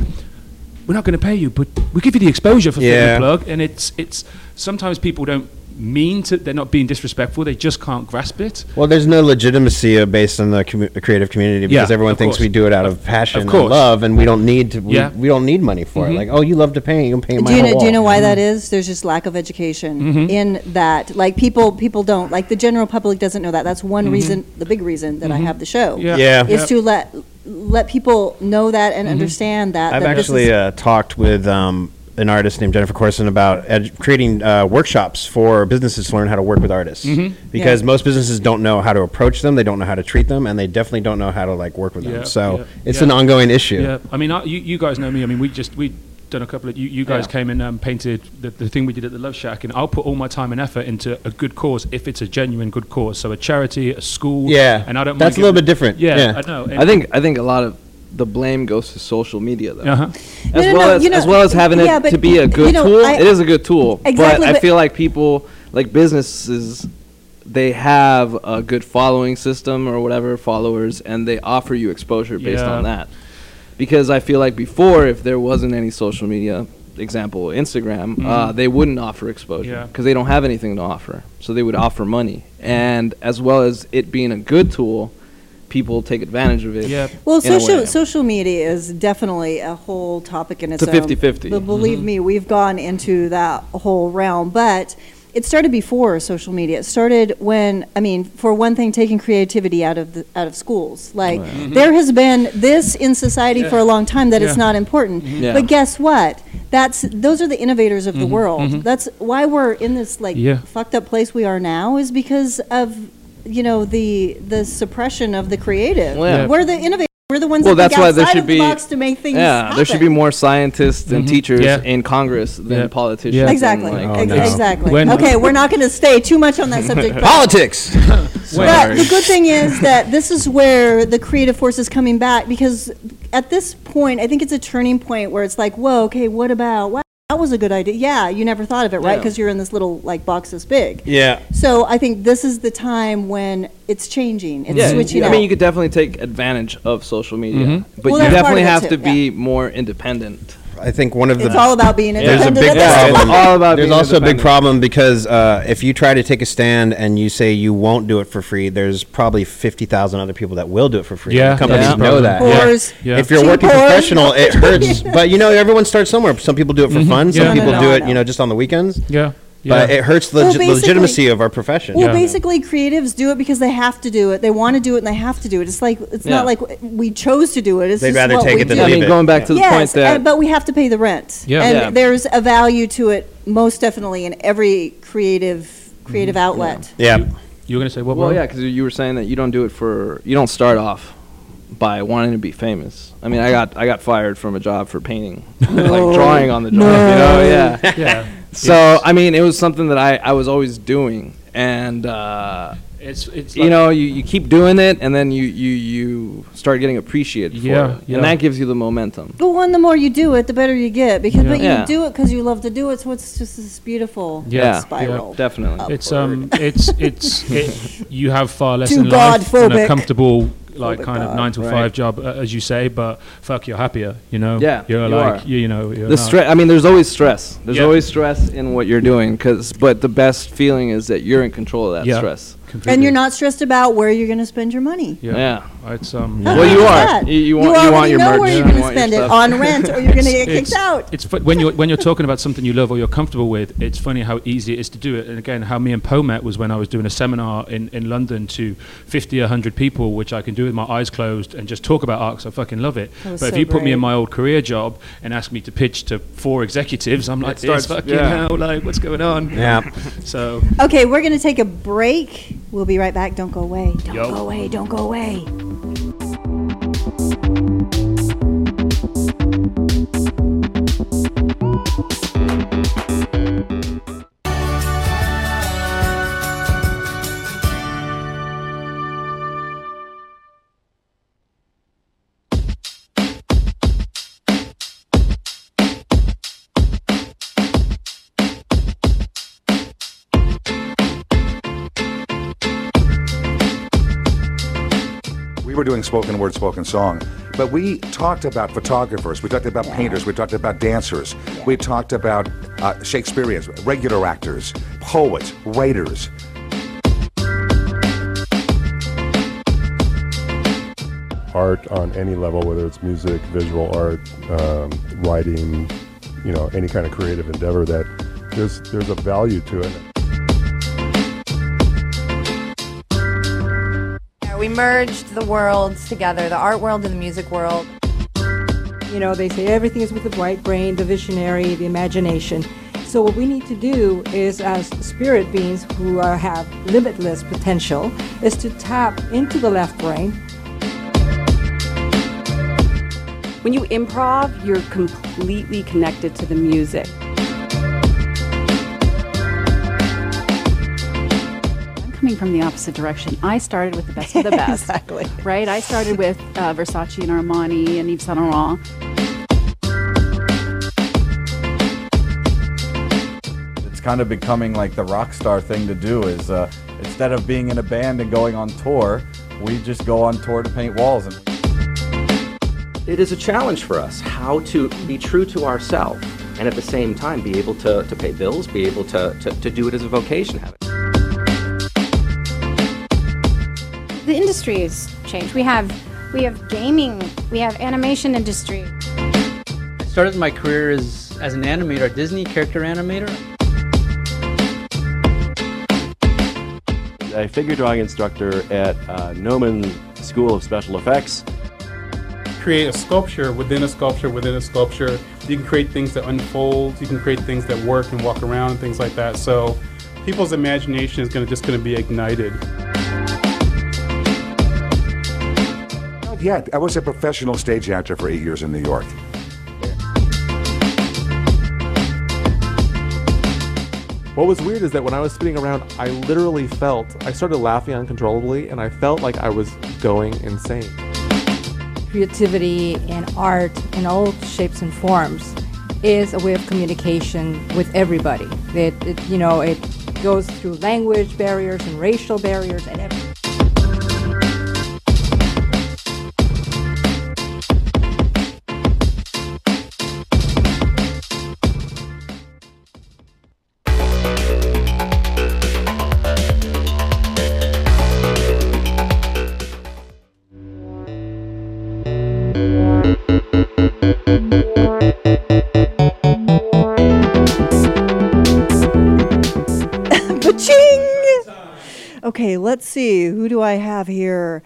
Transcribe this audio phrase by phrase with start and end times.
[0.88, 3.18] We're not going to pay you, but we give you the exposure for Fit Yeah.
[3.18, 4.24] Plug, and it's it's
[4.56, 6.38] sometimes people don't mean to.
[6.38, 7.44] They're not being disrespectful.
[7.44, 8.64] They just can't grasp it.
[8.76, 12.36] Well, there's no legitimacy uh, based on the, commu- creative community because Yeah, everyone thinks
[12.38, 12.42] course.
[12.42, 14.82] we do it out of passion Of and love, and we don't need to.
[14.82, 15.10] We, Yeah.
[15.10, 16.12] we don't need money for Mhm.
[16.12, 16.14] it.
[16.16, 17.86] Like, oh, you love to paint, you can paint my do you whole know, do
[17.88, 18.12] you know wall.
[18.14, 18.70] why that is?
[18.70, 20.30] There's just lack of education Mhm.
[20.30, 21.16] in that.
[21.16, 23.64] Like people, people don't like the general public doesn't know that.
[23.64, 24.12] That's one Mhm.
[24.12, 25.46] reason, the big reason that I Mhm.
[25.46, 25.98] have the show.
[25.98, 26.18] Yeah.
[26.18, 26.44] Yeah.
[26.46, 26.68] is Yep.
[26.70, 27.16] to let
[27.46, 29.12] let people know that and Mhm.
[29.12, 29.94] understand that.
[29.94, 33.66] I've that this actually is- uh, talked with um, an artist named Jennifer Corson about
[33.68, 37.06] ed- creating uh, workshops for businesses to learn how to work with artists.
[37.06, 37.34] Mhm.
[37.52, 37.86] Because Yeah.
[37.88, 40.46] most businesses don't know how to approach them, they don't know how to treat them,
[40.46, 42.26] and they definitely don't know how to like work with Yeah, them.
[42.26, 43.06] So yeah, it's yeah.
[43.06, 43.82] an ongoing issue.
[43.82, 45.24] Yeah, I mean, I, you, you guys know me.
[45.24, 45.92] I mean, we just we
[46.34, 47.32] done a couple of you, you guys Yeah.
[47.32, 49.88] came and um, painted the, the thing we did at the Love Shack, and I'll
[49.88, 52.90] put all my time and effort into a good cause if it's a genuine good
[52.90, 53.18] cause.
[53.18, 54.50] So a charity, a school.
[54.50, 55.18] Yeah, and I don't.
[55.18, 56.00] that's mind a little bit different.
[56.00, 56.42] Yeah, Yeah.
[56.44, 56.68] I know.
[56.70, 57.78] I think I think a lot of
[58.16, 59.84] the blame goes to social media though.
[59.92, 60.10] Uh-huh.
[60.14, 62.18] As No, no, well no, as you know, as well as having yeah, it to
[62.18, 63.06] be a you good know, tool.
[63.06, 64.02] I- it is a good tool.
[64.06, 66.86] Exactly, but I feel like people like businesses
[67.46, 72.64] they have a good following system or whatever followers and they offer you exposure based
[72.64, 72.72] Yeah.
[72.72, 73.10] on that.
[73.78, 76.66] Because I feel like before if there wasn't any social media
[76.98, 78.56] example Instagram, uh, Mhm.
[78.56, 79.86] they wouldn't offer exposure Yeah.
[79.88, 81.24] because they don't have anything to offer.
[81.40, 82.44] So they would offer money.
[82.62, 85.12] And as well as it being a good tool,
[85.70, 86.88] people take advantage of it.
[86.88, 87.08] Yeah.
[87.26, 91.02] Well, social social media is definitely a whole topic in its It's a own.
[91.02, 91.50] 50-50.
[91.50, 92.04] But believe Mhm.
[92.04, 94.50] me, we've gone into that whole realm.
[94.50, 94.96] But
[95.34, 96.80] it started before social media.
[96.80, 100.56] It started when, I mean, for one thing, taking creativity out of the out of
[100.56, 101.14] schools.
[101.16, 101.42] Like
[101.74, 105.24] there has been this in society for a long time that it's not important.
[105.24, 105.54] Yeah.
[105.54, 106.42] But guess what?
[106.70, 108.62] That's those are the innovators of the Mhm, world.
[108.62, 108.84] mhm.
[108.84, 110.58] That's why we're in this like Yeah.
[110.76, 112.96] fucked up place we are now is because of
[113.46, 116.18] you know the the suppression of the creative.
[116.18, 116.48] Yeah.
[116.48, 117.08] We're the innovators.
[117.30, 118.86] We're the ones Well, that that's think why there outside should of the be box
[118.86, 119.74] to make things yeah.
[119.76, 121.30] There should be more scientists and Mhm.
[121.30, 121.82] teachers Yeah.
[121.82, 122.88] in Congress than Yeah.
[122.88, 123.36] politicians.
[123.36, 123.50] Yeah.
[123.50, 123.92] Exactly.
[123.92, 124.36] like- Oh, no.
[124.36, 124.92] Exactly.
[124.92, 127.20] When- okay, we're not going to stay too much on that subject.
[127.22, 127.96] Politics.
[128.56, 132.48] But the good thing is that this is where the creative force is coming back
[132.48, 132.92] because
[133.32, 136.52] at this point, I think it's a turning point where it's like, whoa, okay, what
[136.52, 137.94] about, wow, that was a good idea.
[137.96, 139.14] Yeah, you never thought of it, right?
[139.14, 139.18] Yeah.
[139.18, 141.02] Because you're in this little like box this big.
[141.06, 141.40] yeah.
[141.54, 144.66] So I think this is the time when it's changing.
[144.66, 147.86] It's yeah, switching I mean, you could definitely take advantage of social media, Mhm.
[148.02, 150.58] but Well, you definitely have too, to be more independent.
[150.84, 152.56] I think one of the it's all about being There's a independent.
[152.56, 153.36] big at this Yeah, it's problem.
[153.36, 154.42] all about There's being also a big independent.
[154.42, 158.08] problem because uh, if you try to take a stand and you say you won't
[158.08, 161.16] do it for free, there's probably fifty thousand other people that will do it for
[161.18, 161.36] free.
[161.38, 162.24] Yeah, companies that's the know problem.
[162.24, 162.42] that.
[162.68, 162.94] Whores.
[163.04, 163.18] Yeah.
[163.18, 163.88] If you're a Cheap working whores.
[163.88, 165.04] professional, it hurts.
[165.14, 166.38] But you know, everyone starts somewhere.
[166.38, 167.08] Some people do it for Mhm.
[167.10, 167.32] fun.
[167.34, 167.54] Some Yeah.
[167.54, 168.08] people No, no, do no, it, no.
[168.08, 169.00] you know, just on the weekends.
[169.10, 169.32] Yeah.
[169.66, 171.96] But it hurts the Well, legi- basically- legitimacy of our profession.
[171.96, 172.14] Well, Yeah.
[172.14, 174.42] basically, creatives do it because they have to do it.
[174.42, 175.68] They want to do it and they have to do it.
[175.68, 176.36] It's like it's Yeah.
[176.36, 177.90] not like we chose to do it.
[177.90, 178.84] It's They'd just rather what take we it than do.
[178.84, 179.08] I leave mean, it.
[179.08, 181.44] going back to the yes, point that and, but we have to pay the rent.
[181.48, 181.64] Yeah.
[181.64, 181.90] and Yeah.
[181.92, 185.70] there's a value to it, most definitely, in every creative
[186.04, 186.44] creative mm-hmm.
[186.44, 186.92] outlet.
[186.98, 187.18] yeah.
[187.66, 188.18] You were going to say what?
[188.18, 188.36] well, bro?
[188.36, 191.14] yeah, because you were saying that you don't do it for you don't start off
[191.80, 193.14] by wanting to be famous.
[193.24, 195.70] I mean, I got I got fired from a job for painting, like
[196.14, 196.82] drawing on the job.
[196.82, 197.94] You know, yeah.
[197.98, 198.26] Yeah.
[198.54, 203.28] So I mean, it was something that I, I was always doing, and uh, It's
[203.28, 206.96] it's you know, you, you keep doing it, and then you you you start getting
[206.98, 208.16] appreciated for Yeah, it, yeah.
[208.16, 209.36] and that gives you the momentum.
[209.38, 211.22] But one, the more you do it, the better you get.
[211.22, 211.50] Because Yeah.
[211.50, 211.86] but you Yeah.
[211.86, 213.02] do it because you love to do it.
[213.02, 215.34] So it's just this beautiful Yeah, spiral.
[215.34, 215.94] definitely.
[215.94, 220.50] It's um, it's it's it, you have far less Too in life than a comfortable
[220.76, 221.72] like Phobik kind of nine to Right.
[221.72, 222.88] five job, uh, as you say.
[222.88, 224.16] But fuck, you're happier.
[224.32, 224.60] You know.
[224.60, 225.92] Yeah, You're you like you, you know.
[225.92, 226.50] You're the stress.
[226.50, 227.60] I mean, there's always stress.
[227.66, 227.84] There's Yeah.
[227.84, 231.52] always stress in what you're doing, cause but the best feeling is that you're in
[231.52, 232.18] control of that Yeah.
[232.18, 232.56] stress.
[232.74, 232.94] Completely.
[232.94, 235.18] And you're not stressed about where you're going to spend your money.
[235.22, 235.36] Yeah.
[235.38, 235.68] Yeah.
[235.94, 236.44] It's um.
[236.46, 237.24] How Well, you are.
[237.30, 238.40] You- you want- you already want your know merch.
[238.40, 240.48] where you're You going to want spend it on rent, or you're going to get
[240.48, 241.10] It's- kicked out.
[241.14, 243.82] It's fu- when you're when you're talking about something you love or you're comfortable with.
[243.82, 245.28] It's funny how easy it is to do it.
[245.28, 247.90] And again, how me and Poe met was when I was doing a seminar in,
[247.92, 248.76] in London to
[249.08, 252.22] 50, 100 people, which I can do with my eyes closed and just talk about
[252.22, 253.12] art 'cause I fucking love it.
[253.24, 255.52] That was But if so you put me in my old career job and ask
[255.52, 258.48] me to pitch to four executives, I'm like, starts- fucking yeah.
[258.48, 259.50] hell, like what's going on?
[259.52, 259.82] Yeah.
[260.24, 262.56] So Okay, we're going to take a break.
[262.74, 263.36] We'll be right back.
[263.36, 263.94] Don't go away.
[264.04, 264.32] Don't Yo.
[264.32, 264.68] go away.
[264.68, 265.46] Don't go away.
[296.14, 297.20] Spoken word, spoken song.
[297.58, 301.36] But we talked about photographers, we talked about painters, we talked about dancers,
[301.66, 302.48] we talked about
[302.84, 306.30] uh, Shakespeareans, regular actors, poets, writers.
[311.56, 314.20] art on any level, whether it's music, visual art,
[314.52, 314.92] um,
[315.24, 315.90] writing,
[316.46, 318.06] you know, any kind of creative endeavor, that
[318.52, 320.13] there's there's a value to it.
[324.64, 327.86] We merged the worlds together, the art world and the music world.
[329.12, 332.64] You know, they say everything is with the right brain, the visionary, the imagination.
[333.04, 338.10] So what we need to do is, as spirit beings who are, have limitless potential,
[338.42, 340.32] is to tap into the left brain.
[343.64, 347.10] When you improv, you're completely connected to the music.
[352.24, 353.38] Coming from the opposite direction.
[353.44, 354.84] I started with the best of the best.
[354.84, 355.26] exactly.
[355.44, 355.68] Right?
[355.68, 358.80] I started with uh, Versace and Armani and Yves Saint Laurent.
[363.92, 367.46] It's kind of becoming like the rock star thing to do is uh, instead of
[367.46, 369.22] being in a band and going on tour,
[369.62, 371.26] we just go on tour to paint walls.
[371.26, 371.50] And
[373.06, 376.26] it is a challenge for us how to be true to ourselves
[376.58, 379.52] and at the same time be able to, to pay bills, be able to, to,
[379.60, 380.62] to do it as a vocation.
[384.34, 385.54] The industry has changed.
[385.54, 385.94] We have
[386.34, 387.22] we have gaming,
[387.52, 388.84] we have animation industry.
[389.16, 393.30] I started my career as as an animator, Disney character animator.
[397.36, 399.84] A figure drawing instructor at uh, Gnomon
[400.16, 401.44] School of Special Effects.
[402.60, 405.20] Create a sculpture within a sculpture within a sculpture.
[405.48, 407.00] You can create things that unfold.
[407.00, 409.38] You can create things that work and walk around and things like that.
[409.38, 409.78] So,
[410.26, 412.52] people's imagination is going to just going to be ignited.
[416.44, 419.06] Yeah, I was a professional stage actor for eight years in New York.
[424.36, 427.60] What was weird is that when I was spinning around, I literally felt, I started
[427.60, 429.72] laughing uncontrollably, and I felt like I was
[430.02, 430.92] going insane.
[432.10, 435.56] Creativity and art in all shapes and forms
[436.04, 438.50] is a way of communication with everybody.
[438.76, 439.80] It, it you know, it
[440.22, 443.33] goes through language barriers and racial barriers and everything.
[472.84, 473.28] Let's see.
[473.28, 474.62] Who do I have here?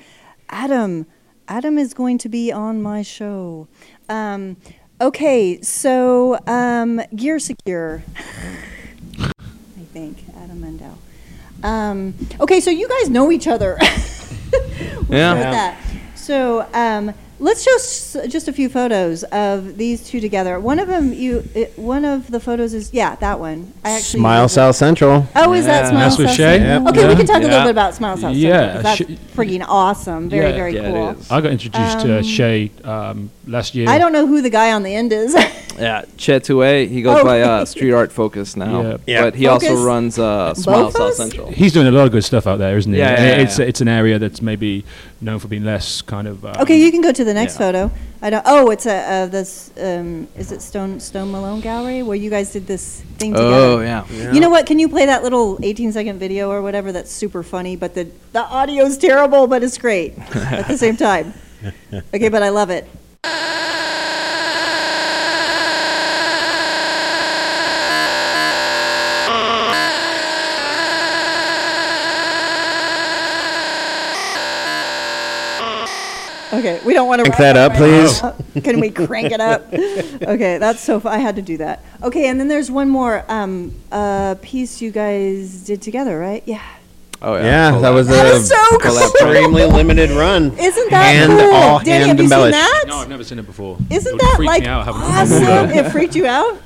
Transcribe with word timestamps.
Adam. 0.49 1.05
Adam 1.47 1.77
is 1.77 1.93
going 1.93 2.17
to 2.17 2.27
be 2.27 2.51
on 2.51 2.81
my 2.81 3.03
show. 3.03 3.67
Um, 4.09 4.57
okay, 4.99 5.61
so 5.61 6.39
um, 6.47 6.99
Gear 7.15 7.37
Secure. 7.37 8.01
I 9.19 9.83
think 9.93 10.17
Adam 10.35 10.59
Mendel. 10.61 10.97
Um, 11.61 12.15
okay, 12.39 12.59
so 12.59 12.71
you 12.71 12.87
guys 12.89 13.11
know 13.11 13.31
each 13.31 13.47
other. 13.47 13.77
We'll 15.09 15.19
Yeah. 15.19 15.51
that. 15.51 15.77
So 16.15 16.67
um, 16.73 17.13
let's 17.39 17.63
show 17.63 18.27
just 18.27 18.47
a 18.47 18.53
few 18.53 18.69
photos 18.69 19.23
of 19.25 19.77
these 19.77 20.03
two 20.07 20.19
together. 20.19 20.59
One 20.59 20.79
of 20.79 20.87
them, 20.87 21.13
you, 21.13 21.43
it, 21.53 21.77
one 21.77 22.03
of 22.05 22.31
the 22.31 22.39
photos 22.39 22.73
is 22.73 22.93
yeah, 22.93 23.15
that 23.15 23.39
one. 23.39 23.73
I 23.83 23.91
actually 23.91 24.19
Smile 24.21 24.49
South 24.49 24.75
Central. 24.75 25.27
Oh, 25.35 25.53
is 25.53 25.65
that 25.65 25.87
Smile 25.89 25.99
That's 25.99 26.17
with 26.17 26.27
South 26.27 26.35
Shay? 26.37 26.57
Central? 26.59 26.83
Yep. 26.85 26.89
Okay, 26.95 27.03
we 27.07 27.11
Yeah. 27.11 27.17
can 27.17 27.25
talk 27.27 27.35
a 27.37 27.39
little 27.39 27.57
Yeah. 27.57 27.63
bit 27.65 27.71
about 27.71 27.93
Smile 27.95 28.17
South 28.17 28.33
Central. 28.35 28.41
Yeah, 28.43 28.81
Central. 28.81 28.83
'cause 28.83 28.97
That's 28.97 29.21
Sh- 29.21 29.37
freaking 29.37 29.65
awesome. 29.67 30.29
Very, 30.29 30.51
very 30.53 30.73
cool. 30.73 31.15
I 31.29 31.41
got 31.41 31.51
introduced 31.51 31.99
to 32.01 32.17
Um, 32.17 32.23
Shay 32.23 32.71
um, 32.83 33.29
last 33.47 33.75
year. 33.75 33.87
I 33.89 33.97
don't 33.97 34.13
know 34.13 34.25
who 34.27 34.41
the 34.41 34.49
guy 34.49 34.71
on 34.71 34.83
the 34.83 34.93
end 34.95 35.11
is. 35.13 35.35
Yeah, 35.79 36.05
Chet 36.17 36.43
Toué. 36.43 36.89
He 36.89 37.03
goes 37.03 37.19
Oh, 37.19 37.23
by 37.23 37.39
uh. 37.39 37.63
Street 37.63 37.93
Art 37.93 38.11
Focus 38.11 38.55
now. 38.57 38.81
Yeah. 38.81 38.97
Yeah. 39.05 39.21
But 39.25 39.35
he 39.35 39.45
also 39.45 39.75
runs 39.85 40.17
uh, 40.17 40.55
Smile 40.55 40.89
South 40.89 41.11
Bofus? 41.11 41.13
Central. 41.13 41.51
He's 41.51 41.71
doing 41.71 41.85
a 41.85 41.91
lot 41.91 42.07
of 42.07 42.11
good 42.11 42.23
stuff 42.23 42.47
out 42.47 42.57
there, 42.57 42.75
isn't 42.79 42.91
he? 42.91 42.97
Yeah, 42.97 43.09
And 43.09 43.23
yeah, 43.23 43.35
yeah, 43.35 43.43
it's 43.43 43.59
it's 43.59 43.79
an 43.79 43.87
area 43.87 44.17
that's 44.17 44.41
maybe 44.41 44.83
known 45.21 45.37
for 45.37 45.49
being 45.49 45.63
less 45.63 46.01
kind 46.01 46.27
of. 46.27 46.43
Um, 46.43 46.55
okay, 46.61 46.79
you 46.79 46.89
can 46.91 47.01
go 47.01 47.11
to 47.11 47.23
the 47.27 47.33
next 47.33 47.53
yeah. 47.53 47.59
photo. 47.59 47.91
I 48.21 48.31
don't. 48.31 48.43
Oh, 48.47 48.71
it's 48.71 48.87
a 48.87 48.95
uh, 48.95 49.25
this. 49.27 49.71
Um, 49.77 50.27
is 50.35 50.51
it 50.51 50.61
Stone 50.61 50.99
Stone 50.99 51.31
Malone 51.31 51.61
Gallery 51.61 52.01
where 52.01 52.15
you 52.15 52.31
guys 52.31 52.51
did 52.51 52.65
this 52.65 53.01
thing 53.19 53.33
together? 53.33 53.53
Oh, 53.53 53.81
yeah. 53.81 54.05
Yeah. 54.09 54.33
You 54.33 54.39
know 54.39 54.49
what? 54.49 54.65
Can 54.65 54.79
you 54.79 54.89
play 54.89 55.05
that 55.05 55.21
little 55.21 55.59
18 55.61 55.91
second 55.91 56.17
video 56.17 56.49
or 56.49 56.63
whatever? 56.63 56.91
That's 56.91 57.11
super 57.11 57.43
funny, 57.43 57.75
but 57.75 57.93
the 57.93 58.09
the 58.31 58.41
audio's 58.41 58.97
terrible, 58.97 59.45
but 59.45 59.61
it's 59.63 59.77
great 59.77 60.17
at 60.35 60.67
the 60.67 60.77
same 60.77 60.97
time. 60.97 61.33
Okay, 62.13 62.29
but 62.29 62.43
I 62.43 62.49
love 62.49 62.69
it. 62.69 62.87
Okay, 76.53 76.79
we 76.85 76.93
don't 76.93 77.07
want 77.07 77.19
to 77.25 77.31
Crank 77.31 77.37
that 77.39 77.57
up, 77.57 77.73
please. 77.73 78.21
Can 78.63 78.79
we 78.79 78.89
crank 78.89 79.31
it 79.31 79.41
up? 79.41 79.65
Okay, 80.27 80.57
that's 80.57 80.79
so. 80.81 80.99
Fu- 80.99 81.07
I 81.09 81.17
had 81.19 81.35
to 81.37 81.41
do 81.41 81.57
that. 81.57 81.83
Okay, 82.03 82.27
and 82.27 82.39
then 82.39 82.47
there's 82.47 82.69
one 82.71 82.89
more 82.89 83.23
um, 83.29 83.73
uh, 83.91 84.35
piece 84.41 84.81
you 84.81 84.91
guys 84.91 85.63
did 85.65 85.81
together, 85.81 86.17
right? 86.19 86.43
Yeah. 86.45 86.61
Oh 87.21 87.35
Yeah, 87.35 87.77
that 87.79 87.89
was 87.89 88.07
That 88.07 88.25
a 88.27 88.35
is 88.35 88.47
so 88.49 88.77
cool. 88.79 88.97
extremely 88.97 89.65
limited 89.65 90.11
run. 90.11 90.57
Isn't 90.57 90.89
that 90.91 91.15
hand, 91.15 91.31
cool? 91.31 91.53
all 91.53 91.79
Danny, 91.79 92.05
hand 92.05 92.07
have 92.09 92.17
you 92.19 92.23
seen 92.29 92.37
embellished. 92.37 92.51
that? 92.53 92.83
No, 92.87 92.97
I've 92.97 93.09
never 93.09 93.23
seen 93.23 93.39
it 93.39 93.45
before. 93.45 93.77
Isn't 93.89 94.07
it 94.07 94.13
would 94.13 94.21
that 94.21 94.33
freak 94.37 94.47
like 94.47 94.61
me 94.63 94.67
out 94.67 94.85
having 94.85 95.01
awesome? 95.01 95.69
it 95.71 95.91
freaked 95.91 96.15
you 96.15 96.27
out? 96.27 96.59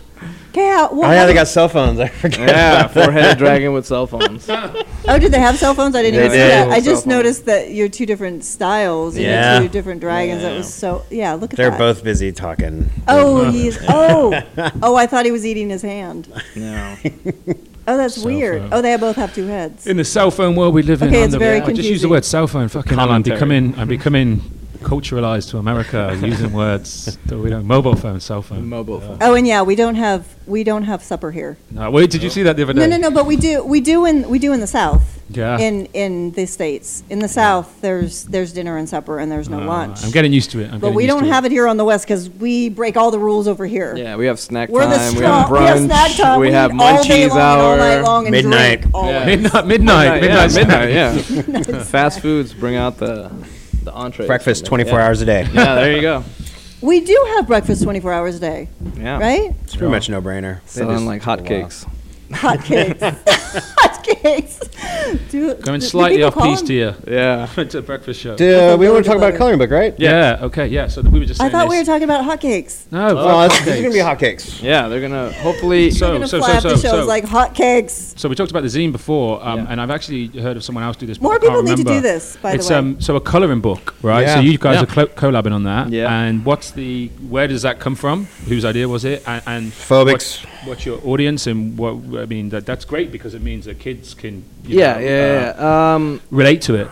Okay, 0.52 0.68
how, 0.68 0.90
Oh 0.92 1.02
yeah, 1.12 1.26
they 1.26 1.34
got 1.34 1.48
cell 1.48 1.70
phones. 1.70 1.98
I 2.00 2.08
forget. 2.10 2.40
Yeah, 2.40 2.80
about 2.82 2.94
that. 2.94 3.04
four-headed 3.06 3.38
dragon 3.38 3.72
with 3.74 3.86
cell 3.86 4.06
phones. 4.08 4.50
Oh, 5.08 5.18
did 5.18 5.32
they 5.32 5.40
have 5.40 5.58
cell 5.58 5.74
phones? 5.74 5.96
I 5.96 6.04
didn't 6.04 6.20
They 6.20 6.26
even 6.26 6.32
see 6.32 6.38
did. 6.38 6.52
that. 6.52 6.68
I 6.70 6.74
Cell 6.80 6.94
just 6.94 7.04
phones. 7.06 7.06
noticed 7.08 7.46
that 7.48 7.72
you're 7.72 7.90
two 7.90 8.06
different 8.06 8.44
styles. 8.44 9.16
and 9.16 9.24
Yeah. 9.26 9.54
you're 9.60 9.68
two 9.68 9.72
different 9.74 10.00
dragons. 10.00 10.44
That 10.44 10.56
was 10.56 10.72
so. 10.72 11.04
Yeah, 11.10 11.34
look 11.34 11.46
at 11.46 11.50
that. 11.52 11.56
They're 11.58 11.72
that. 11.72 11.80
both 11.80 12.04
busy 12.04 12.32
talking. 12.32 12.88
Oh, 13.08 13.50
he's. 13.52 13.80
Oh, 13.90 14.40
oh! 14.84 14.96
I 14.96 15.08
thought 15.08 15.26
he 15.26 15.32
was 15.32 15.44
eating 15.44 15.70
his 15.72 15.82
hand. 15.82 16.32
No. 16.56 16.98
Oh, 17.88 17.98
that's 17.98 18.14
Cell 18.16 18.26
weird. 18.26 18.62
phone. 18.62 18.70
Oh, 18.74 18.82
they 18.84 18.96
both 18.98 19.16
have 19.16 19.34
two 19.34 19.48
heads. 19.48 19.88
In 19.88 19.98
the 19.98 20.06
cell 20.06 20.30
phone 20.30 20.56
world 20.56 20.76
we 20.76 20.84
live 20.84 21.02
in, 21.02 21.08
Okay, 21.08 21.18
I'm 21.20 21.24
it's 21.26 21.34
the- 21.34 21.40
very 21.40 21.62
I 21.62 21.72
just 21.74 21.78
use 21.78 21.78
the 21.78 21.82
confusing. 22.08 22.10
word 22.12 22.26
cell 22.26 22.46
phone. 22.48 22.68
Fucking 22.68 22.92
hell, 22.92 23.00
I'm 23.02 23.08
Commentary. 23.24 23.36
becoming, 23.38 23.76
I'm 23.80 23.88
becoming 23.88 24.42
culturalized 24.82 25.50
to 25.52 25.58
America 25.58 26.18
using 26.24 26.54
words 26.54 27.18
that 27.26 27.38
we 27.38 27.50
don't. 27.50 27.66
Mobile 27.66 27.96
phone, 27.96 28.20
cell 28.20 28.42
phone. 28.42 28.68
Mobile 28.68 29.00
phone. 29.00 29.18
Oh, 29.22 29.36
and 29.36 29.48
yeah, 29.48 29.62
we 29.62 29.76
don't 29.76 29.96
have 29.96 30.26
we 30.48 30.64
don't 30.64 30.84
have 30.84 31.02
supper 31.04 31.32
here. 31.32 31.58
No, 31.70 31.90
wait, 31.92 32.10
did 32.12 32.24
you 32.24 32.30
see 32.30 32.44
that 32.44 32.56
the 32.58 32.64
other 32.64 32.74
day? 32.74 32.80
No, 32.82 32.88
no, 32.88 32.98
no. 32.98 33.12
But 33.12 33.26
we 33.26 33.36
do 33.38 33.64
we 33.64 33.80
do 33.82 34.06
in 34.06 34.30
we 34.30 34.40
do 34.40 34.54
in 34.54 34.60
the 34.60 34.68
South. 34.68 35.20
Yeah. 35.30 35.58
In 35.60 35.86
in 35.94 36.32
the 36.32 36.46
states, 36.46 37.04
in 37.10 37.20
the 37.20 37.28
South, 37.30 37.80
there's 37.80 38.26
there's 38.26 38.52
dinner 38.52 38.76
and 38.76 38.90
supper, 38.90 39.18
and 39.20 39.32
there's 39.32 39.48
no 39.48 39.62
Uh, 39.62 39.66
lunch. 39.66 40.04
I'm 40.04 40.12
getting 40.12 40.34
used 40.34 40.52
to 40.52 40.60
it. 40.60 40.66
I'm 40.66 40.80
but 40.80 40.88
getting 40.88 40.96
we 40.96 41.04
used 41.04 41.14
don't 41.16 41.24
to 41.24 41.34
have 41.34 41.46
it 41.46 41.52
here 41.54 41.68
on 41.68 41.78
the 41.78 41.86
West 41.86 42.06
because 42.06 42.30
we 42.30 42.68
break 42.68 42.98
all 42.98 43.12
the 43.12 43.20
rules 43.20 43.48
over 43.48 43.66
here. 43.66 43.96
Yeah, 43.96 44.18
we 44.18 44.26
have 44.26 44.40
snack 44.42 44.68
We're 44.70 44.86
the 44.90 44.96
time. 44.98 45.16
We 45.16 45.22
have 45.22 45.46
strong- 45.48 45.52
we 45.52 45.60
have 45.68 45.78
brunch. 45.80 45.86
snack 45.86 46.12
time, 46.18 46.40
We 46.42 46.48
we 46.48 46.54
have 46.54 46.72
eat 46.74 46.82
all 46.82 47.04
day 47.04 47.28
munchies 47.28 47.30
long 47.30 47.40
and 47.40 47.42
all 47.62 47.72
hour. 47.72 47.78
night 47.78 48.02
long 48.02 48.26
and 48.26 48.32
Midnight. 48.32 48.82
drink 48.82 48.94
all 48.96 49.06
Yeah. 49.10 49.26
day. 49.26 49.36
Midnight, 49.38 49.68
midnight, 49.68 50.24
yeah, 50.24 50.48
midnight 50.48 50.90
midnight. 50.90 51.64
Yeah. 51.64 51.84
Fast 51.96 52.20
foods 52.20 52.54
bring 52.54 52.76
out 52.76 52.98
the 52.98 53.32
the 53.84 53.94
entree. 53.94 54.28
Breakfast 54.28 54.66
24 54.66 55.00
hours 55.00 55.22
a 55.22 55.26
day. 55.26 55.48
Yeah, 55.54 55.76
there 55.76 55.96
you 55.96 56.02
go. 56.02 56.24
We 56.82 57.00
do 57.02 57.26
have 57.36 57.48
breakfast 57.48 57.84
24 57.84 58.12
hours 58.12 58.36
a 58.38 58.40
day. 58.40 58.68
Yeah. 58.98 59.20
Right? 59.20 59.54
It's 59.64 59.76
pretty 59.76 59.92
much 59.92 60.10
no-brainer. 60.10 60.62
They 60.64 60.68
Selling 60.68 60.96
just- 60.98 61.06
like 61.06 61.22
hotcakes. 61.22 61.88
Hotcakes. 62.34 63.00
Hotcakes. 63.76 65.30
Do, 65.30 65.54
Going 65.56 65.80
do 65.80 65.86
slightly 65.86 66.18
people 66.18 66.28
off 66.28 66.34
call 66.34 66.44
piece 66.48 66.60
them- 66.62 66.68
here. 66.70 66.96
Yeah. 67.08 67.46
to 67.64 67.78
a 67.78 67.82
breakfast 67.82 68.20
show. 68.20 68.36
Dude, 68.36 68.54
uh, 68.56 68.78
we 68.80 68.90
want 68.90 69.04
to 69.04 69.08
talk 69.10 69.18
about 69.18 69.34
a 69.34 69.38
coloring 69.38 69.60
book, 69.60 69.70
right? 69.72 69.94
Yeah. 69.98 70.40
Okay. 70.42 70.68
Yeah. 70.68 70.88
So 70.88 71.02
we 71.02 71.20
were 71.20 71.26
just. 71.26 71.40
I 71.42 71.46
Saying 71.46 71.52
thought 71.52 71.70
we 71.70 71.76
were 71.76 71.82
this. 71.82 71.88
talking 71.88 72.04
about 72.04 72.24
hotcakes. 72.26 72.92
No. 72.92 73.18
Oh, 73.18 73.48
fuck 73.48 73.52
this, 73.52 73.66
this 73.66 73.76
is 73.78 73.82
gonna 73.82 73.94
be 73.94 74.00
hotcakes. 74.00 74.22
hotcakes. 74.60 74.64
Yeah, 74.64 74.88
they're 74.88 75.02
gonna 75.02 75.32
hopefully. 75.34 75.92
So, 75.92 76.08
We're 76.10 76.14
gonna 76.16 76.28
so, 76.28 76.40
fly 76.40 76.48
so, 76.50 76.56
off 76.56 76.62
so, 76.62 76.70
the 76.70 76.76
shows 76.78 76.92
so, 77.04 77.06
like 77.06 77.26
hotcakes. 77.26 78.18
so 78.18 78.30
we 78.30 78.36
talked 78.36 78.52
about 78.52 78.64
the 78.64 78.70
zine 78.70 78.92
before, 78.92 79.46
um, 79.46 79.68
and 79.70 79.80
I've 79.82 79.92
actually 79.92 80.28
heard 80.28 80.58
of 80.58 80.64
someone 80.64 80.84
else 80.84 80.98
do 80.98 81.06
this. 81.06 81.18
but 81.18 81.24
More 81.24 81.34
I 81.36 81.40
can't 81.40 81.52
people 81.52 81.64
need 81.64 81.78
to 81.78 81.84
do 81.84 81.90
remember. 81.90 82.08
this, 82.08 82.38
by 82.38 82.52
the 82.52 82.58
it's, 82.58 82.70
way. 82.70 82.76
Um, 82.76 83.02
so 83.02 83.16
a 83.16 83.22
coloring 83.22 83.62
book, 83.62 83.96
right? 84.02 84.22
Yeah. 84.22 84.36
So 84.36 84.42
you 84.42 84.58
guys 84.58 84.76
Yeah. 84.76 84.84
are 84.84 84.86
clo- 84.86 85.08
collabing 85.08 85.54
on 85.54 85.64
that. 85.64 85.90
Yeah. 85.90 86.12
And 86.14 86.46
what's 86.46 86.72
the? 86.72 87.08
Where 87.30 87.48
does 87.48 87.62
that 87.64 87.80
come 87.80 87.96
from? 87.96 88.26
Whose 88.48 88.66
idea 88.66 88.88
was 88.88 89.06
it? 89.06 89.24
And, 89.28 89.44
and 89.48 89.72
Phobik's. 89.72 90.42
What's, 90.44 90.61
what's 90.66 90.86
your 90.86 91.00
audience? 91.06 91.48
And 91.48 91.78
what 91.78 91.94
I 92.22 92.26
mean, 92.26 92.50
that 92.50 92.66
that's 92.66 92.86
great 92.86 93.12
because 93.12 93.34
it 93.34 93.42
means 93.42 93.66
that 93.66 93.80
kids 93.80 94.14
can. 94.14 94.44
You 94.66 94.80
Yeah, 94.80 94.94
know, 94.94 95.00
yeah, 95.00 95.10
uh, 95.10 95.62
yeah. 95.64 95.94
Um, 95.96 96.22
relate 96.32 96.62
to 96.64 96.76
it. 96.76 96.88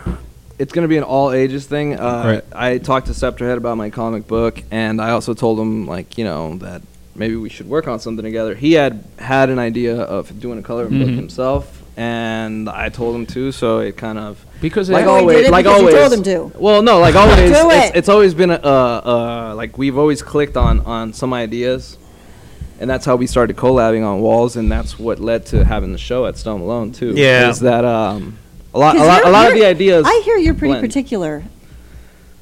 it's 0.58 0.72
gonna 0.72 0.88
be 0.88 0.96
an 0.98 1.04
all 1.04 1.32
ages 1.32 1.66
thing. 1.66 1.98
Uh, 1.98 2.22
Right. 2.26 2.44
I 2.52 2.78
talked 2.78 3.06
to 3.06 3.12
Septerhed 3.12 3.56
about 3.56 3.76
my 3.76 3.90
comic 3.90 4.26
book, 4.26 4.62
and 4.70 5.00
I 5.00 5.10
also 5.10 5.34
told 5.34 5.58
him 5.58 5.86
like 5.86 6.18
you 6.18 6.24
know 6.24 6.56
that 6.58 6.82
maybe 7.14 7.36
we 7.36 7.48
should 7.48 7.68
work 7.68 7.86
on 7.88 7.98
something 8.00 8.24
together. 8.24 8.54
He 8.54 8.72
had 8.74 9.04
had 9.18 9.50
an 9.50 9.58
idea 9.58 9.96
of 10.00 10.38
doing 10.40 10.58
a 10.58 10.62
color 10.62 10.84
book 10.84 11.08
Mhm. 11.08 11.16
himself, 11.16 11.82
and 11.96 12.68
I 12.68 12.88
told 12.88 13.14
him 13.16 13.26
to. 13.26 13.52
So 13.52 13.78
it 13.80 13.96
kind 13.96 14.18
of 14.18 14.44
Because 14.60 14.90
like 14.90 15.02
it- 15.02 15.04
he 15.04 15.08
always, 15.10 15.50
like 15.50 15.66
always. 15.66 15.94
told 15.94 16.12
him 16.12 16.22
to. 16.24 16.52
Well, 16.58 16.82
no, 16.82 16.98
like 17.00 17.14
always, 17.14 17.38
it's, 17.50 17.58
it. 17.90 17.96
it's 17.98 18.08
always 18.08 18.34
been 18.34 18.50
a, 18.50 18.60
uh, 18.62 19.00
uh, 19.48 19.54
like 19.56 19.78
we've 19.78 19.96
always 19.98 20.20
clicked 20.22 20.56
on 20.56 20.80
on 20.80 21.12
some 21.14 21.32
ideas, 21.32 21.96
and 22.80 22.88
that's 22.90 23.04
how 23.04 23.14
we 23.16 23.26
started 23.26 23.56
collabing 23.56 24.04
on 24.06 24.20
walls, 24.20 24.56
and 24.56 24.70
that's 24.72 24.98
what 24.98 25.20
led 25.20 25.46
to 25.46 25.64
having 25.64 25.92
the 25.92 25.98
show 25.98 26.26
at 26.26 26.36
Stone 26.36 26.60
Malone 26.60 26.90
too. 26.92 27.12
Yeah. 27.14 27.48
is 27.50 27.60
that 27.60 27.84
um 27.84 28.38
a 28.74 28.78
lot 28.78 28.94
a 28.96 28.98
'Cause 28.98 29.06
lot, 29.08 29.24
a 29.26 29.30
lot 29.30 29.48
of 29.48 29.54
the 29.54 29.64
ideas. 29.66 30.04
I 30.06 30.22
hear 30.24 30.36
you're 30.36 30.54
pretty 30.54 30.72
blend. 30.72 30.86
particular. 30.86 31.42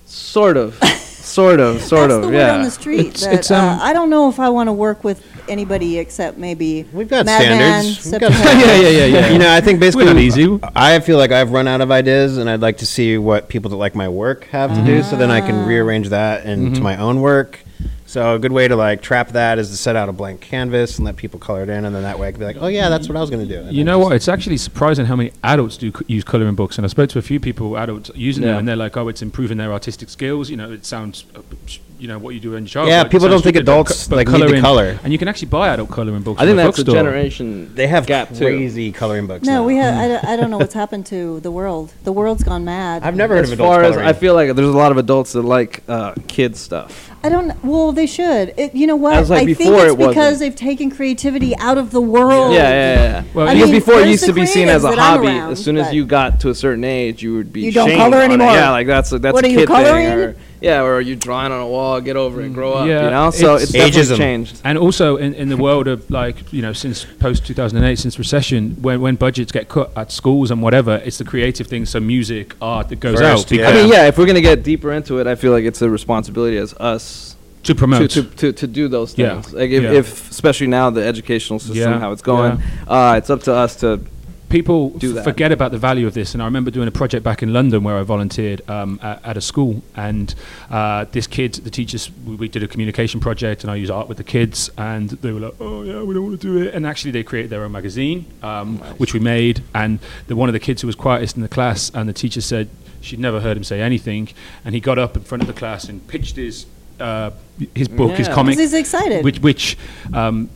Sort 0.06 0.56
of, 0.56 0.74
sort 0.84 1.60
of, 1.60 1.82
sort 1.82 2.08
That's 2.08 2.14
of. 2.16 2.22
the 2.22 2.28
word 2.28 2.34
yeah. 2.34 2.54
on 2.54 2.62
the 2.62 2.70
street. 2.70 3.00
It's- 3.00 3.20
that, 3.24 3.34
it's, 3.34 3.50
um, 3.50 3.78
uh, 3.78 3.82
I 3.82 3.92
don't 3.92 4.08
know 4.10 4.28
if 4.30 4.40
I 4.40 4.48
want 4.48 4.68
to 4.68 4.72
work 4.72 5.04
with 5.04 5.22
anybody 5.48 5.98
except 5.98 6.36
maybe 6.38 6.84
We've 6.92 7.08
got 7.08 7.24
Madman, 7.26 7.82
standards. 7.84 8.10
We've 8.12 8.20
got 8.20 8.30
yeah, 8.58 8.76
yeah, 8.76 8.88
yeah, 8.88 9.04
yeah. 9.06 9.32
You 9.32 9.38
know, 9.38 9.50
I 9.52 9.60
think 9.60 9.80
basically 9.80 10.04
not 10.06 10.16
easy. 10.18 10.58
I 10.76 11.00
feel 11.00 11.16
like 11.18 11.30
I've 11.32 11.52
run 11.52 11.66
out 11.68 11.80
of 11.80 11.90
ideas, 11.90 12.36
and 12.38 12.48
I'd 12.48 12.60
like 12.60 12.78
to 12.78 12.86
see 12.86 13.16
what 13.18 13.48
people 13.48 13.70
that 13.70 13.76
like 13.76 13.94
my 13.94 14.08
work 14.08 14.44
have 14.48 14.74
to 14.74 14.82
do, 14.84 15.02
so 15.02 15.16
then 15.16 15.30
I 15.30 15.40
Ah. 15.40 15.46
can 15.46 15.66
rearrange 15.66 16.08
that 16.10 16.44
into 16.46 16.80
Mhm. 16.80 16.82
my 16.82 16.96
own 16.98 17.20
work. 17.20 17.60
So 18.08 18.34
a 18.36 18.38
good 18.38 18.52
way 18.52 18.66
to 18.68 18.74
like 18.74 19.02
trap 19.02 19.28
that 19.32 19.58
is 19.58 19.68
to 19.68 19.76
set 19.76 19.94
out 19.94 20.08
a 20.08 20.12
blank 20.12 20.40
canvas 20.40 20.96
and 20.96 21.04
let 21.04 21.16
people 21.16 21.38
color 21.38 21.62
it 21.62 21.68
in, 21.68 21.84
and 21.84 21.94
then 21.94 22.04
that 22.04 22.18
way 22.18 22.28
I 22.28 22.30
can 22.32 22.40
be 22.40 22.46
like, 22.46 22.56
oh 22.58 22.66
yeah, 22.68 22.88
that's 22.88 23.06
what 23.06 23.16
I 23.16 23.20
was 23.20 23.28
going 23.28 23.46
to 23.46 23.54
do. 23.54 23.60
And 23.66 23.76
You 23.76 23.84
know 23.84 23.98
what? 23.98 24.12
It's 24.12 24.28
actually 24.28 24.56
surprising 24.56 25.04
how 25.04 25.14
many 25.14 25.30
adults 25.44 25.76
do 25.76 25.92
c- 25.92 26.04
use 26.06 26.24
coloring 26.24 26.54
books, 26.54 26.78
and 26.78 26.86
I 26.86 26.88
spoke 26.88 27.10
to 27.10 27.18
a 27.18 27.22
few 27.22 27.38
people, 27.38 27.76
adults 27.76 28.10
using 28.14 28.44
them, 28.44 28.56
and 28.60 28.66
they're 28.66 28.76
like, 28.76 28.96
"Oh, 28.96 29.08
it's 29.08 29.20
improving 29.20 29.58
their 29.58 29.70
artistic 29.74 30.08
skills." 30.08 30.48
You 30.48 30.56
know, 30.56 30.72
it 30.72 30.86
sounds, 30.86 31.26
uh, 31.36 31.40
sh- 31.66 31.80
you 31.98 32.08
know, 32.08 32.18
what 32.18 32.34
you 32.34 32.40
do 32.40 32.54
in 32.54 32.64
your 32.64 32.68
childhood. 32.68 32.92
Yeah, 32.92 33.02
it 33.02 33.10
people 33.10 33.28
don't 33.28 33.42
think 33.42 33.56
adults, 33.56 34.04
co- 34.06 34.10
but 34.10 34.16
like, 34.16 34.28
need 34.28 34.32
to 34.34 34.38
colouring- 34.38 34.62
color. 34.62 34.98
and 35.02 35.12
you 35.12 35.18
can 35.18 35.28
actually 35.28 35.48
buy 35.48 35.68
adult 35.68 35.90
coloring 35.90 36.22
books. 36.22 36.40
I 36.40 36.44
think 36.44 36.54
a 36.54 36.62
that's 36.62 36.78
a 36.78 36.84
bookstore. 36.84 36.94
generation. 36.94 37.74
They 37.74 37.86
have 37.88 38.06
gap 38.06 38.28
too. 38.30 38.44
crazy 38.44 38.92
coloring 38.92 39.26
books. 39.26 39.46
No, 39.46 39.54
now. 39.54 39.64
we 39.64 39.76
have. 39.76 39.94
I, 39.98 40.08
don't- 40.08 40.24
I 40.24 40.36
don't 40.36 40.50
know 40.50 40.58
what's 40.58 40.74
happened 40.74 41.06
to 41.06 41.40
the 41.40 41.50
world. 41.50 41.92
The 42.04 42.12
world's 42.12 42.44
gone 42.44 42.64
mad. 42.64 43.02
I've 43.02 43.16
never 43.16 43.34
heard 43.34 43.44
As 43.44 43.52
of 43.52 43.58
adults 43.60 43.74
far 43.76 43.82
as. 43.82 43.96
I 43.96 44.12
feel 44.12 44.34
like 44.34 44.54
there's 44.54 44.68
a 44.68 44.76
lot 44.76 44.92
of 44.92 44.98
adults 44.98 45.32
that 45.32 45.42
like 45.42 45.82
uh, 45.88 46.14
kids 46.28 46.60
stuff. 46.60 47.10
I 47.22 47.28
don't. 47.30 47.62
Well, 47.64 47.90
they 47.92 48.06
should. 48.06 48.54
It, 48.56 48.74
you 48.74 48.86
know 48.86 48.94
what? 48.96 49.14
As, 49.14 49.28
like, 49.30 49.42
I 49.42 49.54
think 49.54 49.58
it's 49.76 49.92
it 49.92 49.98
because 49.98 50.38
they've 50.38 50.54
taken 50.54 50.90
creativity 50.90 51.56
out 51.56 51.76
of 51.76 51.90
the 51.90 52.00
world. 52.00 52.52
Yeah, 52.54 52.68
yeah, 52.70 52.94
yeah. 52.94 53.24
Well, 53.34 53.48
I 53.48 53.54
because 53.54 53.70
mean, 53.70 53.80
before 53.80 54.00
it 54.00 54.08
used 54.08 54.24
to 54.24 54.32
be 54.32 54.46
seen 54.46 54.68
as 54.68 54.84
a 54.84 54.88
creatives 54.88 54.90
that 54.90 54.98
I'm 55.00 55.16
hobby. 55.18 55.26
around, 55.26 55.50
as 55.52 55.64
soon 55.64 55.76
as 55.78 55.92
you 55.92 56.06
got 56.06 56.40
to 56.40 56.50
a 56.50 56.54
certain 56.54 56.84
age, 56.84 57.22
you 57.22 57.34
would 57.34 57.52
be 57.52 57.62
You 57.62 57.72
don't 57.72 57.90
color 57.96 58.18
anymore. 58.22 58.52
Yeah, 58.52 58.70
like 58.70 58.86
that's 58.86 59.10
a, 59.10 59.18
that's 59.18 59.34
What 59.34 59.44
a 59.44 59.48
are 59.48 59.50
you 59.50 59.58
kid 59.58 59.68
thing. 59.68 60.42
Coloring? 60.60 60.80
Or, 60.80 60.90
yeah, 60.90 60.96
or 60.96 61.00
you're 61.00 61.16
drawing 61.16 61.52
on 61.52 61.60
a 61.60 61.66
wall, 61.66 62.00
get 62.00 62.16
over 62.16 62.40
it, 62.42 62.52
grow 62.52 62.72
up. 62.74 62.86
Yeah, 62.88 63.04
you 63.04 63.10
know, 63.10 63.30
so 63.30 63.54
it's- 63.56 63.62
it's, 63.64 63.72
definitely 63.72 64.02
Ageism. 64.02 64.16
changed. 64.16 64.60
And 64.64 64.78
also 64.78 65.16
in, 65.16 65.34
in 65.34 65.48
the 65.48 65.56
world 65.56 65.88
of 65.88 66.10
like 66.10 66.52
you 66.52 66.62
know 66.62 66.72
since 66.72 67.04
post 67.04 67.46
2008 67.46 67.98
since 67.98 68.18
recession 68.18 68.76
when 68.80 69.00
when 69.00 69.16
budgets 69.16 69.52
get 69.52 69.68
cut 69.68 69.90
at 69.96 70.10
schools 70.12 70.50
and 70.50 70.62
whatever 70.62 70.96
it's 71.04 71.18
the 71.18 71.24
creative 71.24 71.66
things 71.66 71.90
so 71.90 72.00
music 72.00 72.54
art 72.60 72.88
that 72.88 73.00
goes 73.00 73.18
First, 73.18 73.46
out 73.52 73.58
yeah. 73.58 73.68
I 73.68 73.72
mean, 73.74 73.88
yeah, 73.92 74.06
if 74.06 74.18
we're 74.18 74.26
gonna 74.26 74.40
get 74.40 74.62
deeper 74.62 74.92
into 74.92 75.18
it, 75.18 75.26
I 75.26 75.34
feel 75.34 75.52
like 75.52 75.64
it's 75.64 75.82
a 75.82 75.88
responsibility 75.90 76.56
as 76.56 76.74
us 76.74 77.36
to 77.64 77.74
promote 77.74 78.10
to, 78.10 78.22
to, 78.22 78.30
to, 78.36 78.52
to 78.52 78.66
do 78.66 78.88
those 78.88 79.18
Yeah. 79.18 79.40
things. 79.42 79.52
Like 79.52 79.70
if, 79.70 79.82
Yeah. 79.82 79.92
if 79.92 80.30
especially 80.30 80.68
now 80.68 80.90
the 80.90 81.04
educational 81.04 81.58
system 81.58 81.76
Yeah. 81.92 81.98
how 81.98 82.12
it's 82.12 82.22
going, 82.22 82.62
uh, 82.86 83.14
it's 83.18 83.30
up 83.30 83.42
to 83.42 83.54
us 83.54 83.76
to 83.76 84.00
people 84.48 84.90
do 84.90 85.12
that. 85.12 85.24
forget 85.24 85.52
about 85.52 85.70
the 85.72 85.78
value 85.78 86.06
of 86.06 86.14
this. 86.14 86.34
And 86.34 86.42
I 86.42 86.46
remember 86.46 86.70
doing 86.70 86.88
a 86.88 86.90
project 86.90 87.22
back 87.22 87.42
in 87.42 87.52
London 87.52 87.82
where 87.84 87.96
I 87.96 88.02
volunteered 88.02 88.68
um, 88.70 88.98
at, 89.02 89.24
at 89.24 89.36
a 89.36 89.40
school, 89.40 89.82
and 89.96 90.34
uh, 90.70 91.04
this 91.12 91.26
kid, 91.26 91.54
the 91.54 91.70
teachers, 91.70 92.10
we, 92.26 92.36
we 92.36 92.48
did 92.48 92.62
a 92.62 92.68
communication 92.68 93.20
project, 93.20 93.62
and 93.64 93.70
I 93.70 93.76
used 93.76 93.90
art 93.90 94.08
with 94.08 94.18
the 94.18 94.24
kids, 94.24 94.70
and 94.78 95.10
they 95.10 95.32
were 95.32 95.40
like, 95.40 95.54
"Oh 95.60 95.82
yeah, 95.82 96.02
we 96.02 96.14
don't 96.14 96.24
want 96.26 96.40
to 96.40 96.46
do 96.46 96.62
it." 96.66 96.74
And 96.74 96.86
actually, 96.86 97.10
they 97.10 97.22
created 97.22 97.50
their 97.50 97.62
own 97.64 97.72
magazine, 97.72 98.26
um, 98.42 98.78
which 98.98 99.14
we 99.14 99.20
made. 99.20 99.62
And 99.74 99.98
the, 100.26 100.36
one 100.36 100.48
of 100.48 100.52
the 100.52 100.60
kids 100.60 100.82
who 100.82 100.86
was 100.88 100.96
quietest 100.96 101.36
in 101.36 101.42
the 101.42 101.48
class, 101.48 101.90
and 101.94 102.08
the 102.08 102.12
teacher 102.12 102.40
said 102.40 102.68
she'd 103.00 103.20
never 103.20 103.40
heard 103.40 103.56
him 103.56 103.64
say 103.64 103.80
anything, 103.80 104.28
and 104.64 104.74
he 104.74 104.80
got 104.80 104.98
up 104.98 105.16
in 105.16 105.22
front 105.22 105.42
of 105.42 105.46
the 105.46 105.54
class 105.54 105.84
and 105.88 106.06
pitched 106.08 106.36
his. 106.36 106.66
Uh, 107.00 107.30
his 107.76 107.86
book, 107.86 108.16
his 108.16 108.26
comic, 108.26 108.34
comic, 108.34 108.54
'Cause 108.56 108.60
he's 108.60 108.74
excited. 108.74 109.24
which, 109.24 109.38
which 109.38 109.78
um, 110.12 110.48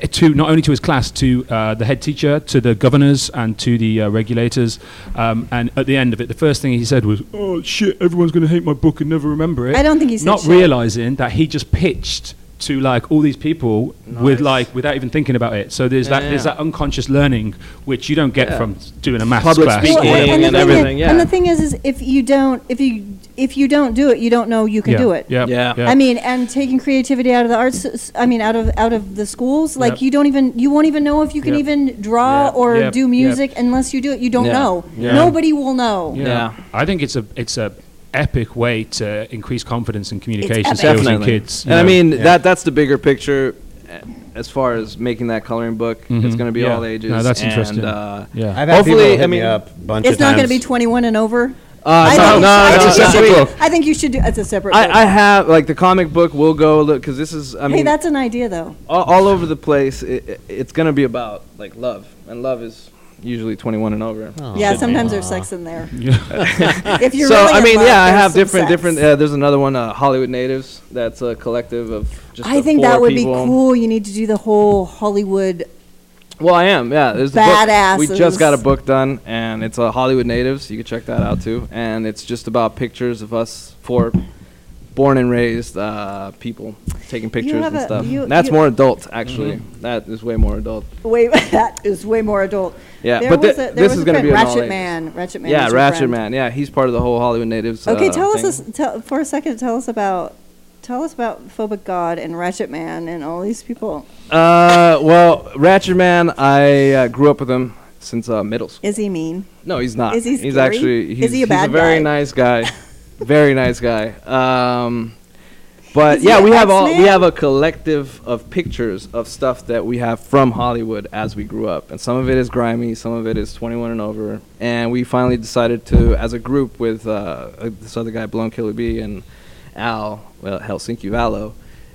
to 0.00 0.34
not 0.34 0.50
only 0.50 0.62
to 0.62 0.70
his 0.70 0.80
class, 0.80 1.10
to 1.12 1.46
uh, 1.48 1.74
the 1.74 1.84
head 1.84 2.02
teacher, 2.02 2.40
to 2.40 2.60
the 2.60 2.74
governors, 2.74 3.30
and 3.30 3.58
to 3.58 3.78
the 3.78 4.02
uh, 4.02 4.08
regulators. 4.08 4.78
Um, 5.14 5.48
and 5.50 5.70
at 5.76 5.86
the 5.86 5.96
end 5.96 6.12
of 6.12 6.20
it, 6.20 6.28
the 6.28 6.34
first 6.34 6.62
thing 6.62 6.72
he 6.72 6.84
said 6.84 7.04
was, 7.04 7.22
"Oh 7.32 7.62
shit, 7.62 8.00
everyone's 8.00 8.32
going 8.32 8.42
to 8.42 8.48
hate 8.48 8.64
my 8.64 8.74
book 8.74 9.00
and 9.00 9.10
never 9.10 9.28
remember 9.28 9.68
it." 9.68 9.76
I 9.76 9.82
don't 9.82 9.98
think 9.98 10.10
he 10.10 10.18
said 10.18 10.26
not 10.26 10.44
realizing 10.44 11.16
that 11.16 11.32
he 11.32 11.46
just 11.46 11.72
pitched 11.72 12.34
to 12.66 12.80
like 12.80 13.10
all 13.10 13.20
these 13.20 13.36
people 13.36 13.94
with 14.26 14.40
like 14.40 14.74
without 14.74 14.94
even 14.96 15.10
thinking 15.10 15.36
about 15.36 15.54
it. 15.54 15.72
So 15.72 15.88
there's 15.88 16.06
Yeah, 16.08 16.20
that 16.20 16.28
there's 16.30 16.44
yeah. 16.44 16.52
that 16.54 16.60
unconscious 16.60 17.08
learning 17.08 17.54
which 17.84 18.08
you 18.08 18.16
don't 18.16 18.34
get 18.34 18.48
Yeah. 18.50 18.58
from 18.58 18.76
doing 19.02 19.20
a 19.20 19.26
maths 19.26 19.44
Public 19.44 19.66
class. 19.68 19.82
speaking. 19.84 20.10
or- 20.10 20.16
and 20.16 20.42
the 20.44 20.50
thing 20.50 20.54
everything, 20.56 20.96
Is, 20.98 21.00
yeah. 21.00 21.10
And 21.10 21.20
the 21.20 21.26
thing 21.26 21.46
is, 21.46 21.60
is 21.60 21.76
if 21.84 22.00
you 22.02 22.22
don't, 22.22 22.62
if 22.68 22.80
you 22.80 23.04
if 23.36 23.56
you 23.56 23.66
don't 23.66 23.94
do 23.94 24.10
it, 24.10 24.18
you 24.18 24.30
don't 24.30 24.48
know 24.48 24.64
you 24.64 24.80
can 24.80 24.92
Yeah, 24.92 24.98
do 25.06 25.10
it. 25.10 25.26
Yeah, 25.28 25.46
Yeah. 25.48 25.74
yeah. 25.76 25.90
I 25.90 25.94
mean, 25.96 26.18
and 26.18 26.48
taking 26.48 26.78
creativity 26.78 27.32
out 27.32 27.44
of 27.46 27.50
the 27.50 27.56
arts, 27.56 28.12
I 28.14 28.26
mean, 28.26 28.40
out 28.40 28.54
of 28.54 28.70
out 28.76 28.92
of 28.92 29.16
the 29.16 29.26
schools, 29.26 29.76
like 29.76 29.94
Yep. 29.94 30.02
you 30.02 30.10
don't 30.12 30.26
even 30.26 30.52
you 30.56 30.70
won't 30.70 30.86
even 30.86 31.02
know 31.04 31.22
if 31.22 31.34
you 31.34 31.42
can 31.42 31.54
Yep. 31.54 31.60
even 31.64 31.78
draw 32.00 32.44
Yep. 32.44 32.54
or 32.60 32.76
Yep. 32.76 32.92
do 32.92 33.00
Yep. 33.00 33.08
music 33.10 33.52
unless 33.56 33.92
you 33.92 34.00
do 34.00 34.12
it. 34.12 34.20
You 34.20 34.30
don't 34.30 34.46
Yeah. 34.52 34.58
know. 34.60 34.84
Yeah. 34.98 35.14
Nobody 35.22 35.52
will 35.52 35.74
know. 35.74 36.14
Yeah. 36.16 36.26
Yeah. 36.26 36.50
I 36.72 36.84
think 36.86 37.02
it's 37.02 37.16
a 37.16 37.24
it's 37.36 37.56
a 37.58 37.72
epic 38.14 38.56
way 38.56 38.84
to 38.84 39.32
increase 39.34 39.64
confidence 39.64 40.12
and 40.12 40.22
communication 40.22 40.76
skills 40.76 41.06
in 41.06 41.22
kids. 41.22 41.64
you 41.66 41.72
And 41.72 41.80
I 41.80 41.82
mean 41.82 42.12
Yeah. 42.12 42.22
that 42.24 42.42
that's 42.42 42.62
the 42.62 42.70
bigger 42.70 42.96
picture 42.98 43.54
uh, 43.90 43.98
as 44.34 44.48
far 44.48 44.74
as 44.74 44.96
making 44.98 45.26
that 45.28 45.44
coloring 45.44 45.76
book. 45.76 45.98
It's 46.02 46.08
Mhm. 46.10 46.38
going 46.38 46.46
to 46.48 46.52
be 46.52 46.60
Yeah. 46.62 46.76
all 46.76 46.84
ages. 46.84 47.10
No, 47.10 47.22
that's 47.22 47.40
and, 47.42 47.50
interesting. 47.50 47.84
Uh, 47.84 48.26
yeah. 48.32 48.48
I've 48.50 48.68
had 48.68 48.70
Hopefully, 48.70 49.10
hit 49.16 49.20
I 49.20 49.26
me 49.26 49.36
mean- 49.38 49.46
up 49.46 49.68
a 49.68 49.80
bunch 49.84 50.06
It's 50.06 50.14
of 50.14 50.20
not 50.20 50.36
going 50.36 50.44
to 50.48 50.48
be 50.48 50.58
21 50.58 51.04
and 51.04 51.16
over. 51.16 51.52
uh, 51.86 51.88
I 51.90 52.16
no, 52.16 52.22
think, 52.30 52.40
no, 52.42 52.48
I, 52.48 52.70
no, 52.70 52.76
think 52.78 52.88
it's 52.88 52.96
you 52.98 53.04
not- 53.04 53.12
should 53.12 53.48
do, 53.48 53.54
I 53.60 53.68
think 53.68 53.86
you 53.86 53.94
should 53.94 54.12
do. 54.12 54.20
It's 54.24 54.38
a 54.38 54.44
separate. 54.44 54.72
book. 54.72 54.80
I, 54.86 55.02
I 55.02 55.04
have 55.04 55.48
like 55.48 55.66
the 55.66 55.74
comic 55.74 56.12
book 56.12 56.32
will 56.34 56.54
go 56.54 56.80
look 56.82 57.02
because 57.02 57.18
this 57.18 57.32
is 57.32 57.54
I 57.54 57.68
hey, 57.68 57.74
mean 57.76 57.84
that's 57.84 58.06
an 58.06 58.16
idea 58.16 58.48
though. 58.48 58.74
all, 58.88 59.02
all 59.02 59.28
over 59.28 59.44
the 59.46 59.56
place. 59.56 60.02
It, 60.02 60.28
it- 60.28 60.40
it's 60.48 60.72
going 60.72 60.86
to 60.86 60.92
be 60.94 61.04
about 61.04 61.42
like 61.58 61.76
love, 61.76 62.06
and 62.26 62.42
love 62.42 62.62
is 62.62 62.88
usually 63.24 63.56
21 63.56 63.92
and 63.94 64.02
over. 64.02 64.32
yeah, 64.56 64.68
Should 64.70 64.74
be. 64.74 64.78
sometimes 64.80 65.10
there's 65.10 65.28
sex 65.28 65.52
in 65.52 65.64
there. 65.64 65.88
If 67.02 67.14
you're 67.14 67.28
so 67.28 67.34
really 67.46 67.52
I 67.52 67.60
mean, 67.62 67.76
love, 67.76 67.86
yeah, 67.86 68.02
I 68.02 68.08
have 68.10 68.32
different, 68.34 68.68
sex. 68.68 68.70
different. 68.70 68.98
Uh, 68.98 69.16
there's 69.16 69.32
another 69.32 69.58
one, 69.58 69.74
uh, 69.76 69.92
Hollywood 69.92 70.30
Natives. 70.30 70.80
That's 70.92 71.22
a 71.22 71.34
collective 71.34 71.90
of 71.90 72.08
just. 72.34 72.48
I 72.48 72.58
uh, 72.58 72.62
think 72.62 72.80
four 72.80 72.90
that 72.90 73.00
would 73.00 73.14
people. 73.14 73.44
be 73.44 73.48
cool. 73.48 73.76
You 73.76 73.88
need 73.88 74.04
to 74.04 74.12
do 74.12 74.26
the 74.26 74.36
whole 74.36 74.84
Hollywood 74.84 75.64
Well, 76.40 76.54
I 76.54 76.64
am. 76.64 76.92
Yeah, 76.92 77.12
there's 77.12 77.32
a 77.32 77.34
book- 77.36 77.44
Badasses. 77.44 77.98
We 77.98 78.06
just 78.08 78.38
got 78.38 78.54
a 78.54 78.58
book 78.58 78.84
done, 78.86 79.20
and 79.26 79.62
it's 79.64 79.78
a 79.78 79.90
Hollywood 79.92 80.26
Natives. 80.26 80.70
You 80.70 80.76
can 80.76 80.84
check 80.86 81.06
that 81.06 81.20
out 81.22 81.40
too. 81.42 81.68
And 81.70 82.06
it's 82.06 82.24
just 82.24 82.46
about 82.48 82.76
pictures 82.76 83.22
of 83.22 83.32
us 83.32 83.74
four 83.82 84.12
born 84.94 85.18
and 85.18 85.28
raised 85.30 85.76
uh, 85.76 86.30
people 86.38 86.76
taking 87.08 87.28
pictures 87.30 87.54
have 87.62 87.74
and 87.74 87.82
a- 87.82 87.86
stuff. 87.86 88.06
you- 88.06 88.26
that's 88.26 88.48
you- 88.48 88.54
more 88.54 88.66
adult, 88.68 89.06
actually. 89.12 89.56
That 89.80 90.08
is 90.08 90.22
way 90.22 90.36
more 90.36 90.56
adult. 90.56 90.84
Way 91.02 91.28
that 91.52 91.80
is 91.84 92.06
way 92.06 92.22
more 92.22 92.42
adult. 92.42 92.76
Yeah, 93.02 93.20
there 93.20 93.30
but 93.30 93.40
was 93.40 93.56
thi- 93.56 93.62
a, 93.62 93.66
there 93.66 93.74
this 93.74 93.82
was 93.90 93.98
is 93.98 94.02
a 94.02 94.06
gonna 94.06 94.18
friend, 94.20 94.28
be 94.28 94.30
an 94.30 94.36
all 94.36 94.44
Ratchet 94.46 94.58
ages. 94.62 94.68
Man. 94.68 95.14
Ratchet 95.14 95.42
Man. 95.42 95.50
yeah, 95.50 95.66
your 95.66 95.74
Ratchet 95.74 95.98
friend. 95.98 96.10
Man. 96.12 96.32
Yeah, 96.32 96.50
he's 96.50 96.70
part 96.70 96.86
of 96.86 96.92
the 96.92 97.00
whole 97.00 97.18
Hollywood 97.18 97.48
Natives. 97.48 97.86
Okay, 97.88 98.08
uh, 98.08 98.12
tell 98.12 98.30
us 98.30 98.40
thing. 98.42 98.66
this, 98.66 98.76
tell, 98.76 99.00
for 99.00 99.20
a 99.20 99.24
second. 99.24 99.58
Tell 99.58 99.76
us 99.76 99.88
about 99.88 100.34
tell 100.82 101.02
us 101.02 101.12
about 101.14 101.48
Phobik 101.48 101.84
God 101.84 102.18
and 102.18 102.38
Ratchet 102.38 102.70
Man 102.70 103.08
and 103.08 103.24
all 103.24 103.40
these 103.42 103.62
people. 103.62 104.06
Uh, 104.30 104.98
well, 105.02 105.50
Ratchet 105.56 105.96
Man, 105.96 106.30
I 106.38 106.92
uh, 106.92 107.08
grew 107.08 107.30
up 107.30 107.40
with 107.40 107.50
him 107.50 107.74
since 108.00 108.28
uh, 108.28 108.44
middle 108.44 108.68
school. 108.68 108.88
Is 108.88 108.96
he 108.96 109.08
mean? 109.08 109.46
No, 109.64 109.78
he's 109.78 109.96
not. 109.96 110.14
Is 110.14 110.24
he 110.24 110.36
He's 110.36 110.54
scary? 110.54 110.76
actually 110.76 111.14
he's, 111.14 111.24
Is 111.26 111.32
he 111.32 111.38
a 111.42 111.46
he's 111.46 111.48
bad 111.48 111.70
very 111.70 111.96
guy? 111.96 112.02
nice 112.02 112.32
guy. 112.32 112.70
very 113.18 113.54
nice 113.54 113.80
guy. 113.80 114.10
Um, 114.26 115.14
but 115.94 116.18
Is 116.18 116.24
yeah, 116.24 116.40
we 116.42 116.50
have 116.50 116.70
all 116.70 116.86
we 116.86 117.04
have 117.04 117.22
a 117.22 117.30
collective 117.30 118.20
of 118.26 118.50
pictures 118.50 119.06
of 119.12 119.28
stuff 119.28 119.66
that 119.68 119.86
we 119.86 119.98
have 119.98 120.18
from 120.18 120.50
Hollywood 120.50 121.06
as 121.12 121.36
we 121.36 121.44
grew 121.44 121.68
up, 121.68 121.90
and 121.92 122.00
some 122.00 122.16
of 122.16 122.28
it 122.28 122.36
is 122.36 122.48
grimy, 122.48 122.96
some 122.96 123.12
of 123.12 123.28
it 123.28 123.38
is 123.38 123.54
21 123.54 123.92
and 123.92 124.00
over. 124.00 124.40
And 124.58 124.90
we 124.90 125.04
finally 125.04 125.36
decided 125.36 125.86
to, 125.86 126.16
as 126.16 126.32
a 126.32 126.38
group 126.40 126.80
with 126.80 127.06
uh, 127.06 127.10
uh, 127.58 127.70
this 127.80 127.96
other 127.96 128.10
guy, 128.10 128.26
Blown 128.26 128.50
Killer 128.50 128.72
B, 128.72 128.98
and 128.98 129.22
Al, 129.76 130.24
well, 130.42 130.58
Helsinki 130.58 131.10
Valo, 131.10 131.52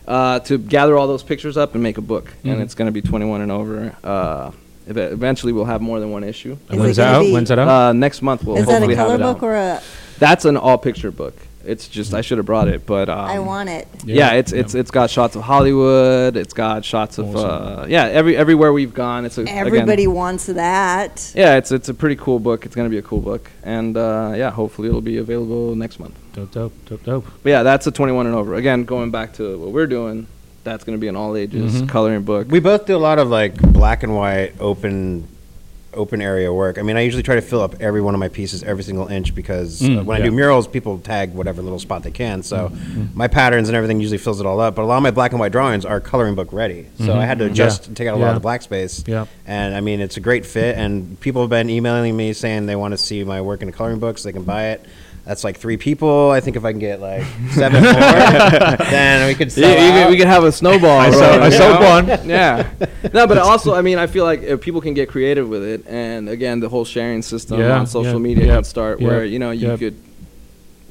uh, 0.08 0.40
to 0.40 0.58
gather 0.58 0.98
all 0.98 1.08
those 1.08 1.24
pictures 1.24 1.58
up 1.58 1.74
and 1.74 1.84
make 1.84 1.98
a 1.98 2.02
book. 2.02 2.32
And 2.46 2.60
Mhm. 2.60 2.62
it's 2.62 2.76
going 2.76 2.88
to 2.88 2.94
be 2.94 3.02
21 3.02 3.42
and 3.42 3.52
over. 3.52 3.96
Uh, 4.02 4.52
eventually, 4.88 5.52
we'll 5.52 5.66
have 5.66 5.82
more 5.82 6.00
than 6.00 6.10
one 6.12 6.24
issue. 6.24 6.56
Is 6.70 6.80
when's 6.80 6.98
it 6.98 7.02
that 7.02 7.16
out? 7.16 7.24
When's 7.34 7.50
that 7.50 7.60
out? 7.60 7.68
Uh, 7.68 7.92
next 7.94 8.22
month. 8.22 8.46
We'll 8.46 8.56
Is 8.58 8.66
that 8.66 8.72
a 8.72 8.74
hopefully 8.76 8.96
have 8.96 9.08
color 9.08 9.16
it 9.20 9.22
out. 9.22 9.34
book 9.34 9.44
or 9.44 9.56
a? 9.56 9.82
That's 10.20 10.46
an 10.46 10.58
all 10.58 10.78
picture 10.78 11.12
book. 11.12 11.36
It's 11.66 11.88
just 11.90 12.14
I 12.14 12.22
should 12.22 12.38
have 12.38 12.46
brought 12.46 12.68
it, 12.70 12.86
but 12.86 13.10
um, 13.10 13.20
I 13.20 13.40
want 13.40 13.70
it. 13.70 13.88
Yeah, 14.06 14.32
it's 14.34 14.54
it's 14.54 14.74
it's 14.76 14.92
got 14.92 15.10
shots 15.10 15.36
of 15.36 15.42
Hollywood. 15.44 16.38
It's 16.38 16.54
got 16.54 16.86
shots 16.86 17.18
of 17.18 17.36
uh, 17.36 17.86
yeah 17.88 18.06
every 18.06 18.36
everywhere 18.38 18.72
we've 18.74 18.94
gone. 18.94 19.26
It's 19.26 19.38
a, 19.38 19.42
again- 19.42 19.58
Everybody 19.68 20.08
wants 20.08 20.46
that. 20.48 21.32
yeah, 21.36 21.58
it's 21.58 21.72
it's 21.72 21.90
a 21.90 21.94
pretty 21.94 22.16
cool 22.16 22.40
book. 22.40 22.66
It's 22.66 22.76
gonna 22.76 22.90
be 22.90 22.98
a 22.98 23.02
cool 23.04 23.20
book, 23.22 23.52
and 23.64 23.98
uh, 23.98 24.34
yeah, 24.36 24.52
hopefully 24.52 24.88
it'll 24.88 25.02
be 25.02 25.18
available 25.18 25.76
next 25.76 26.00
month. 26.00 26.16
Dope, 26.34 26.52
dope, 26.52 26.74
dope, 26.86 27.04
dope. 27.04 27.26
But 27.44 27.50
yeah, 27.50 27.64
that's 27.64 27.86
a 27.88 27.92
21 27.92 28.26
and 28.28 28.36
over. 28.36 28.56
Again, 28.56 28.86
going 28.86 29.12
back 29.12 29.34
to 29.34 29.60
what 29.60 29.72
we're 29.72 29.86
doing, 29.88 30.28
that's 30.64 30.86
gonna 30.86 30.98
be 30.98 31.10
an 31.10 31.18
all 31.18 31.36
ages 31.36 31.82
Mhm. 31.82 31.90
coloring 31.90 32.24
book. 32.24 32.48
We 32.50 32.62
both 32.62 32.86
do 32.86 32.96
a 32.96 33.04
lot 33.10 33.20
of 33.20 33.28
like 33.28 33.56
black 33.62 34.02
and 34.04 34.16
white 34.16 34.54
open 34.62 35.28
open 35.94 36.22
area 36.22 36.54
work. 36.54 36.78
I 36.78 36.82
mean, 36.84 36.98
I 36.98 37.02
usually 37.02 37.24
try 37.24 37.36
to 37.36 37.42
fill 37.42 37.62
up 37.62 37.76
every 37.82 38.02
one 38.02 38.14
of 38.14 38.20
my 38.20 38.28
pieces 38.30 38.64
every 38.64 38.84
single 38.84 39.08
inch 39.08 39.34
because 39.34 39.82
Mm, 39.82 40.00
uh, 40.00 40.04
when 40.04 40.22
I 40.22 40.24
do 40.24 40.32
murals, 40.32 40.68
people 40.68 41.00
tag 41.00 41.34
whatever 41.34 41.62
little 41.62 41.80
spot 41.80 42.04
they 42.04 42.12
can. 42.12 42.44
So 42.44 42.70
Mhm. 42.70 43.16
my 43.16 43.28
patterns 43.28 43.70
and 43.70 43.76
everything 43.76 44.00
usually 44.00 44.18
fills 44.20 44.40
it 44.40 44.46
all 44.46 44.60
up. 44.60 44.76
But 44.76 44.84
a 44.84 44.86
lot 44.86 44.98
of 44.98 45.04
my 45.04 45.12
black 45.12 45.32
and 45.32 45.40
white 45.40 45.52
drawings 45.52 45.86
are 45.86 46.00
coloring 46.00 46.36
book 46.36 46.50
ready. 46.52 46.86
So 47.00 47.06
Mhm. 47.08 47.16
I 47.18 47.26
had 47.26 47.40
to 47.40 47.46
adjust 47.46 47.84
Yeah. 47.84 47.88
and 47.88 47.98
take 47.98 48.08
out 48.08 48.16
a 48.16 48.18
lot 48.18 48.30
of 48.30 48.36
the 48.36 48.40
black 48.42 48.62
space. 48.62 49.04
Yeah. 49.08 49.26
And 49.48 49.76
I 49.76 49.82
mean, 49.82 50.00
it's 50.00 50.18
a 50.18 50.20
great 50.22 50.46
fit. 50.46 50.78
And 50.78 51.20
people 51.22 51.42
have 51.42 51.50
been 51.50 51.70
emailing 51.70 52.16
me 52.16 52.34
saying 52.34 52.66
they 52.68 52.76
want 52.76 52.92
to 52.94 52.98
see 52.98 53.24
my 53.24 53.42
work 53.42 53.62
in 53.62 53.70
a 53.70 53.72
coloring 53.72 54.00
book 54.00 54.18
so 54.18 54.30
they 54.30 54.34
can 54.34 54.44
buy 54.44 54.68
it. 54.70 54.86
That's 55.26 55.44
like 55.44 55.58
three 55.58 55.78
people. 55.78 56.32
I 56.32 56.40
think 56.40 56.56
if 56.56 56.66
I 56.66 56.72
can 56.72 56.80
get 56.80 57.00
like 57.00 57.24
seven 57.52 57.84
more, 57.84 57.94
then 57.94 59.28
we 59.28 59.36
could 59.36 59.48
You- 59.56 59.64
sell 59.64 59.70
you 59.70 59.76
could- 59.92 60.04
out. 60.04 60.10
we 60.10 60.18
could 60.18 60.28
have 60.28 60.44
a 60.44 60.52
snowball. 60.52 61.00
I 61.08 61.12
sold- 61.12 61.22
rolling, 61.24 61.42
I 61.42 61.50
sold 61.50 61.80
one. 61.80 62.06
Yeah. 62.30 62.70
No, 63.14 63.28
but 63.28 63.38
also, 63.38 63.76
I 63.76 63.82
mean, 63.82 63.98
I 64.00 64.08
feel 64.08 64.24
like 64.24 64.42
if 64.42 64.60
people 64.62 64.82
can 64.82 64.94
get 64.96 65.08
creative 65.10 65.48
with 65.48 65.64
it, 65.64 65.86
and 65.88 66.28
again, 66.30 66.60
the 66.62 66.70
whole 66.70 66.86
sharing 66.86 67.22
system 67.22 67.60
Yeah, 67.60 67.78
on 67.80 67.86
social 67.88 68.14
yeah, 68.14 68.18
media 68.18 68.46
yeah, 68.48 68.56
can 68.56 68.64
start 68.64 69.00
yeah, 69.00 69.08
where 69.08 69.24
you 69.26 69.38
know 69.40 69.52
you 69.52 69.70
yeah. 69.70 69.78
could 69.78 69.96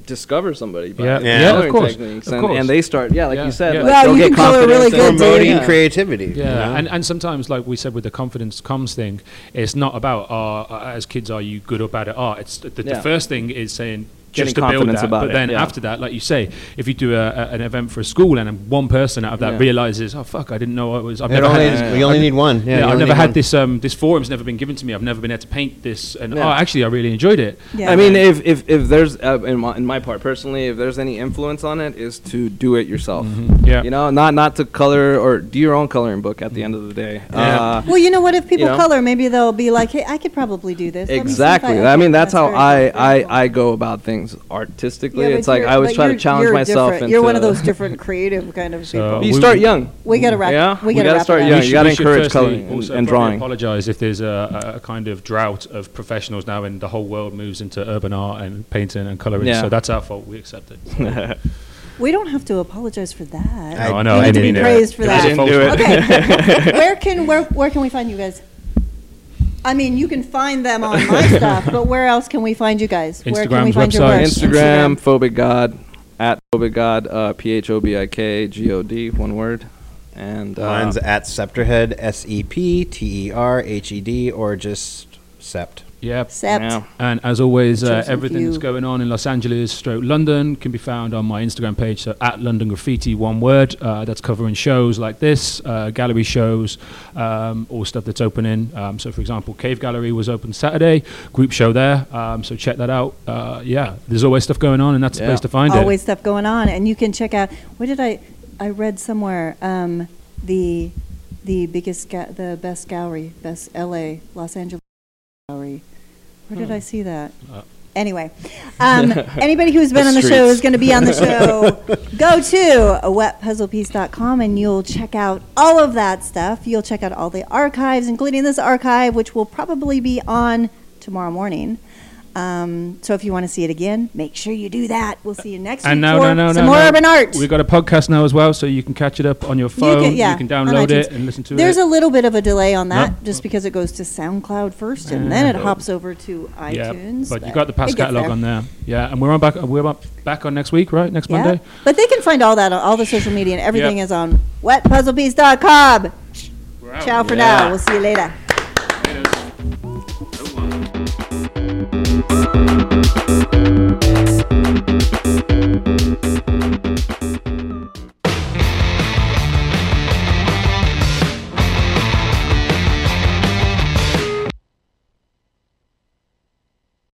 discover 0.06 0.54
somebody 0.54 0.92
by 0.94 1.04
Yeah, 1.04 1.18
yeah, 1.20 1.40
yeah, 1.40 1.58
of 1.64 1.70
course, 1.70 1.92
techniques, 1.96 2.26
of 2.28 2.32
and, 2.34 2.42
course. 2.42 2.58
and 2.60 2.66
they 2.68 2.80
start, 2.80 3.12
yeah, 3.12 3.26
like 3.26 3.36
Yeah, 3.36 3.44
you 3.44 3.52
said, 3.52 3.74
yeah. 3.74 3.82
like, 3.82 3.92
Wow, 4.06 4.12
you 4.12 4.18
get 4.18 4.26
can 4.28 4.36
color 4.36 4.58
confidence 4.60 4.78
really 4.78 4.90
good, 4.90 5.18
promoting 5.18 5.46
Yeah. 5.50 5.64
creativity. 5.66 6.24
Yeah, 6.26 6.32
you 6.34 6.42
know? 6.44 6.76
and 6.76 6.88
and 6.88 7.04
sometimes, 7.04 7.50
like 7.50 7.66
we 7.66 7.76
said 7.76 7.92
with 7.92 8.04
the 8.04 8.10
confidence 8.10 8.60
comes 8.62 8.94
thing, 8.94 9.20
it's 9.52 9.74
not 9.76 9.94
about 9.94 10.30
uh, 10.30 10.62
uh, 10.62 10.92
as 10.96 11.04
kids 11.04 11.30
are 11.30 11.42
you 11.42 11.60
good 11.60 11.80
or 11.82 11.88
bad 11.88 12.08
at 12.08 12.16
art. 12.16 12.38
It's 12.38 12.56
the, 12.58 12.70
the 12.70 12.82
Yeah. 12.84 13.00
first 13.02 13.28
thing 13.28 13.50
is 13.50 13.72
saying 13.72 14.06
Getting 14.06 14.17
just 14.45 14.55
to 14.57 14.61
build 14.62 14.72
confidence 14.72 15.01
that, 15.01 15.07
about 15.07 15.20
but 15.22 15.30
it, 15.30 15.32
then 15.34 15.51
yeah. 15.51 15.62
after 15.62 15.80
that, 15.80 16.01
like 16.01 16.12
you 16.12 16.20
say, 16.20 16.51
if 16.76 16.89
you 16.89 16.95
do 16.95 17.14
a, 17.14 17.26
a, 17.28 17.45
an 17.55 17.61
event 17.61 17.91
for 17.91 18.01
a 18.01 18.05
school 18.05 18.39
and 18.39 18.68
one 18.70 18.89
person 18.89 19.24
out 19.24 19.34
of 19.34 19.41
that 19.41 19.53
Yeah. 19.55 19.59
realizes, 19.59 20.14
oh 20.14 20.24
fuck, 20.24 20.53
I 20.53 20.59
didn't 20.59 20.74
know 20.74 20.95
I 20.95 21.01
was. 21.01 21.20
I've 21.20 21.30
never 21.30 21.47
only 21.47 21.64
had 21.64 21.72
is- 21.74 21.80
this. 21.80 21.93
we 21.95 22.05
only 22.05 22.18
I've- 22.18 22.26
need 22.30 22.34
one. 22.34 22.62
Yeah, 22.64 22.78
you 22.78 22.84
I've 22.86 22.99
never 22.99 23.14
had 23.14 23.30
one. 23.30 23.32
this. 23.32 23.55
Um, 23.55 23.80
this 23.80 23.95
forum's 23.95 24.30
never 24.30 24.45
been 24.45 24.57
given 24.57 24.76
to 24.76 24.86
me. 24.86 24.95
I've 24.95 25.03
never 25.03 25.20
been 25.20 25.30
able 25.30 25.43
to 25.43 25.49
paint 25.49 25.82
this, 25.82 26.14
and 26.14 26.34
Yeah. 26.34 26.47
oh, 26.49 26.53
actually, 26.53 26.84
I 26.84 26.89
really 26.89 27.12
enjoyed 27.12 27.39
it. 27.39 27.59
Yeah. 27.74 27.91
I 27.91 27.97
mean, 27.97 28.16
if, 28.16 28.41
if, 28.45 28.68
if 28.68 28.89
there's 28.89 29.16
uh, 29.20 29.41
in, 29.45 29.59
my, 29.59 29.76
in 29.76 29.86
my 29.86 29.99
part 30.01 30.20
personally, 30.20 30.66
if 30.68 30.76
there's 30.76 30.99
any 30.99 31.18
influence 31.18 31.64
on 31.64 31.80
it, 31.80 31.97
is 31.97 32.18
to 32.32 32.49
do 32.49 32.76
it 32.76 32.86
yourself. 32.86 33.26
Mhm. 33.26 33.66
Yeah. 33.66 33.82
You 33.82 33.91
know, 33.91 34.11
not 34.11 34.34
not 34.34 34.57
to 34.57 34.64
color 34.64 35.18
or 35.18 35.39
do 35.39 35.59
your 35.59 35.74
own 35.74 35.89
coloring 35.89 36.20
book 36.20 36.43
at 36.43 36.55
the 36.55 36.62
end 36.62 36.74
of 36.74 36.89
the 36.89 36.95
day. 36.95 37.22
Yeah. 37.32 37.61
Uh, 37.61 37.82
Well, 37.86 37.99
you 37.99 38.11
know 38.11 38.20
what? 38.20 38.34
If 38.34 38.49
people 38.49 38.66
know? 38.66 38.76
color, 38.76 39.01
maybe 39.03 39.28
they'll 39.28 39.53
be 39.53 39.70
like, 39.70 39.91
"Hey, 39.91 40.05
I 40.07 40.18
could 40.18 40.32
probably 40.32 40.74
do 40.74 40.91
this." 40.91 41.09
Let 41.09 41.14
me 41.16 41.20
Exactly. 41.20 41.78
I, 41.80 41.93
I, 41.93 41.97
mean, 41.97 42.07
okay, 42.07 42.12
that's, 42.12 42.32
how 42.32 42.47
I, 42.55 42.89
I. 42.95 43.43
I 43.45 43.49
go 43.49 43.72
about 43.72 44.03
things 44.03 44.27
artistically. 44.50 45.28
Yeah, 45.28 45.36
it's 45.36 45.48
like 45.48 45.62
I 45.64 45.74
always 45.76 45.90
but 45.90 45.94
try 45.96 46.08
to 46.12 46.18
challenge 46.18 46.44
you're 46.44 46.52
myself. 46.54 46.92
different. 46.92 47.10
You're 47.10 47.22
one 47.22 47.36
of 47.36 47.42
those 47.42 47.60
different 47.68 47.98
creative 47.98 48.54
kind 48.54 48.74
of 48.74 48.86
So 48.86 48.98
people. 49.20 49.24
You 49.24 49.34
start 49.34 49.58
young. 49.58 49.90
We 50.04 50.18
gotta 50.20 50.36
wrap. 50.36 50.52
Yeah, 50.52 50.78
we 50.82 50.88
we 50.88 50.94
gotta 50.94 51.08
gotta 51.10 51.20
start 51.24 51.42
young. 51.42 51.60
We 51.60 51.66
You 51.66 51.72
gotta 51.72 51.90
encourage 51.90 52.22
firstly 52.24 52.40
coloring 52.40 52.60
and- 52.66 52.72
also 52.74 52.94
and 52.94 53.08
probably 53.08 53.26
drawing. 53.26 53.36
Apologize 53.38 53.88
if 53.88 53.98
there's 53.98 54.20
a, 54.20 54.26
a, 54.74 54.76
a 54.76 54.80
kind 54.80 55.08
of 55.08 55.24
drought 55.24 55.66
of 55.66 55.92
professionals 55.94 56.46
now, 56.46 56.64
and 56.64 56.80
the 56.80 56.88
whole 56.88 57.04
world 57.06 57.34
moves 57.34 57.60
into 57.60 57.86
urban 57.88 58.12
art 58.12 58.42
and 58.42 58.68
painting 58.70 59.06
and 59.06 59.18
coloring. 59.20 59.46
Yeah. 59.46 59.62
So 59.62 59.68
that's 59.68 59.88
our 59.90 60.00
fault. 60.00 60.26
We 60.26 60.38
accept 60.38 60.70
it. 60.70 61.38
We 61.98 62.12
don't 62.12 62.28
have 62.28 62.44
to 62.44 62.58
apologize 62.58 63.12
for 63.12 63.24
that. 63.24 63.44
No, 63.90 63.96
I 63.96 64.02
know, 64.04 64.14
You 64.18 64.22
I 64.22 64.26
need 64.26 64.34
to 64.34 64.40
be 64.40 64.52
didn't 64.52 64.54
do 64.54 64.60
it. 64.60 64.62
praised 64.62 64.94
for 64.94 65.02
It 65.02 65.06
that. 65.06 65.24
was 65.24 65.32
a 65.32 65.36
false 65.36 65.50
one. 65.50 65.70
Okay. 65.80 66.72
where 66.78 66.94
can 66.94 67.26
where 67.26 67.42
where 67.46 67.70
can 67.70 67.80
we 67.80 67.88
find 67.88 68.08
you 68.08 68.16
guys? 68.16 68.40
I 69.68 69.74
mean, 69.74 69.98
you 69.98 70.08
can 70.08 70.22
find 70.22 70.64
them 70.64 70.82
on 70.82 71.06
my 71.06 71.26
stuff, 71.36 71.66
but 71.66 71.86
where 71.86 72.06
else 72.06 72.26
can 72.26 72.40
we 72.40 72.54
find 72.54 72.80
you 72.80 72.88
guys? 72.88 73.22
where 73.22 73.46
can 73.46 73.64
we 73.64 73.70
Instagram's 73.70 73.74
find 73.74 73.94
your 73.94 74.02
work? 74.02 74.22
Instagram, 74.22 74.98
phobik 74.98 75.34
god 75.34 75.78
at 76.18 76.40
phobik 76.50 76.72
god, 76.72 77.06
uh, 77.06 77.34
p 77.34 77.52
h 77.52 77.68
o 77.68 77.78
b 77.78 77.94
i 77.94 78.06
k 78.06 78.48
g 78.48 78.72
o 78.72 78.82
d, 78.82 79.10
one 79.10 79.36
word, 79.36 79.66
and 80.16 80.58
uh, 80.58 80.64
Mine's 80.64 80.96
at 80.96 81.24
Septerhed, 81.24 81.94
S 81.98 82.24
E 82.26 82.42
P 82.42 82.86
T 82.86 83.26
E 83.26 83.30
R 83.30 83.60
H 83.60 83.92
E 83.92 84.00
D, 84.00 84.30
or 84.30 84.56
just 84.56 85.18
Sept. 85.38 85.82
Yep. 86.01 86.28
Sept. 86.28 86.61
Yeah. 86.61 86.84
And 86.99 87.20
as 87.24 87.40
always, 87.40 87.82
uh, 87.82 88.05
everything 88.07 88.44
that's 88.44 88.59
going 88.59 88.84
on 88.84 89.01
in 89.01 89.09
Los 89.09 89.26
Angeles, 89.26 89.72
stroke 89.72 90.05
London, 90.05 90.55
can 90.57 90.70
be 90.70 90.78
found 90.78 91.12
on 91.12 91.26
my 91.26 91.42
Instagram 91.42 91.76
page. 91.76 92.03
So 92.03 92.14
at 92.20 92.40
London 92.40 92.68
Graffiti, 92.68 93.14
one 93.14 93.40
word. 93.40 93.76
Uh, 93.80 94.05
that's 94.05 94.20
covering 94.20 94.55
shows 94.55 94.99
like 94.99 95.18
this, 95.18 95.61
uh, 95.64 95.90
gallery 95.90 96.22
shows, 96.22 96.78
um, 97.16 97.66
all 97.68 97.84
stuff 97.84 98.05
that's 98.05 98.20
opening. 98.20 98.70
Um, 98.74 98.99
so, 98.99 99.11
for 99.11 99.20
example, 99.20 99.55
Cave 99.55 99.80
Gallery 99.80 100.12
was 100.12 100.28
open 100.28 100.53
Saturday, 100.53 101.03
group 101.32 101.53
show 101.53 101.72
there. 101.72 102.07
Um, 102.12 102.44
so 102.44 102.55
check 102.55 102.76
that 102.76 102.90
out. 102.90 103.14
Uh, 103.26 103.61
yeah, 103.64 103.96
there's 104.07 104.24
always 104.24 104.44
stuff 104.44 104.59
going 104.59 104.80
on, 104.80 104.94
and 104.94 105.03
that's 105.03 105.18
the 105.18 105.24
place 105.26 105.40
to 105.40 105.49
find 105.49 105.72
Always 105.72 105.80
it. 105.80 105.82
Always 105.82 106.03
stuff 106.03 106.22
going 106.22 106.46
on, 106.46 106.68
and 106.68 106.86
you 106.86 106.94
can 106.94 107.12
check 107.12 107.34
out. 107.34 107.51
What 107.76 107.86
did 107.86 108.01
I? 108.01 108.20
I 108.61 108.70
read 108.70 108.99
somewhere 108.99 109.57
um, 109.62 110.09
the 110.42 110.90
the 111.44 111.66
biggest 111.66 112.09
ga- 112.09 112.32
the 112.32 112.59
best 112.61 112.88
gallery, 112.88 113.32
best 113.42 113.70
L.A. 113.74 114.20
Los 114.34 114.57
Angeles 114.57 114.88
gallery. 115.51 115.80
Where 116.49 116.59
did 116.59 116.68
Hmm. 116.68 116.74
I 116.74 116.78
see 116.80 117.03
that? 117.05 117.32
Uh, 117.51 117.62
Anyway, 117.96 118.30
um, 118.78 119.11
anybody 119.40 119.72
who's 119.72 119.92
been 119.94 120.03
The 120.05 120.09
on 120.09 120.14
the 120.14 120.20
show 120.20 120.28
streets. 120.28 120.53
is 120.57 120.61
going 120.61 120.74
to 120.74 120.78
be 120.78 120.92
on 120.92 121.05
the 121.05 121.12
show. 121.24 121.70
Go 122.18 122.40
to 122.40 123.01
wetpuzzlepiece.com 123.09 124.40
and 124.42 124.59
you'll 124.59 124.82
check 124.84 125.14
out 125.16 125.40
all 125.57 125.80
of 125.80 125.94
that 125.94 126.22
stuff. 126.22 126.66
You'll 126.66 126.82
check 126.82 127.03
out 127.03 127.12
all 127.12 127.30
the 127.30 127.44
archives, 127.51 128.07
including 128.09 128.44
this 128.44 128.59
archive, 128.59 129.14
which 129.16 129.34
will 129.34 129.46
probably 129.46 129.99
be 130.01 130.20
on 130.28 130.68
tomorrow 131.01 131.30
morning. 131.30 131.78
Um, 132.34 132.98
so 133.02 133.14
if 133.14 133.24
you 133.24 133.32
want 133.32 133.44
to 133.44 133.48
see 133.48 133.64
it 133.64 133.70
again, 133.70 134.10
make 134.14 134.36
sure 134.36 134.52
you 134.52 134.68
do 134.68 134.86
that. 134.88 135.18
We'll 135.24 135.34
see 135.34 135.52
you 135.52 135.58
next 135.58 135.84
And 135.84 135.98
week 136.00 136.02
no, 136.02 136.18
for 136.18 136.34
no, 136.34 136.46
no, 136.48 136.52
some 136.52 136.66
more 136.66 136.76
urban 136.76 137.04
art. 137.04 137.34
We've 137.36 137.48
got 137.48 137.60
a 137.60 137.64
podcast 137.64 138.08
now 138.08 138.24
as 138.24 138.32
well, 138.32 138.54
so 138.54 138.66
you 138.66 138.82
can 138.82 138.94
catch 138.94 139.18
it 139.18 139.26
up 139.26 139.48
on 139.48 139.58
your 139.58 139.68
phone. 139.68 140.12
You 140.12 140.18
can, 140.36 140.52
on 140.52 140.66
download 140.66 140.90
it 140.90 141.10
and 141.10 141.26
listen 141.26 141.42
to 141.44 141.54
There's 141.54 141.76
it. 141.76 141.80
There's 141.80 141.86
a 141.86 141.90
little 141.90 142.10
bit 142.10 142.24
of 142.24 142.34
a 142.34 142.42
delay 142.42 142.74
on 142.74 142.88
that, 142.90 143.24
just 143.24 143.42
because 143.42 143.64
it 143.64 143.70
goes 143.70 143.92
to 143.92 144.02
SoundCloud 144.04 144.74
first, 144.74 145.10
and 145.10 145.30
then 145.32 145.46
it 145.46 145.56
hops 145.60 145.88
over 145.88 146.14
to 146.14 146.50
yeah, 146.56 146.92
iTunes. 146.92 147.28
but 147.28 147.46
you 147.46 147.52
got 147.52 147.66
the 147.66 147.72
past 147.72 147.96
catalog 147.96 148.24
there. 148.24 148.30
on 148.32 148.40
there. 148.40 148.62
Yeah, 148.86 149.10
and 149.10 149.20
we're 149.20 149.32
on 149.32 149.40
back. 149.40 149.56
We're 149.56 149.84
on 149.86 149.96
back 150.24 150.46
on 150.46 150.54
next 150.54 150.70
week, 150.72 150.92
right? 150.92 151.12
Next 151.12 151.28
Yeah. 151.28 151.42
Monday. 151.42 151.60
But 151.84 151.96
they 151.96 152.06
can 152.06 152.22
find 152.22 152.42
all 152.42 152.56
that 152.56 152.72
on 152.72 152.80
all 152.80 152.96
the 152.96 153.06
social 153.06 153.32
media, 153.32 153.54
and 153.54 153.62
everything 153.62 153.98
Yep. 153.98 154.04
is 154.04 154.12
on 154.12 154.40
wetpuzzlepiece.com. 154.62 156.12
Ciao 157.04 157.22
for 157.22 157.34
Yeah. 157.34 157.38
now. 157.38 157.68
We'll 157.70 157.78
see 157.78 157.94
you 157.94 158.00
later. 158.00 158.32
Thank 162.28 164.04
you. 164.04 164.07